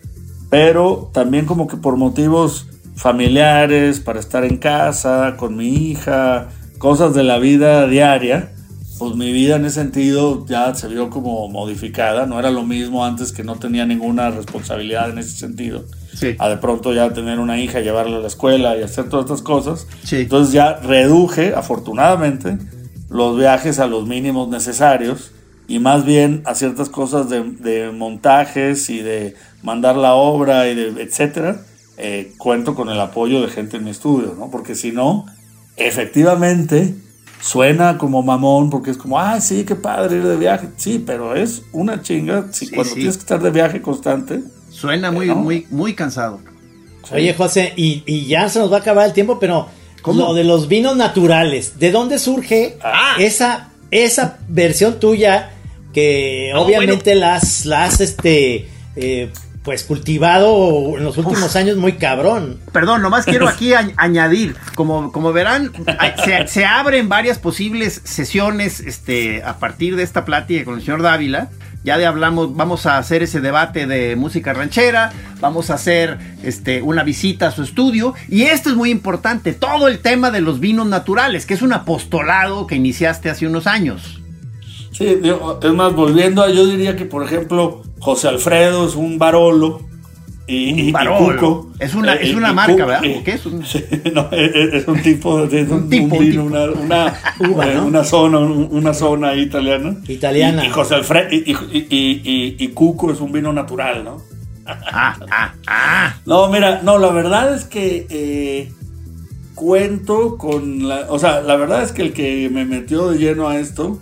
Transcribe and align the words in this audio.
Pero 0.49 1.11
también 1.13 1.45
como 1.45 1.67
que 1.67 1.77
por 1.77 1.99
motivos 1.99 2.69
familiares, 2.97 4.01
para 4.01 4.19
estar 4.19 4.47
en 4.47 4.57
casa, 4.57 5.35
con 5.37 5.59
mi 5.59 5.91
hija, 5.91 6.49
cosas 6.79 7.13
de 7.13 7.25
la 7.25 7.37
vida 7.37 7.87
diaria, 7.87 8.53
pues 8.99 9.15
mi 9.15 9.31
vida 9.31 9.57
en 9.57 9.67
ese 9.67 9.83
sentido 9.83 10.47
ya 10.47 10.75
se 10.75 10.89
vio 10.89 11.11
como 11.11 11.51
modificada, 11.51 12.25
no 12.25 12.39
era 12.39 12.51
lo 12.51 12.63
mismo 12.63 13.05
antes 13.05 13.31
que 13.31 13.45
no 13.45 13.57
tenía 13.57 13.85
ninguna 13.85 14.31
responsabilidad 14.31 15.11
en 15.11 15.19
ese 15.19 15.37
sentido. 15.37 15.85
Sí. 16.15 16.35
A 16.39 16.49
de 16.49 16.57
pronto 16.57 16.93
ya 16.93 17.13
tener 17.13 17.39
una 17.39 17.61
hija, 17.61 17.81
llevarla 17.81 18.17
a 18.17 18.21
la 18.21 18.27
escuela 18.29 18.77
y 18.77 18.83
hacer 18.83 19.09
todas 19.09 19.27
estas 19.27 19.43
cosas. 19.43 19.87
Sí. 20.05 20.17
Entonces 20.23 20.53
ya 20.53 20.75
reduje, 20.77 21.55
afortunadamente, 21.55 22.59
los 23.11 23.37
viajes 23.39 23.79
a 23.79 23.87
los 23.87 24.07
mínimos 24.07 24.49
necesarios 24.49 25.33
y 25.69 25.79
más 25.81 26.05
bien 26.05 26.43
a 26.47 26.55
ciertas 26.55 26.89
cosas 26.89 27.29
de, 27.29 27.43
de 27.43 27.91
montajes 27.93 28.89
y 28.91 29.01
de 29.01 29.35
mandar 29.63 29.97
la 29.97 30.15
obra 30.15 30.69
y 30.69 30.75
de 30.75 31.03
etcétera. 31.03 31.61
eh, 31.99 32.33
cuento 32.39 32.75
con 32.75 32.89
el 32.91 33.01
apoyo 33.01 33.43
de 33.43 33.49
gente 33.49 33.77
en 33.77 33.85
mi 33.85 33.91
estudio, 33.91 34.35
¿no? 34.39 34.51
Porque 34.51 34.75
si 34.77 34.93
no, 34.93 35.27
efectivamente 35.77 36.95
suena 37.41 37.99
como 37.99 38.23
mamón 38.23 38.71
porque 38.71 38.91
es 38.91 38.97
como, 38.97 39.19
ah, 39.19 39.41
sí, 39.41 39.65
qué 39.65 39.75
padre 39.77 40.17
ir 40.19 40.25
de 40.27 40.37
viaje. 40.37 40.69
Sí, 40.77 41.03
pero 41.05 41.35
es 41.35 41.63
una 41.73 42.03
chinga 42.03 42.47
si 42.53 42.67
Sí, 42.67 42.75
cuando 42.75 42.91
sí. 42.91 42.97
tienes 43.01 43.17
que 43.17 43.21
estar 43.23 43.41
de 43.43 43.51
viaje 43.51 43.81
constante. 43.83 44.41
Suena 44.79 45.11
muy, 45.11 45.27
¿No? 45.27 45.37
muy, 45.37 45.67
muy 45.71 45.95
cansado. 45.95 46.41
Oye, 47.11 47.33
José, 47.35 47.73
y, 47.77 48.03
y 48.07 48.27
ya 48.27 48.49
se 48.49 48.59
nos 48.59 48.71
va 48.71 48.77
a 48.77 48.81
acabar 48.81 49.07
el 49.07 49.13
tiempo, 49.15 49.39
pero 49.41 49.69
¿Cómo? 50.03 50.21
lo 50.27 50.35
de 50.35 50.45
los 50.45 50.69
vinos 50.69 50.95
naturales, 50.97 51.79
¿de 51.79 51.91
dónde 51.91 52.19
surge 52.19 52.77
Ah. 52.83 53.17
esa, 53.19 53.71
esa 53.91 54.39
versión 54.49 55.01
tuya 55.01 55.51
que 55.95 56.51
No, 56.53 56.63
obviamente 56.63 57.15
la 57.15 57.37
has, 57.37 57.65
la 57.65 57.85
has, 57.85 58.01
este, 58.03 58.69
eh, 58.97 59.31
pues 59.63 59.85
cultivado 59.85 60.97
en 60.99 61.05
los 61.05 61.17
últimos 61.19 61.57
años 61.57 61.77
muy 61.79 61.95
cabrón? 61.95 62.61
Perdón, 62.73 63.01
nomás 63.03 63.25
quiero 63.25 63.49
aquí 63.49 63.71
añ- 63.73 63.95
añadir, 63.97 64.55
como, 64.75 65.11
como 65.11 65.33
verán, 65.33 65.73
se, 66.25 66.47
se 66.47 66.65
abren 66.67 67.09
varias 67.09 67.39
posibles 67.39 68.03
sesiones 68.05 68.81
este, 68.81 69.43
a 69.43 69.59
partir 69.59 69.97
de 69.97 70.03
esta 70.03 70.25
plática 70.27 70.65
con 70.67 70.75
el 70.75 70.81
señor 70.83 71.01
Dávila. 71.03 71.49
Ya 71.89 71.97
de 71.97 72.05
hablamos, 72.05 72.55
vamos 72.55 72.85
a 72.85 72.99
hacer 72.99 73.23
ese 73.23 73.41
debate 73.41 73.87
de 73.87 74.15
música 74.15 74.53
ranchera, 74.53 75.11
vamos 75.41 75.71
a 75.71 75.75
hacer 75.77 76.19
este, 76.43 76.83
una 76.83 77.03
visita 77.03 77.47
a 77.47 77.51
su 77.51 77.63
estudio. 77.63 78.13
Y 78.29 78.43
esto 78.43 78.69
es 78.69 78.77
muy 78.77 78.91
importante, 78.91 79.55
todo 79.55 79.89
el 79.89 80.01
tema 80.01 80.31
de 80.31 80.43
los 80.43 80.61
vinos 80.61 80.87
naturales, 80.87 81.47
que 81.47 81.55
es 81.55 81.63
un 81.63 81.73
apostolado 81.73 82.67
que 82.67 82.75
iniciaste 82.75 83.31
hace 83.31 83.47
unos 83.47 83.67
años. 83.67 84.21
Sí, 84.93 85.19
es 85.63 85.73
más, 85.73 85.95
volviendo 85.95 86.43
a, 86.43 86.51
yo 86.51 86.67
diría 86.67 86.95
que, 86.95 87.07
por 87.07 87.25
ejemplo, 87.25 87.83
José 88.01 88.29
Alfredo 88.29 88.87
es 88.87 88.95
un 88.95 89.19
Barolo. 89.19 89.88
Y. 90.51 90.91
Cuco, 90.93 91.73
Es 91.79 91.95
una- 91.95 92.15
eh, 92.15 92.21
es 92.23 92.31
y- 92.31 92.35
una 92.35 92.55
marca, 92.55 92.73
Cuco, 92.73 92.87
¿verdad? 92.87 93.05
eh, 93.05 93.19
¿O 93.21 93.25
qué 93.25 93.33
es? 93.33 93.45
Un- 93.47 93.67
sí, 93.67 93.85
no, 94.15 94.29
es, 94.33 94.55
es- 94.55 94.75
es 94.75 94.89
un 94.89 95.03
tipo, 95.03 95.47
de- 95.47 95.61
es 95.61 95.69
un, 95.71 95.83
Un 95.83 95.91
tipo, 95.91 96.17
un 96.17 96.21
vino, 96.23 96.43
tipo. 96.43 96.57
una, 96.57 96.65
una, 96.71 97.15
Uva, 97.51 97.67
eh, 97.71 97.75
¿no? 97.75 97.87
una 97.87 98.03
zona, 98.05 98.39
una 98.39 98.95
zona 98.95 99.35
italiana. 99.35 99.97
Italiana. 100.09 100.65
Y, 100.65 100.69
y 100.69 100.71
José 100.71 100.95
Alfredo, 100.95 101.29
y, 101.31 101.37
y, 101.51 101.79
y- 101.91 102.23
y- 102.25 102.57
y 102.59 102.69
Cuco 102.69 103.13
es 103.13 103.21
un 103.21 103.31
vino 103.31 103.53
natural, 103.53 104.05
¿no? 104.05 104.23
Ah, 104.67 105.17
ah, 105.31 105.55
ah. 105.67 106.17
No, 106.27 106.49
mira, 106.49 106.81
no, 106.83 106.99
la 106.99 107.11
verdad 107.11 107.55
es 107.55 107.65
que 107.65 108.07
eh, 108.09 108.73
cuento 109.55 110.37
con 110.37 110.89
la. 110.89 111.07
O 111.09 111.19
sea, 111.19 111.41
la 111.41 111.57
verdad 111.57 111.83
es 111.83 111.93
que 111.93 112.03
el 112.03 112.13
que 112.13 112.49
me 112.51 112.65
metió 112.65 113.11
de 113.11 113.19
lleno 113.19 113.49
a 113.49 113.59
esto 113.59 113.99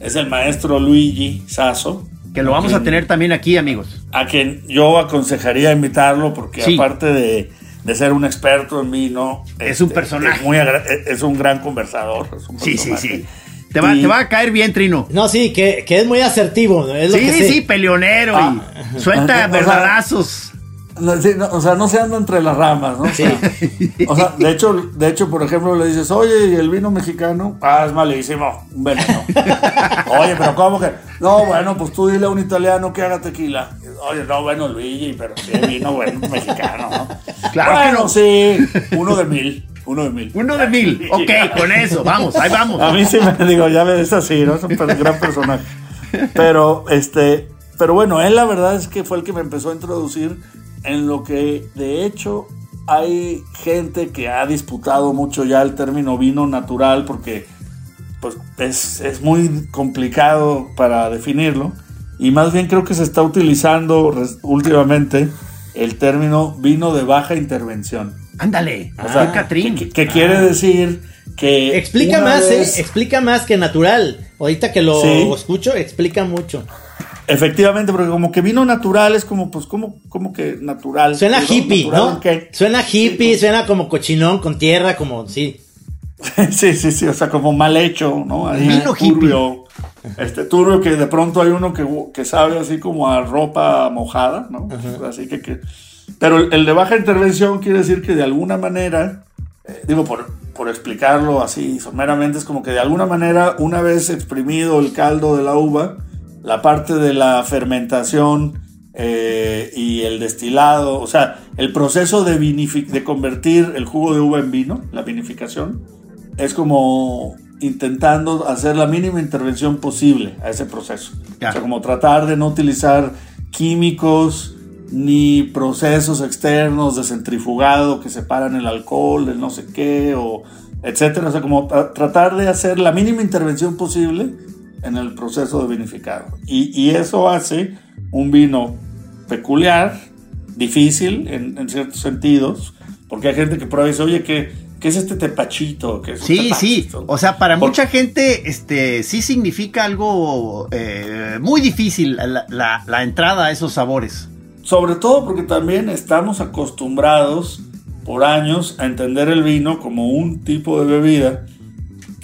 es 0.00 0.16
el 0.16 0.28
maestro 0.28 0.78
Luigi 0.80 1.42
Sasso. 1.46 2.08
Que 2.36 2.42
lo 2.42 2.50
vamos 2.52 2.74
a 2.74 2.82
tener 2.82 3.06
también 3.06 3.32
aquí, 3.32 3.56
amigos. 3.56 4.04
A 4.12 4.26
quien 4.26 4.62
yo 4.68 4.98
aconsejaría 4.98 5.72
invitarlo 5.72 6.34
porque 6.34 6.60
Sí. 6.60 6.74
aparte 6.74 7.06
de, 7.06 7.50
de 7.82 7.94
ser 7.94 8.12
un 8.12 8.26
experto 8.26 8.78
en 8.82 8.90
vino, 8.90 9.42
Es 9.58 9.80
un 9.80 9.88
personaje. 9.88 10.36
Es, 10.36 10.42
muy 10.42 10.58
agra- 10.58 10.84
es 11.06 11.22
un 11.22 11.38
gran 11.38 11.60
conversador. 11.60 12.28
es 12.36 12.46
un 12.46 12.60
Sí, 12.60 12.76
sí, 12.76 12.92
sí. 12.98 13.24
Te 13.72 13.80
va, 13.80 13.94
Y- 13.94 14.02
te 14.02 14.06
va 14.06 14.18
a 14.18 14.28
caer 14.28 14.50
bien, 14.50 14.74
Trino. 14.74 15.08
No, 15.10 15.28
sí, 15.30 15.54
que, 15.54 15.84
que 15.86 15.98
es 16.00 16.06
muy 16.06 16.20
asertivo, 16.20 16.86
¿no? 16.86 16.94
es 16.94 17.10
lo 17.10 17.16
Sí, 17.16 17.24
que 17.24 17.32
sé. 17.32 17.48
sí, 17.48 17.60
peleonero 17.62 18.36
Ah. 18.36 18.54
y 18.94 19.00
suelta 19.00 19.22
O 19.34 19.36
sea, 19.38 19.46
verdadazos. 19.48 20.52
No, 20.98 21.20
sí, 21.20 21.32
no, 21.36 21.46
o 21.52 21.60
sea, 21.60 21.74
no 21.74 21.88
se 21.88 22.00
anda 22.00 22.16
entre 22.16 22.40
las 22.40 22.56
ramas, 22.56 22.98
¿no? 22.98 23.06
Sea, 23.12 23.38
o 24.08 24.16
sea, 24.16 24.34
de 24.38 24.50
hecho, 24.50 24.72
de 24.72 25.08
hecho, 25.08 25.28
por 25.30 25.42
ejemplo, 25.42 25.76
le 25.76 25.86
dices, 25.86 26.10
oye, 26.10 26.48
¿y 26.48 26.54
el 26.54 26.70
vino 26.70 26.90
mexicano? 26.90 27.58
Ah, 27.60 27.84
es 27.86 27.92
malísimo, 27.92 28.66
un 28.74 28.84
veneno. 28.84 29.22
oye, 30.18 30.34
pero 30.38 30.54
¿cómo 30.54 30.80
que? 30.80 30.92
No, 31.20 31.44
bueno, 31.44 31.76
pues 31.76 31.92
tú 31.92 32.08
dile 32.08 32.26
a 32.26 32.30
un 32.30 32.38
italiano 32.38 32.92
que 32.92 33.02
haga 33.02 33.20
tequila. 33.20 33.70
Oye, 34.10 34.24
no, 34.24 34.42
bueno, 34.42 34.68
Luigi, 34.68 35.14
pero 35.18 35.34
sí, 35.36 35.52
vino 35.66 35.92
bueno 35.92 36.18
mexicano, 36.28 36.88
¿no? 36.90 37.08
Claro 37.52 37.72
bueno, 37.72 37.98
no. 38.00 38.08
sí, 38.08 38.58
uno 38.92 39.16
de 39.16 39.24
mil, 39.24 39.68
uno 39.84 40.04
de 40.04 40.10
mil. 40.10 40.30
Uno 40.34 40.56
de 40.56 40.66
mil. 40.66 41.08
Ok, 41.10 41.58
con 41.58 41.72
eso, 41.72 42.04
vamos, 42.04 42.36
ahí 42.36 42.50
vamos. 42.50 42.80
A 42.80 42.92
mí 42.92 43.04
sí 43.04 43.18
me 43.38 43.46
digo, 43.46 43.68
ya 43.68 43.84
ves, 43.84 44.00
es 44.00 44.12
así, 44.12 44.44
¿no? 44.44 44.54
Es 44.54 44.62
un 44.62 44.76
gran 44.76 45.20
personaje. 45.20 45.64
Pero, 46.32 46.84
este, 46.88 47.48
pero 47.78 47.92
bueno, 47.92 48.22
él 48.22 48.34
la 48.34 48.44
verdad 48.44 48.74
es 48.76 48.88
que 48.88 49.04
fue 49.04 49.18
el 49.18 49.24
que 49.24 49.32
me 49.32 49.40
empezó 49.40 49.70
a 49.70 49.74
introducir 49.74 50.38
en 50.86 51.06
lo 51.06 51.22
que, 51.24 51.66
de 51.74 52.04
hecho, 52.04 52.46
hay 52.86 53.42
gente 53.62 54.08
que 54.08 54.28
ha 54.28 54.46
disputado 54.46 55.12
mucho 55.12 55.44
ya 55.44 55.62
el 55.62 55.74
término 55.74 56.16
vino 56.18 56.46
natural 56.46 57.04
porque, 57.04 57.46
pues, 58.20 58.36
es, 58.58 59.00
es 59.00 59.20
muy 59.20 59.66
complicado 59.70 60.68
para 60.76 61.10
definirlo. 61.10 61.72
Y 62.18 62.30
más 62.30 62.52
bien 62.52 62.66
creo 62.68 62.84
que 62.84 62.94
se 62.94 63.02
está 63.02 63.22
utilizando 63.22 64.12
últimamente 64.42 65.28
el 65.74 65.96
término 65.96 66.54
vino 66.58 66.94
de 66.94 67.02
baja 67.04 67.34
intervención. 67.34 68.14
Ándale, 68.38 68.92
O 69.04 69.12
sea, 69.12 69.32
Catrín. 69.32 69.74
que, 69.74 69.88
que 69.90 70.06
quiere 70.06 70.40
decir 70.40 71.02
que... 71.36 71.76
Explica 71.76 72.20
más, 72.22 72.48
vez- 72.48 72.78
¿eh? 72.78 72.80
Explica 72.80 73.20
más 73.20 73.42
que 73.42 73.56
natural. 73.58 74.26
Ahorita 74.38 74.72
que 74.72 74.82
lo 74.82 75.00
Sí. 75.02 75.28
escucho, 75.34 75.74
explica 75.74 76.24
mucho. 76.24 76.64
Efectivamente, 77.28 77.92
porque 77.92 78.08
como 78.08 78.30
que 78.30 78.40
vino 78.40 78.64
natural 78.64 79.14
es 79.14 79.24
como, 79.24 79.50
pues, 79.50 79.66
como, 79.66 79.96
como 80.08 80.32
que 80.32 80.58
natural. 80.60 81.16
Suena 81.16 81.42
hippie, 81.42 81.84
natural, 81.84 82.14
¿no? 82.14 82.20
Suena 82.52 82.82
hippie, 82.82 83.34
Sí, 83.34 83.40
suena 83.40 83.66
como 83.66 83.88
cochinón 83.88 84.38
con 84.38 84.58
tierra, 84.58 84.96
como, 84.96 85.26
sí. 85.28 85.60
Sí, 86.50 86.74
sí, 86.74 86.92
sí, 86.92 87.06
o 87.06 87.12
sea, 87.14 87.28
como 87.28 87.52
mal 87.52 87.76
hecho, 87.76 88.22
¿no? 88.26 88.48
Ahí, 88.48 88.68
Vino 88.68 88.94
turbio. 88.94 89.64
Este 90.18 90.44
turbio 90.44 90.80
que 90.80 90.96
de 90.96 91.06
pronto 91.08 91.42
hay 91.42 91.50
uno 91.50 91.72
que, 91.74 91.84
que 92.14 92.24
sabe 92.24 92.58
así 92.58 92.78
como 92.78 93.08
a 93.10 93.22
ropa 93.22 93.90
mojada, 93.90 94.46
¿no? 94.50 94.68
Así 95.06 95.26
que, 95.26 95.40
que- 95.40 95.60
Pero 96.20 96.38
el, 96.38 96.52
el 96.52 96.64
de 96.64 96.72
baja 96.72 96.96
intervención 96.96 97.58
quiere 97.58 97.78
decir 97.80 98.02
que 98.02 98.14
de 98.14 98.22
alguna 98.22 98.56
manera, 98.56 99.24
eh, 99.66 99.82
digo, 99.88 100.04
por, 100.04 100.30
por 100.54 100.68
explicarlo 100.68 101.42
así 101.42 101.80
someramente, 101.80 102.38
es 102.38 102.44
como 102.44 102.62
que 102.62 102.70
de 102.70 102.78
alguna 102.78 103.04
manera, 103.04 103.56
una 103.58 103.82
vez 103.82 104.08
exprimido 104.10 104.78
el 104.78 104.92
caldo 104.92 105.36
de 105.36 105.42
la 105.42 105.56
uva, 105.56 105.96
la 106.46 106.62
parte 106.62 106.94
de 106.94 107.12
la 107.12 107.42
fermentación 107.42 108.60
eh, 108.94 109.72
y 109.74 110.02
el 110.02 110.20
destilado, 110.20 111.00
o 111.00 111.06
sea, 111.08 111.40
el 111.56 111.72
proceso 111.72 112.22
de, 112.22 112.38
de 112.38 113.04
convertir 113.04 113.72
el 113.74 113.84
jugo 113.84 114.14
de 114.14 114.20
uva 114.20 114.38
en 114.38 114.52
vino, 114.52 114.80
la 114.92 115.02
vinificación, 115.02 115.82
es 116.38 116.54
como 116.54 117.34
intentando 117.58 118.46
hacer 118.46 118.76
la 118.76 118.86
mínima 118.86 119.20
intervención 119.20 119.78
posible 119.78 120.36
a 120.40 120.50
ese 120.50 120.66
proceso. 120.66 121.14
O 121.34 121.38
sea, 121.40 121.60
como 121.60 121.80
tratar 121.80 122.26
de 122.26 122.36
no 122.36 122.46
utilizar 122.46 123.10
químicos 123.50 124.56
ni 124.92 125.42
procesos 125.42 126.20
externos 126.20 126.94
de 126.94 127.02
centrifugado 127.02 127.98
que 127.98 128.08
separan 128.08 128.54
el 128.54 128.68
alcohol 128.68 129.26
del 129.26 129.40
no 129.40 129.50
sé 129.50 129.66
qué, 129.74 130.14
o 130.16 130.44
etcétera. 130.84 131.28
O 131.28 131.32
sea, 131.32 131.40
como 131.40 131.66
tratar 131.66 132.36
de 132.36 132.46
hacer 132.46 132.78
la 132.78 132.92
mínima 132.92 133.20
intervención 133.20 133.76
posible 133.76 134.32
en 134.86 134.96
el 134.96 135.14
proceso 135.14 135.60
de 135.66 135.76
vinificado. 135.76 136.38
Y, 136.46 136.90
eso 136.90 137.28
hace 137.28 137.74
un 138.10 138.30
vino 138.30 138.76
peculiar, 139.28 140.00
difícil 140.56 141.28
en, 141.28 141.68
ciertos 141.68 142.00
sentidos, 142.00 142.74
porque 143.08 143.28
hay 143.28 143.34
gente 143.34 143.58
que 143.58 143.66
prueba 143.66 143.88
y 143.88 143.92
dice, 143.92 144.02
oye, 144.04 144.22
¿qué, 144.22 144.52
¿qué 144.80 144.88
es 144.88 144.96
este 144.96 145.16
tepachito? 145.16 146.00
¿Qué 146.02 146.12
es 146.12 146.20
sí, 146.20 146.50
sí, 146.56 146.88
o 147.06 147.18
sea, 147.18 147.36
para 147.36 147.56
mucha 147.56 147.86
gente 147.86 148.48
este, 148.48 149.02
sí 149.02 149.22
significa 149.22 149.84
algo 149.84 150.68
eh, 150.70 151.38
muy 151.40 151.60
difícil 151.60 152.16
la, 152.16 152.84
la 152.86 153.02
entrada 153.02 153.46
a 153.46 153.50
esos 153.50 153.72
sabores. 153.72 154.28
Sobre 154.62 154.96
todo 154.96 155.24
porque 155.24 155.42
también 155.42 155.88
estamos 155.88 156.40
acostumbrados 156.40 157.62
por 158.04 158.24
años 158.24 158.76
a 158.78 158.86
entender 158.86 159.28
el 159.28 159.42
vino 159.42 159.80
como 159.80 160.08
un 160.08 160.40
tipo 160.40 160.82
de 160.82 160.86
bebida 160.86 161.46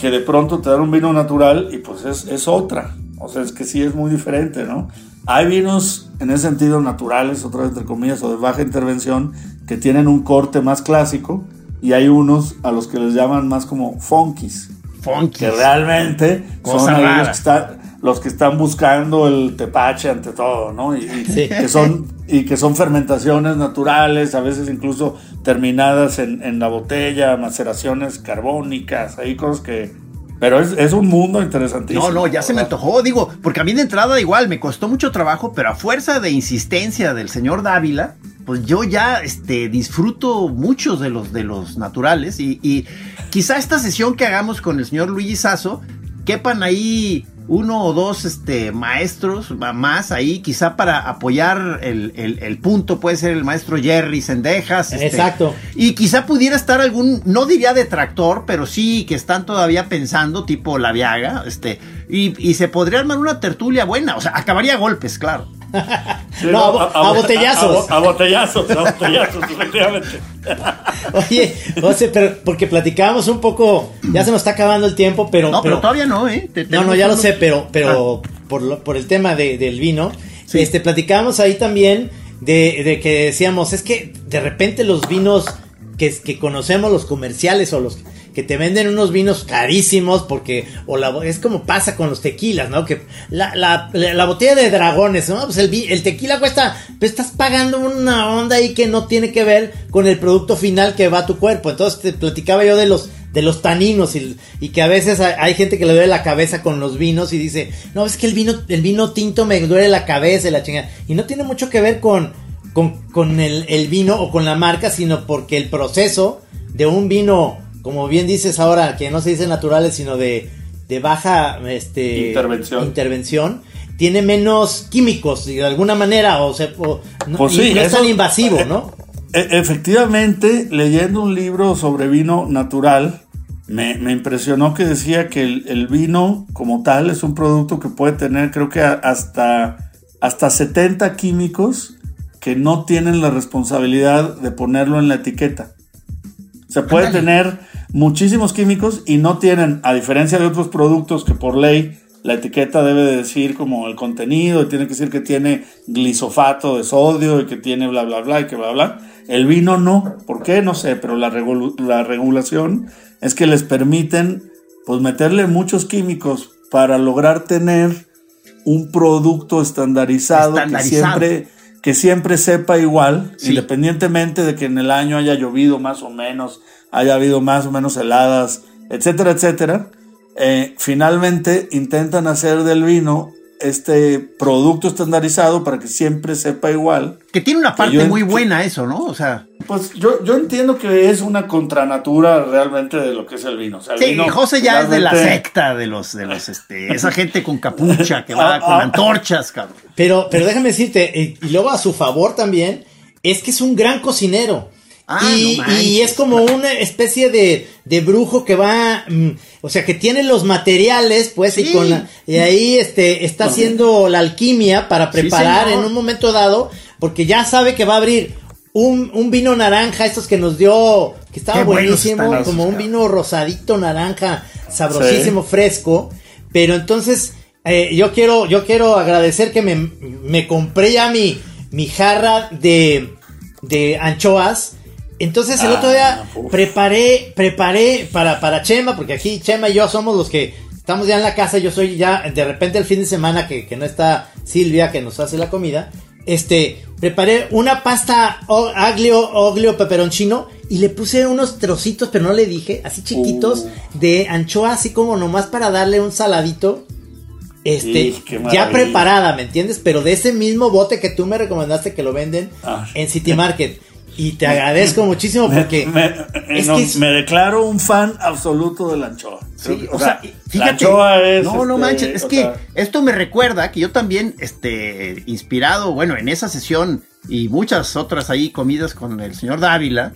que 0.02 0.10
de 0.10 0.18
pronto 0.18 0.58
te 0.58 0.68
da 0.68 0.80
un 0.80 0.90
vino 0.90 1.12
natural 1.12 1.68
y 1.70 1.78
pues 1.78 2.04
es, 2.04 2.26
es 2.26 2.48
otra. 2.48 2.96
O 3.20 3.28
sea, 3.28 3.40
es 3.40 3.52
que 3.52 3.62
sí 3.62 3.82
es 3.82 3.94
muy 3.94 4.10
diferente, 4.10 4.64
¿no? 4.64 4.88
Hay 5.26 5.46
vinos 5.46 6.10
en 6.18 6.30
ese 6.30 6.48
sentido 6.48 6.80
naturales, 6.80 7.44
otra 7.44 7.60
vez 7.60 7.68
entre 7.68 7.84
comillas, 7.84 8.20
o 8.24 8.30
de 8.30 8.34
baja 8.34 8.62
intervención, 8.62 9.32
que 9.68 9.76
tienen 9.76 10.08
un 10.08 10.24
corte 10.24 10.60
más 10.60 10.82
clásico 10.82 11.44
y 11.80 11.92
hay 11.92 12.08
unos 12.08 12.56
a 12.64 12.72
los 12.72 12.88
que 12.88 12.98
les 12.98 13.14
llaman 13.14 13.46
más 13.46 13.64
como 13.64 14.00
funkies. 14.00 14.70
Funkies. 15.02 15.38
Que 15.38 15.52
realmente 15.52 16.44
son 16.64 17.00
los 17.00 17.28
que, 17.28 17.30
están, 17.30 17.66
los 18.02 18.18
que 18.18 18.28
están 18.28 18.58
buscando 18.58 19.28
el 19.28 19.56
tepache 19.56 20.10
ante 20.10 20.32
todo, 20.32 20.72
¿no? 20.72 20.96
Y, 20.96 21.06
que 21.06 21.68
son, 21.68 22.08
y 22.26 22.44
que 22.44 22.56
son 22.56 22.74
fermentaciones 22.74 23.56
naturales, 23.56 24.34
a 24.34 24.40
veces 24.40 24.68
incluso 24.68 25.16
terminadas 25.44 26.18
en, 26.18 26.42
en 26.42 26.58
la 26.58 26.68
botella, 26.68 27.36
maceraciones 27.36 28.18
carbónicas, 28.18 29.18
hay 29.18 29.36
cosas 29.36 29.62
que, 29.62 29.92
pero 30.42 30.58
es, 30.58 30.92
un 30.92 31.06
mundo 31.06 31.40
interesantísimo. 31.40 32.08
No, 32.08 32.22
no, 32.22 32.26
ya 32.26 32.42
se 32.42 32.52
me 32.52 32.62
antojó, 32.62 33.00
digo, 33.00 33.32
porque 33.44 33.60
a 33.60 33.64
mí 33.64 33.74
de 33.74 33.82
entrada 33.82 34.20
igual 34.20 34.48
me 34.48 34.58
costó 34.58 34.88
mucho 34.88 35.12
trabajo, 35.12 35.52
pero 35.54 35.68
a 35.68 35.76
fuerza 35.76 36.18
de 36.18 36.32
insistencia 36.32 37.14
del 37.14 37.28
señor 37.28 37.62
Dávila, 37.62 38.16
pues 38.44 38.66
yo 38.66 38.82
ya 38.82 39.20
este, 39.20 39.68
disfruto 39.68 40.48
muchos 40.48 40.98
de 40.98 41.10
los, 41.10 41.32
de 41.32 41.44
los 41.44 41.78
naturales 41.78 42.40
y, 42.40 42.58
y 42.60 42.86
quizá 43.30 43.56
esta 43.56 43.78
sesión 43.78 44.16
que 44.16 44.26
hagamos 44.26 44.60
con 44.60 44.80
el 44.80 44.86
señor 44.86 45.10
Luigi 45.10 45.36
Sasso 45.36 45.80
quepan 46.24 46.64
ahí 46.64 47.24
uno 47.48 47.84
o 47.84 47.92
dos 47.92 48.24
este, 48.24 48.72
maestros 48.72 49.50
más 49.50 50.12
ahí, 50.12 50.40
quizá 50.40 50.76
para 50.76 51.08
apoyar 51.08 51.80
el, 51.82 52.58
punto, 52.62 53.00
puede 53.00 53.16
ser 53.16 53.32
el 53.32 53.44
maestro 53.44 53.76
Jerry 53.76 54.22
Sendejas. 54.22 54.92
Este, 54.92 55.06
Exacto. 55.06 55.54
Y 55.74 55.94
quizá 55.94 56.26
pudiera 56.26 56.56
estar 56.56 56.80
algún, 56.80 57.22
no 57.24 57.46
diría 57.46 57.74
detractor, 57.74 58.44
pero 58.46 58.66
sí 58.66 59.04
que 59.04 59.14
están 59.14 59.46
todavía 59.46 59.88
pensando, 59.88 60.44
tipo 60.44 60.78
la 60.78 60.92
Viaga, 60.92 61.44
este, 61.46 61.78
y, 62.08 62.34
y 62.38 62.54
se 62.54 62.68
podría 62.68 63.00
armar 63.00 63.18
una 63.18 63.40
tertulia 63.40 63.84
buena, 63.84 64.16
o 64.16 64.20
sea, 64.20 64.32
acabaría 64.34 64.74
a 64.74 64.78
golpes, 64.78 65.18
claro 65.18 65.48
no, 66.50 66.80
a, 66.80 67.12
botellazos. 67.12 67.90
A, 67.90 67.98
botellazos, 67.98 68.70
a 68.70 68.90
botellazos, 68.92 69.44
efectivamente. 69.50 70.08
Oye, 71.12 71.54
José, 71.80 72.08
pero 72.08 72.36
porque 72.44 72.66
platicábamos 72.66 73.28
un 73.28 73.40
poco, 73.40 73.92
ya 74.12 74.24
se 74.24 74.30
nos 74.30 74.40
está 74.40 74.50
acabando 74.50 74.86
el 74.86 74.94
tiempo, 74.94 75.30
pero. 75.30 75.50
No, 75.50 75.62
pero, 75.62 75.80
todavía 75.80 76.06
no, 76.06 76.28
¿eh? 76.28 76.50
no, 76.68 76.84
no, 76.84 76.94
ya 76.94 77.08
lo 77.08 77.16
sé, 77.16 77.32
pero, 77.34 77.68
pero 77.72 78.22
ah. 78.24 78.28
por, 78.48 78.80
por 78.80 78.96
el 78.96 79.06
tema 79.06 79.34
del 79.34 79.80
vino, 79.80 80.12
este, 80.52 80.80
platicábamos 80.80 81.40
ahí 81.40 81.54
también 81.54 82.10
de, 82.40 82.82
de, 82.84 83.00
que 83.00 83.26
decíamos, 83.26 83.72
es 83.72 83.82
que 83.82 84.12
de 84.26 84.40
repente 84.40 84.84
los 84.84 85.08
vinos 85.08 85.46
que, 85.96 86.12
que 86.22 86.38
conocemos, 86.38 86.90
los 86.90 87.06
comerciales 87.06 87.72
o 87.72 87.80
los 87.80 87.98
que 88.34 88.42
te 88.42 88.56
venden 88.56 88.88
unos 88.88 89.12
vinos 89.12 89.44
carísimos 89.44 90.22
porque 90.22 90.66
o 90.86 91.22
es 91.22 91.38
como 91.38 91.64
pasa 91.64 91.96
con 91.96 92.08
los 92.08 92.20
tequilas, 92.20 92.70
¿no? 92.70 92.84
Que 92.84 93.02
la, 93.30 93.54
la, 93.54 93.90
la 93.92 94.24
botella 94.24 94.54
de 94.54 94.70
dragones, 94.70 95.28
¿no? 95.28 95.44
Pues 95.44 95.58
el, 95.58 95.72
el 95.74 96.02
tequila 96.02 96.38
cuesta, 96.38 96.76
pues 96.98 97.10
estás 97.10 97.32
pagando 97.36 97.78
una 97.78 98.30
onda 98.30 98.56
ahí 98.56 98.74
que 98.74 98.86
no 98.86 99.06
tiene 99.06 99.32
que 99.32 99.44
ver 99.44 99.72
con 99.90 100.06
el 100.06 100.18
producto 100.18 100.56
final 100.56 100.94
que 100.94 101.08
va 101.08 101.18
a 101.18 101.26
tu 101.26 101.38
cuerpo. 101.38 101.70
Entonces 101.70 102.00
te 102.00 102.12
platicaba 102.12 102.64
yo 102.64 102.76
de 102.76 102.86
los 102.86 103.10
de 103.32 103.42
los 103.42 103.62
taninos 103.62 104.14
y, 104.14 104.68
que 104.68 104.82
a 104.82 104.86
veces 104.86 105.20
hay, 105.20 105.54
gente 105.54 105.78
que 105.78 105.86
le 105.86 105.92
duele 105.92 106.06
la 106.06 106.22
cabeza 106.22 106.62
con 106.62 106.80
los 106.80 106.98
vinos 106.98 107.32
y 107.32 107.38
dice, 107.38 107.70
no, 107.94 108.04
es 108.04 108.16
que 108.16 108.26
el 108.26 108.34
vino, 108.34 108.54
el 108.68 108.82
vino 108.82 109.12
tinto 109.12 109.46
me 109.46 109.60
duele 109.60 109.88
la 109.88 110.04
cabeza 110.04 110.48
y 110.48 110.50
la 110.50 110.62
chingada. 110.62 110.90
Y 111.08 111.14
no 111.14 111.24
tiene 111.24 111.42
mucho 111.42 111.70
que 111.70 111.80
ver 111.80 112.00
con, 112.00 112.32
con, 112.72 113.02
con 113.10 113.40
el, 113.40 113.88
vino 113.88 114.20
o 114.20 114.30
con 114.30 114.44
la 114.44 114.54
marca, 114.54 114.90
sino 114.90 115.26
porque 115.26 115.56
el 115.56 115.70
proceso 115.70 116.42
de 116.74 116.86
un 116.86 117.08
vino 117.08 117.58
como 117.82 118.08
bien 118.08 118.26
dices 118.26 118.58
ahora, 118.58 118.96
que 118.96 119.10
no 119.10 119.20
se 119.20 119.30
dice 119.30 119.46
naturales, 119.46 119.94
sino 119.94 120.16
de, 120.16 120.48
de 120.88 121.00
baja 121.00 121.58
este, 121.68 122.28
intervención. 122.28 122.84
intervención, 122.84 123.62
tiene 123.96 124.22
menos 124.22 124.88
químicos 124.90 125.46
de 125.46 125.64
alguna 125.64 125.94
manera, 125.94 126.42
o, 126.42 126.54
sea, 126.54 126.72
no, 127.28 127.38
pues 127.38 127.58
es 127.58 127.92
tan 127.92 128.04
invasivo, 128.04 128.64
¿no? 128.64 128.92
E, 129.32 129.40
e, 129.40 129.58
efectivamente, 129.58 130.68
leyendo 130.70 131.22
un 131.22 131.34
libro 131.34 131.76
sobre 131.76 132.08
vino 132.08 132.46
natural, 132.48 133.22
me, 133.66 134.12
impresionó 134.12 134.74
que 134.74 134.84
decía 134.84 135.28
que 135.28 135.42
el, 135.42 135.86
vino 135.86 136.46
como 136.52 136.82
tal 136.82 137.10
es 137.10 137.22
un 137.22 137.34
producto 137.34 137.80
que 137.80 137.88
puede 137.88 138.12
tener 138.12 138.50
creo 138.50 138.68
que 138.68 138.80
hasta, 138.80 139.90
hasta 140.20 140.50
70 140.50 141.16
químicos 141.16 141.94
que 142.40 142.56
no 142.56 142.84
tienen 142.84 143.20
la 143.20 143.30
responsabilidad 143.30 144.36
de 144.36 144.50
ponerlo 144.50 144.98
en 144.98 145.08
la 145.08 145.16
etiqueta. 145.16 145.74
Se 146.72 146.82
puede 146.82 147.10
tener 147.10 147.58
muchísimos 147.92 148.54
químicos 148.54 149.02
y 149.04 149.18
no 149.18 149.38
tienen, 149.38 149.80
a 149.82 149.92
diferencia 149.92 150.38
de 150.38 150.46
otros 150.46 150.68
productos 150.68 151.22
que 151.24 151.34
por 151.34 151.54
ley 151.54 151.98
la 152.22 152.34
etiqueta 152.34 152.82
debe 152.82 153.02
decir 153.02 153.54
como 153.54 153.88
el 153.88 153.94
contenido, 153.94 154.62
y 154.62 154.66
tiene 154.66 154.86
que 154.86 154.90
decir 154.90 155.10
que 155.10 155.20
tiene 155.20 155.64
glisofato 155.86 156.78
de 156.78 156.84
sodio 156.84 157.40
y 157.40 157.46
que 157.46 157.56
tiene 157.56 157.88
bla, 157.88 158.04
bla, 158.04 158.20
bla, 158.20 158.40
y 158.40 158.46
que 158.46 158.56
bla, 158.56 158.70
bla. 158.70 158.98
El 159.28 159.46
vino 159.46 159.76
no. 159.76 160.16
¿Por 160.26 160.42
qué? 160.42 160.62
No 160.62 160.74
sé, 160.74 160.96
pero 160.96 161.16
la, 161.16 161.28
la 161.78 162.04
regulación 162.04 162.86
es 163.20 163.34
que 163.34 163.46
les 163.46 163.64
permiten 163.64 164.50
pues 164.86 165.02
meterle 165.02 165.46
muchos 165.46 165.84
químicos 165.84 166.52
para 166.70 166.96
lograr 166.96 167.44
tener 167.44 168.06
un 168.64 168.90
producto 168.92 169.60
estandarizado, 169.60 170.54
que 170.54 170.82
siempre 170.82 171.48
que 171.82 171.94
siempre 171.94 172.38
sepa 172.38 172.78
igual, 172.78 173.36
independientemente 173.42 174.44
de 174.44 174.54
que 174.54 174.66
en 174.66 174.78
el 174.78 174.90
año 174.90 175.16
haya 175.16 175.34
llovido 175.34 175.80
más 175.80 176.02
o 176.02 176.10
menos, 176.10 176.60
haya 176.92 177.14
habido 177.14 177.40
más 177.40 177.66
o 177.66 177.72
menos 177.72 177.96
heladas, 177.96 178.62
etcétera, 178.88 179.32
etcétera, 179.32 179.90
eh, 180.36 180.74
finalmente 180.78 181.68
intentan 181.72 182.28
hacer 182.28 182.62
del 182.62 182.84
vino 182.84 183.32
este 183.62 184.18
producto 184.18 184.88
estandarizado 184.88 185.64
para 185.64 185.78
que 185.78 185.88
siempre 185.88 186.34
sepa 186.34 186.70
igual. 186.70 187.18
Que 187.32 187.40
tiene 187.40 187.60
una 187.60 187.74
parte 187.74 188.04
muy 188.04 188.22
buena 188.22 188.64
eso, 188.64 188.86
¿no? 188.86 189.04
O 189.04 189.14
sea. 189.14 189.46
Pues 189.66 189.94
yo, 189.94 190.22
yo 190.24 190.36
entiendo 190.36 190.76
que 190.76 191.10
es 191.10 191.20
una 191.20 191.46
contranatura 191.46 192.44
realmente 192.44 192.96
de 192.96 193.14
lo 193.14 193.26
que 193.26 193.36
es 193.36 193.44
el 193.44 193.56
vino. 193.56 193.78
O 193.78 193.80
sí, 193.80 194.18
José 194.28 194.60
ya 194.60 194.80
es 194.80 194.90
de 194.90 195.00
la 195.00 195.12
secta 195.12 195.74
de 195.74 195.86
los, 195.86 196.12
de 196.14 196.26
los, 196.26 196.48
este, 196.48 196.92
esa 196.92 197.12
gente 197.12 197.42
con 197.42 197.58
capucha 197.58 198.24
que 198.24 198.34
va 198.34 198.60
con 198.60 198.80
antorchas, 198.80 199.52
cabrón. 199.52 199.76
Pero, 199.94 200.28
pero 200.30 200.46
déjame 200.46 200.70
decirte, 200.70 201.38
y 201.40 201.48
luego 201.48 201.70
a 201.70 201.78
su 201.78 201.92
favor 201.92 202.34
también, 202.34 202.84
es 203.22 203.42
que 203.42 203.52
es 203.52 203.60
un 203.60 203.76
gran 203.76 204.00
cocinero. 204.00 204.70
Ah, 205.20 205.36
y, 205.80 206.00
es 206.00 206.14
como 206.14 206.36
una 206.36 206.72
especie 206.72 207.30
de, 207.30 207.68
de 207.84 208.00
brujo 208.00 208.44
que 208.44 208.56
va, 208.56 209.04
mm, 209.08 209.30
o 209.60 209.68
sea, 209.68 209.84
que 209.84 209.94
tiene 209.94 210.22
los 210.22 210.44
materiales, 210.44 211.32
pues, 211.34 211.58
y, 211.58 211.72
con 211.72 212.08
y 212.26 212.36
ahí 212.36 212.78
este, 212.78 213.24
está 213.24 213.46
haciendo 213.46 214.08
la 214.08 214.20
alquimia 214.20 214.88
para 214.88 215.10
preparar 215.10 215.68
en 215.68 215.80
un 215.80 215.92
momento 215.92 216.32
dado, 216.32 216.70
porque 216.98 217.26
ya 217.26 217.44
sabe 217.44 217.74
que 217.74 217.84
va 217.84 217.94
a 217.94 217.98
abrir 217.98 218.34
un, 218.72 219.10
un 219.14 219.30
vino 219.30 219.54
naranja, 219.54 220.06
estos 220.06 220.26
que 220.26 220.38
nos 220.38 220.58
dio, 220.58 221.14
que 221.32 221.40
estaba 221.40 221.62
buenísimo, 221.64 222.42
como 222.44 222.64
un 222.64 222.76
vino 222.76 223.06
rosadito 223.08 223.76
naranja, 223.76 224.44
sabrosísimo, 224.70 225.42
fresco, 225.42 226.10
pero 226.52 226.74
entonces, 226.74 227.34
eh, 227.64 227.94
yo 227.94 228.12
quiero, 228.12 228.46
yo 228.46 228.64
quiero 228.64 228.96
agradecer 228.96 229.52
que 229.52 229.62
me, 229.62 229.74
me 229.76 230.46
compré 230.46 230.92
ya 230.92 231.10
mi, 231.10 231.40
mi 231.70 231.86
jarra 231.86 232.48
de, 232.50 233.14
de 233.62 233.98
anchoas, 233.98 234.76
entonces 235.24 235.62
el 235.62 235.72
otro 235.72 235.90
día 235.90 236.24
ah, 236.24 236.38
preparé, 236.50 237.32
preparé 237.36 238.08
para, 238.10 238.40
para 238.40 238.62
Chema, 238.62 238.96
porque 238.96 239.14
aquí 239.14 239.40
Chema 239.40 239.68
y 239.68 239.74
yo 239.74 239.88
somos 239.88 240.16
los 240.16 240.28
que 240.28 240.54
estamos 240.76 241.06
ya 241.06 241.16
en 241.16 241.22
la 241.22 241.34
casa, 241.34 241.58
yo 241.58 241.70
soy 241.70 241.96
ya, 241.96 242.24
de 242.34 242.44
repente 242.44 242.78
el 242.78 242.84
fin 242.84 242.98
de 243.00 243.06
semana 243.06 243.46
que, 243.46 243.68
no 243.76 243.84
está 243.84 244.30
Silvia 244.44 244.90
que 244.90 245.00
nos 245.00 245.20
hace 245.20 245.38
la 245.38 245.48
comida, 245.48 245.90
este, 246.26 246.84
preparé 247.00 247.46
una 247.50 247.82
pasta 247.82 248.40
aglio, 248.74 249.30
oglio 249.32 249.76
peperoncino 249.76 250.48
y 250.68 250.78
le 250.78 250.88
puse 250.88 251.26
unos 251.26 251.58
trocitos, 251.58 252.08
pero 252.10 252.24
no 252.24 252.32
le 252.32 252.46
dije, 252.46 252.80
así 252.84 253.02
chiquitos, 253.02 253.60
uh. 253.60 253.98
de 253.98 254.26
anchoa, 254.28 254.72
así 254.72 254.90
como 254.90 255.16
nomás 255.16 255.46
para 255.46 255.70
darle 255.70 256.00
un 256.00 256.12
saladito. 256.12 256.84
este, 257.64 258.12
ya 258.52 258.70
preparada, 258.70 259.36
¿me 259.36 259.42
entiendes? 259.42 259.80
Pero 259.82 260.02
de 260.02 260.12
ese 260.12 260.32
mismo 260.32 260.70
bote 260.70 260.98
que 260.98 261.10
tú 261.10 261.26
me 261.26 261.38
recomendaste 261.38 261.94
que 261.94 262.02
lo 262.02 262.12
venden 262.12 262.50
Ah. 262.64 262.88
en 262.94 263.08
City 263.08 263.34
Market. 263.34 263.80
Y 264.16 264.32
te 264.32 264.46
agradezco 264.46 265.04
muchísimo 265.06 265.50
porque 265.50 265.86
me, 265.86 266.14
es 266.58 266.66
no, 266.66 266.76
que 266.76 266.82
es- 266.82 266.96
me 266.96 267.06
declaro 267.08 267.64
un 267.64 267.80
fan 267.80 268.14
absoluto 268.20 268.90
de 268.90 268.98
la 268.98 269.06
anchoa. 269.06 269.40
Sí, 269.56 269.76
que, 269.78 269.88
o 269.90 269.98
sea, 269.98 270.20
la 270.22 270.30
fíjate. 270.50 270.70
anchoa 270.70 271.22
es, 271.22 271.44
no, 271.44 271.64
no 271.64 271.74
este, 271.74 271.80
manches, 271.80 272.14
es 272.16 272.24
que 272.26 272.36
sea, 272.42 272.54
esto 272.74 273.00
me 273.02 273.12
recuerda 273.12 273.70
que 273.72 273.80
yo 273.80 273.90
también, 273.90 274.34
este, 274.38 275.22
inspirado, 275.26 275.92
bueno, 275.94 276.16
en 276.16 276.28
esa 276.28 276.48
sesión 276.48 277.04
y 277.28 277.48
muchas 277.48 277.96
otras 277.96 278.28
ahí 278.30 278.50
comidas 278.50 278.94
con 278.94 279.20
el 279.20 279.34
señor 279.34 279.60
Dávila, 279.60 280.12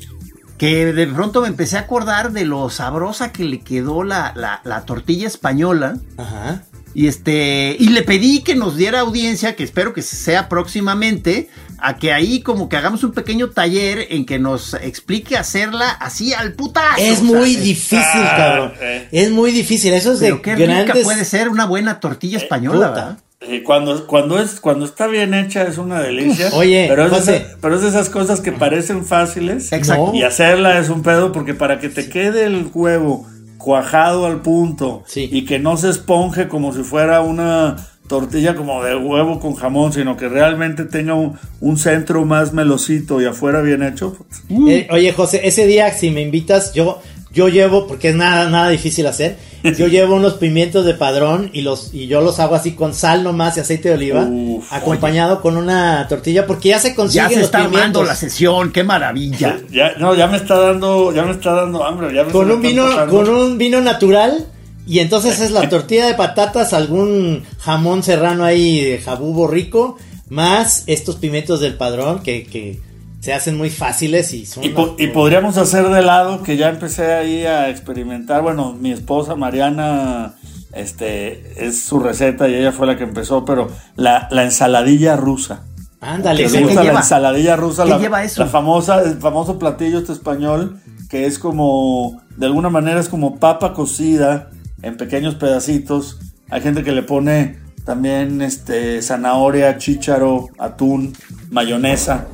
que 0.58 0.92
de 0.92 1.06
pronto 1.06 1.42
me 1.42 1.48
empecé 1.48 1.76
a 1.76 1.80
acordar 1.80 2.32
de 2.32 2.44
lo 2.44 2.68
sabrosa 2.70 3.30
que 3.32 3.44
le 3.44 3.60
quedó 3.60 4.02
la, 4.04 4.32
la, 4.34 4.60
la 4.64 4.84
tortilla 4.84 5.26
española. 5.26 5.98
Ajá. 6.16 6.62
Y 6.94 7.08
este, 7.08 7.76
y 7.78 7.90
le 7.90 8.00
pedí 8.02 8.40
que 8.42 8.54
nos 8.54 8.74
diera 8.74 9.00
audiencia, 9.00 9.54
que 9.54 9.62
espero 9.64 9.92
que 9.92 10.00
sea 10.00 10.48
próximamente, 10.48 11.50
a 11.78 11.96
que 11.96 12.12
ahí 12.12 12.40
como 12.40 12.68
que 12.68 12.76
hagamos 12.76 13.02
un 13.04 13.12
pequeño 13.12 13.50
taller 13.50 14.06
en 14.10 14.24
que 14.26 14.38
nos 14.38 14.74
explique 14.74 15.36
hacerla 15.36 15.90
así 15.90 16.32
al 16.32 16.52
putazo. 16.54 16.96
Es 16.98 17.16
sea, 17.18 17.24
muy 17.24 17.54
es- 17.54 17.62
difícil, 17.62 17.98
ah, 18.22 18.34
cabrón. 18.36 18.72
eh. 18.80 19.08
Es 19.12 19.30
muy 19.30 19.50
difícil. 19.52 19.92
Eso 19.94 20.12
es 20.12 20.20
de 20.20 20.28
Pero 20.28 20.42
qué 20.42 20.54
rica 20.56 20.94
puede 21.02 21.24
ser 21.24 21.48
una 21.48 21.66
buena 21.66 22.00
tortilla 22.00 22.38
española, 22.38 22.88
puta. 22.88 22.90
¿verdad? 23.04 23.18
eh, 23.40 23.62
cuando, 23.62 24.06
cuando, 24.06 24.40
es, 24.40 24.58
cuando 24.60 24.84
está 24.86 25.06
bien 25.06 25.34
hecha 25.34 25.62
es 25.64 25.78
una 25.78 26.00
delicia. 26.00 26.48
Oye, 26.54 26.86
pero 26.88 27.04
es, 27.04 27.10
de 27.10 27.16
José. 27.18 27.36
esa- 27.36 27.56
pero 27.60 27.76
es 27.76 27.82
de 27.82 27.88
esas 27.88 28.08
cosas 28.08 28.40
que 28.40 28.50
parecen 28.52 29.04
fáciles. 29.04 29.72
Exacto. 29.72 30.12
Y 30.14 30.22
hacerla 30.22 30.78
es 30.78 30.88
un 30.88 31.02
pedo 31.02 31.32
porque 31.32 31.54
para 31.54 31.78
que 31.78 31.88
te 31.88 32.08
quede 32.08 32.44
el 32.46 32.68
huevo 32.72 33.26
cuajado 33.58 34.26
al 34.26 34.42
punto 34.42 35.02
Sí. 35.06 35.28
y 35.32 35.44
que 35.44 35.58
no 35.58 35.76
se 35.76 35.90
esponje 35.90 36.46
como 36.48 36.72
si 36.72 36.82
fuera 36.82 37.20
una 37.20 37.76
tortilla 38.06 38.54
como 38.54 38.82
de 38.82 38.96
huevo 38.96 39.40
con 39.40 39.54
jamón, 39.54 39.92
sino 39.92 40.16
que 40.16 40.28
realmente 40.28 40.84
tenga 40.84 41.14
un, 41.14 41.38
un 41.60 41.76
centro 41.76 42.24
más 42.24 42.52
melosito 42.52 43.20
y 43.20 43.24
afuera 43.24 43.60
bien 43.60 43.82
hecho. 43.82 44.16
pues, 44.16 44.42
Eh, 44.68 44.88
oye, 44.90 45.12
José, 45.12 45.40
ese 45.44 45.66
día 45.66 45.92
si 45.92 46.10
me 46.10 46.22
invitas, 46.22 46.72
yo 46.72 47.00
yo 47.32 47.48
llevo 47.48 47.86
porque 47.86 48.08
es 48.10 48.16
nada 48.16 48.48
nada 48.48 48.70
difícil 48.70 49.06
hacer. 49.06 49.36
Yo 49.76 49.88
llevo 49.88 50.14
unos 50.14 50.34
pimientos 50.34 50.86
de 50.86 50.94
padrón 50.94 51.50
y 51.52 51.62
los 51.62 51.92
y 51.92 52.06
yo 52.06 52.20
los 52.20 52.38
hago 52.38 52.54
así 52.54 52.72
con 52.72 52.94
sal 52.94 53.24
nomás 53.24 53.56
y 53.56 53.60
aceite 53.60 53.88
de 53.88 53.96
oliva, 53.96 54.24
Uf, 54.30 54.72
acompañado 54.72 55.40
con 55.40 55.56
una 55.56 56.06
tortilla 56.08 56.46
porque 56.46 56.68
ya 56.68 56.78
se 56.78 56.94
consiguen 56.94 57.24
Ya 57.24 57.28
se 57.30 57.36
los 57.36 57.44
está 57.46 57.64
armando 57.64 58.04
la 58.04 58.14
sesión, 58.14 58.70
qué 58.70 58.84
maravilla. 58.84 59.58
Ya, 59.72 59.94
no, 59.98 60.14
ya 60.14 60.28
me 60.28 60.36
está 60.36 60.56
dando, 60.56 61.12
ya 61.12 61.24
me 61.24 61.32
está 61.32 61.52
dando 61.52 61.84
hambre. 61.84 62.14
Ya 62.14 62.22
me 62.22 62.30
con 62.30 62.48
un 62.48 62.62
vino 62.62 62.86
con 63.08 63.28
un 63.28 63.58
vino 63.58 63.80
natural 63.80 64.46
y 64.86 65.00
entonces 65.00 65.40
es 65.40 65.50
la 65.50 65.68
tortilla 65.68 66.06
de 66.06 66.14
patatas, 66.14 66.72
algún 66.72 67.42
jamón 67.58 68.02
serrano 68.02 68.44
ahí 68.44 68.80
de 68.84 68.98
jabugo 68.98 69.48
rico, 69.48 69.96
más 70.28 70.84
estos 70.86 71.16
pimientos 71.16 71.60
del 71.60 71.74
padrón 71.76 72.22
que, 72.22 72.44
que 72.44 72.80
se 73.20 73.32
hacen 73.32 73.56
muy 73.56 73.70
fáciles 73.70 74.32
y 74.32 74.46
son 74.46 74.62
Y, 74.64 74.68
po- 74.70 74.94
y 74.98 75.08
podríamos 75.08 75.56
hacer 75.58 75.88
de 75.88 76.02
lado 76.02 76.42
que 76.42 76.56
ya 76.56 76.68
empecé 76.68 77.12
ahí 77.14 77.44
a 77.44 77.68
experimentar. 77.70 78.42
Bueno, 78.42 78.72
mi 78.72 78.92
esposa 78.92 79.34
Mariana, 79.34 80.34
este, 80.72 81.66
es 81.66 81.82
su 81.82 81.98
receta 81.98 82.48
y 82.48 82.54
ella 82.54 82.72
fue 82.72 82.86
la 82.86 82.96
que 82.96 83.04
empezó, 83.04 83.44
pero 83.44 83.68
la, 83.96 84.28
la 84.30 84.44
ensaladilla 84.44 85.16
rusa. 85.16 85.64
Ándale, 86.00 86.42
¿Les 86.42 86.52
¿qué 86.52 86.60
la 86.74 86.82
lleva? 86.82 87.00
ensaladilla 87.00 87.56
rusa? 87.56 87.84
¿Qué 87.84 87.90
la, 87.90 87.98
lleva 87.98 88.22
eso? 88.22 88.42
La 88.44 88.48
famosa, 88.48 89.00
el 89.02 89.18
famoso 89.18 89.58
platillo 89.58 89.98
este 89.98 90.12
español 90.12 90.80
que 91.08 91.26
es 91.26 91.38
como, 91.38 92.20
de 92.36 92.46
alguna 92.46 92.68
manera 92.68 93.00
es 93.00 93.08
como 93.08 93.36
papa 93.36 93.72
cocida 93.74 94.50
en 94.86 94.96
pequeños 94.96 95.34
pedacitos. 95.34 96.18
Hay 96.50 96.60
gente 96.60 96.82
que 96.84 96.92
le 96.92 97.02
pone 97.02 97.58
también 97.84 98.40
este 98.42 99.02
zanahoria, 99.02 99.78
chícharo, 99.78 100.48
atún, 100.58 101.14
mayonesa, 101.50 102.26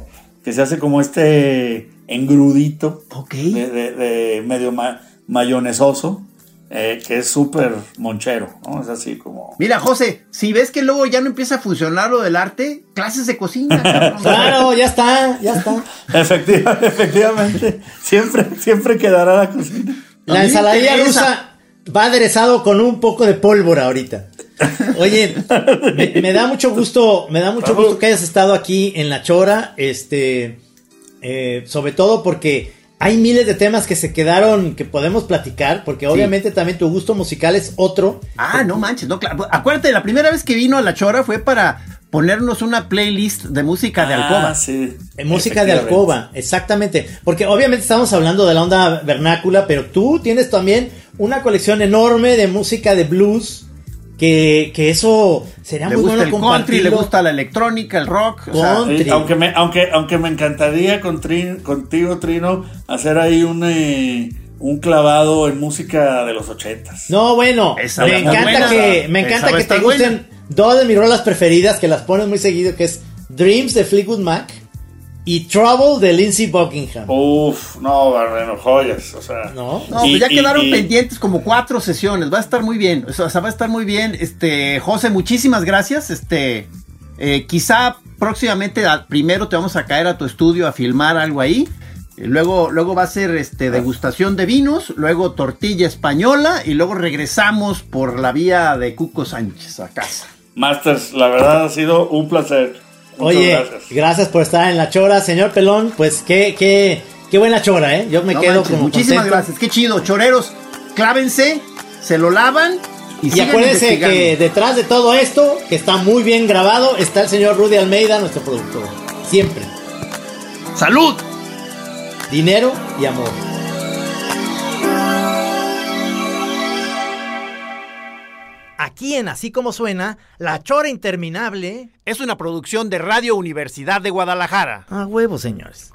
que 0.45 0.53
se 0.53 0.63
hace 0.63 0.79
como 0.79 1.01
este 1.01 1.91
engrudito 2.09 3.05
Ok. 3.15 3.35
de, 3.35 3.71
de- 3.71 3.93
de 3.93 4.43
medio 4.47 4.73
ma- 4.73 5.01
mayonesoso, 5.29 6.23
eh, 6.71 7.03
que 7.07 7.19
es 7.19 7.29
súper 7.31 7.75
monchero, 7.99 8.49
¿no? 8.67 8.81
Es 8.83 8.89
así 8.89 9.17
como... 9.17 9.55
Mira, 9.59 9.79
José, 9.79 10.25
si 10.31 10.53
ves 10.55 10.71
que 10.71 10.83
luego 10.83 11.05
ya 11.07 11.21
no 11.21 11.27
empieza 11.29 11.57
a 11.57 11.59
funcionar 11.59 12.11
lo 12.11 12.21
del 12.23 12.35
arte, 12.37 12.85
clases 12.95 13.27
de 13.27 13.37
cocina. 13.37 13.83
Claro, 14.23 14.73
ya 14.75 14.87
está, 14.87 15.39
ya 15.41 15.55
está. 15.57 15.83
Efectiva- 16.15 16.79
efectivamente, 16.83 17.81
siempre, 18.03 18.47
siempre 18.59 18.97
quedará 18.99 19.37
la 19.37 19.51
cocina. 19.51 19.95
La 20.25 20.45
ensaladilla 20.45 20.97
rusa 21.05 21.52
va 21.95 22.05
aderezado 22.05 22.63
con 22.63 22.81
un 22.81 23.01
poco 23.01 23.27
de 23.27 23.35
pólvora 23.35 23.87
ahorita. 23.87 24.29
Oye, 24.99 25.35
me, 25.97 26.21
me 26.21 26.33
da 26.33 26.47
mucho 26.47 26.71
gusto, 26.71 27.27
me 27.31 27.41
da 27.41 27.51
mucho 27.53 27.75
gusto 27.75 27.99
que 27.99 28.07
hayas 28.07 28.23
estado 28.23 28.55
aquí 28.55 28.93
en 28.97 29.09
La 29.09 29.23
Chora, 29.23 29.75
este, 29.77 30.59
eh, 31.21 31.65
sobre 31.67 31.93
todo 31.93 32.23
porque 32.23 32.73
hay 32.99 33.17
miles 33.17 33.47
de 33.47 33.55
temas 33.55 33.87
que 33.87 33.97
se 33.97 34.13
quedaron 34.13 34.77
que 34.77 34.85
podemos 34.85 35.25
platicar, 35.25 35.83
porque 35.85 36.07
obviamente 36.07 36.53
también 36.53 36.79
tu 36.79 36.89
gusto 36.89 37.17
musical 37.17 37.57
es 37.57 37.73
otro. 37.75 38.21
Ah, 38.37 38.63
no 38.63 38.77
manches, 38.79 39.09
no, 39.09 39.19
claro. 39.19 39.49
Acuérdate, 39.51 39.91
la 39.91 40.05
primera 40.05 40.31
vez 40.31 40.45
que 40.45 40.55
vino 40.55 40.79
a 40.79 40.83
La 40.83 40.95
Chora 40.95 41.25
fue 41.25 41.41
para 41.41 41.85
ponernos 42.13 42.61
una 42.61 42.89
playlist 42.91 43.47
de 43.47 43.63
música 43.63 44.05
de 44.07 44.13
alcoba. 44.15 44.51
Ah, 44.51 44.55
sí. 44.55 44.97
En 45.17 45.27
música 45.29 45.65
de 45.65 45.73
alcoba, 45.73 46.31
exactamente. 46.35 47.09
Porque 47.25 47.47
obviamente 47.47 47.83
estamos 47.83 48.13
hablando 48.13 48.47
de 48.47 48.53
la 48.55 48.63
onda 48.63 49.01
vernácula, 49.01 49.67
pero 49.67 49.87
tú 49.87 50.21
tienes 50.23 50.51
también 50.51 50.91
una 51.17 51.43
colección 51.43 51.81
enorme 51.83 52.37
de 52.37 52.47
música 52.49 52.95
de 52.95 53.05
blues. 53.05 53.67
Que, 54.19 54.71
que 54.73 54.89
eso 54.91 55.45
sería 55.63 55.89
Le 55.89 55.97
muy 55.97 56.03
gusta 56.05 56.17
bueno 56.29 56.37
el 56.37 56.43
country, 56.59 56.81
le 56.81 56.91
gusta 56.91 57.23
la 57.23 57.31
electrónica, 57.31 57.99
el 57.99 58.07
rock. 58.07 58.49
o 58.53 58.55
sea, 58.55 58.75
Country. 58.75 59.03
Sí, 59.05 59.11
aunque 59.11 59.35
me, 59.35 59.53
aunque, 59.57 59.89
aunque 59.93 60.17
me 60.19 60.29
encantaría 60.29 61.01
con 61.01 61.21
Trin- 61.21 61.61
contigo, 61.63 62.19
Trino, 62.19 62.65
hacer 62.87 63.19
ahí 63.19 63.43
un, 63.43 63.65
eh, 63.65 64.31
un 64.61 64.79
clavado 64.79 65.49
en 65.49 65.59
música 65.59 66.25
de 66.25 66.35
los 66.35 66.49
ochentas. 66.49 67.07
No, 67.11 67.35
bueno, 67.35 67.75
Esa 67.83 68.05
me 68.05 68.19
encanta 68.19 68.43
buena. 68.43 68.69
que 68.69 69.07
me 69.09 69.21
encanta 69.21 69.57
que 69.57 69.65
te 69.65 69.79
gusten. 69.81 70.27
Dos 70.55 70.79
de 70.79 70.85
mis 70.85 70.97
rolas 70.97 71.21
preferidas 71.23 71.79
que 71.79 71.89
las 71.89 72.03
pones 72.03 72.29
muy 72.29 72.39
seguido, 72.39 72.75
que 72.77 72.85
es 72.85 73.01
Dreams 73.29 73.75
de 73.75 73.85
Fleetwood 73.85 74.21
Mac 74.21 74.53
y 75.25 75.41
Trouble 75.47 76.05
de 76.05 76.13
Lindsey 76.15 76.49
Buckingham. 76.49 77.05
Uf, 77.09 77.77
no, 77.81 78.11
bueno, 78.11 78.57
joyas, 78.57 79.15
o 79.15 79.23
sea. 79.23 79.53
¿No? 79.55 79.83
No, 79.89 80.05
Y- 80.05 80.11
pues 80.19 80.21
ya 80.21 80.27
y- 80.33 80.37
quedaron 80.37 80.67
y- 80.67 80.71
pendientes 80.71 81.19
como 81.19 81.43
cuatro 81.43 81.81
sesiones. 81.81 82.33
Va 82.33 82.39
a 82.39 82.41
estar 82.41 82.63
muy 82.63 82.77
bien. 82.77 83.07
O 83.09 83.13
sea, 83.13 83.41
va 83.41 83.49
a 83.49 83.53
estar 83.53 83.69
muy 83.69 83.85
bien. 83.85 84.17
Este, 84.19 84.81
José, 84.81 85.11
muchísimas 85.11 85.65
gracias. 85.65 86.11
Este, 86.11 86.69
eh, 87.19 87.47
quizá 87.47 87.97
próximamente 88.19 88.83
primero 89.09 89.49
te 89.49 89.55
vamos 89.57 89.77
a 89.77 89.85
caer 89.87 90.07
a 90.09 90.19
tu 90.19 90.25
estudio 90.25 90.67
a 90.67 90.73
filmar 90.73 91.17
algo 91.17 91.41
ahí. 91.41 91.69
Eh, 92.17 92.27
Luego, 92.27 92.71
luego 92.71 92.95
va 92.95 93.05
a 93.05 93.07
ser 93.07 93.35
este 93.37 93.71
degustación 93.71 94.37
de 94.37 94.45
vinos, 94.47 94.93
luego 94.97 95.33
tortilla 95.33 95.87
española 95.87 96.63
y 96.65 96.75
luego 96.75 96.95
regresamos 96.95 97.83
por 97.83 98.19
la 98.19 98.33
vía 98.33 98.77
de 98.77 98.95
Cuco 98.95 99.25
Sánchez 99.25 99.81
a 99.81 99.89
casa. 99.89 100.27
Masters, 100.55 101.13
la 101.13 101.29
verdad 101.29 101.65
ha 101.65 101.69
sido 101.69 102.09
un 102.09 102.29
placer. 102.29 102.81
Muchas 103.19 103.37
Oye, 103.37 103.51
gracias. 103.51 103.83
gracias. 103.91 104.29
por 104.29 104.43
estar 104.43 104.71
en 104.71 104.77
la 104.77 104.91
chora, 104.91 105.21
señor 105.21 105.51
Pelón. 105.53 105.93
Pues 105.97 106.23
qué, 106.27 106.55
qué, 106.59 107.03
qué 107.31 107.39
buena 107.39 107.63
chora, 107.63 107.97
¿eh? 107.97 108.09
Yo 108.11 108.23
me 108.23 108.35
No 108.35 108.41
quedo 108.41 108.55
manches, 108.55 108.71
como 108.71 108.83
muchísimas 108.85 109.17
contento. 109.25 109.37
gracias. 109.37 109.59
Qué 109.59 109.69
chido, 109.69 110.01
choreros, 110.01 110.53
clávense, 110.95 111.61
se 112.03 112.19
lo 112.19 112.31
lavan 112.31 112.77
y, 113.23 113.37
Y 113.37 113.41
acuérdense 113.41 113.99
que 113.99 114.37
detrás 114.37 114.77
de 114.77 114.85
todo 114.85 115.15
esto, 115.15 115.59
que 115.69 115.77
está 115.77 115.97
muy 115.99 116.23
bien 116.23 116.47
grabado, 116.47 116.97
está 116.97 117.23
el 117.23 117.29
señor 117.29 117.57
Rudy 117.57 117.77
Almeida, 117.77 118.19
nuestro 118.19 118.43
productor. 118.43 118.83
Siempre. 119.29 119.63
¡Salud! 120.77 121.15
Dinero 122.31 122.73
y 123.01 123.05
amor. 123.05 123.29
Aquí 128.93 129.15
en 129.15 129.29
Así 129.29 129.51
Como 129.51 129.73
Suena, 129.73 130.19
La 130.37 130.63
Chora 130.63 130.91
Interminable. 130.91 131.89
Es 132.05 132.21
una 132.21 132.37
producción 132.37 132.91
de 132.91 132.99
Radio 132.99 133.37
Universidad 133.37 134.03
de 134.03 134.11
Guadalajara. 134.11 134.85
A 134.91 135.07
huevo, 135.07 135.39
señores. 135.39 135.95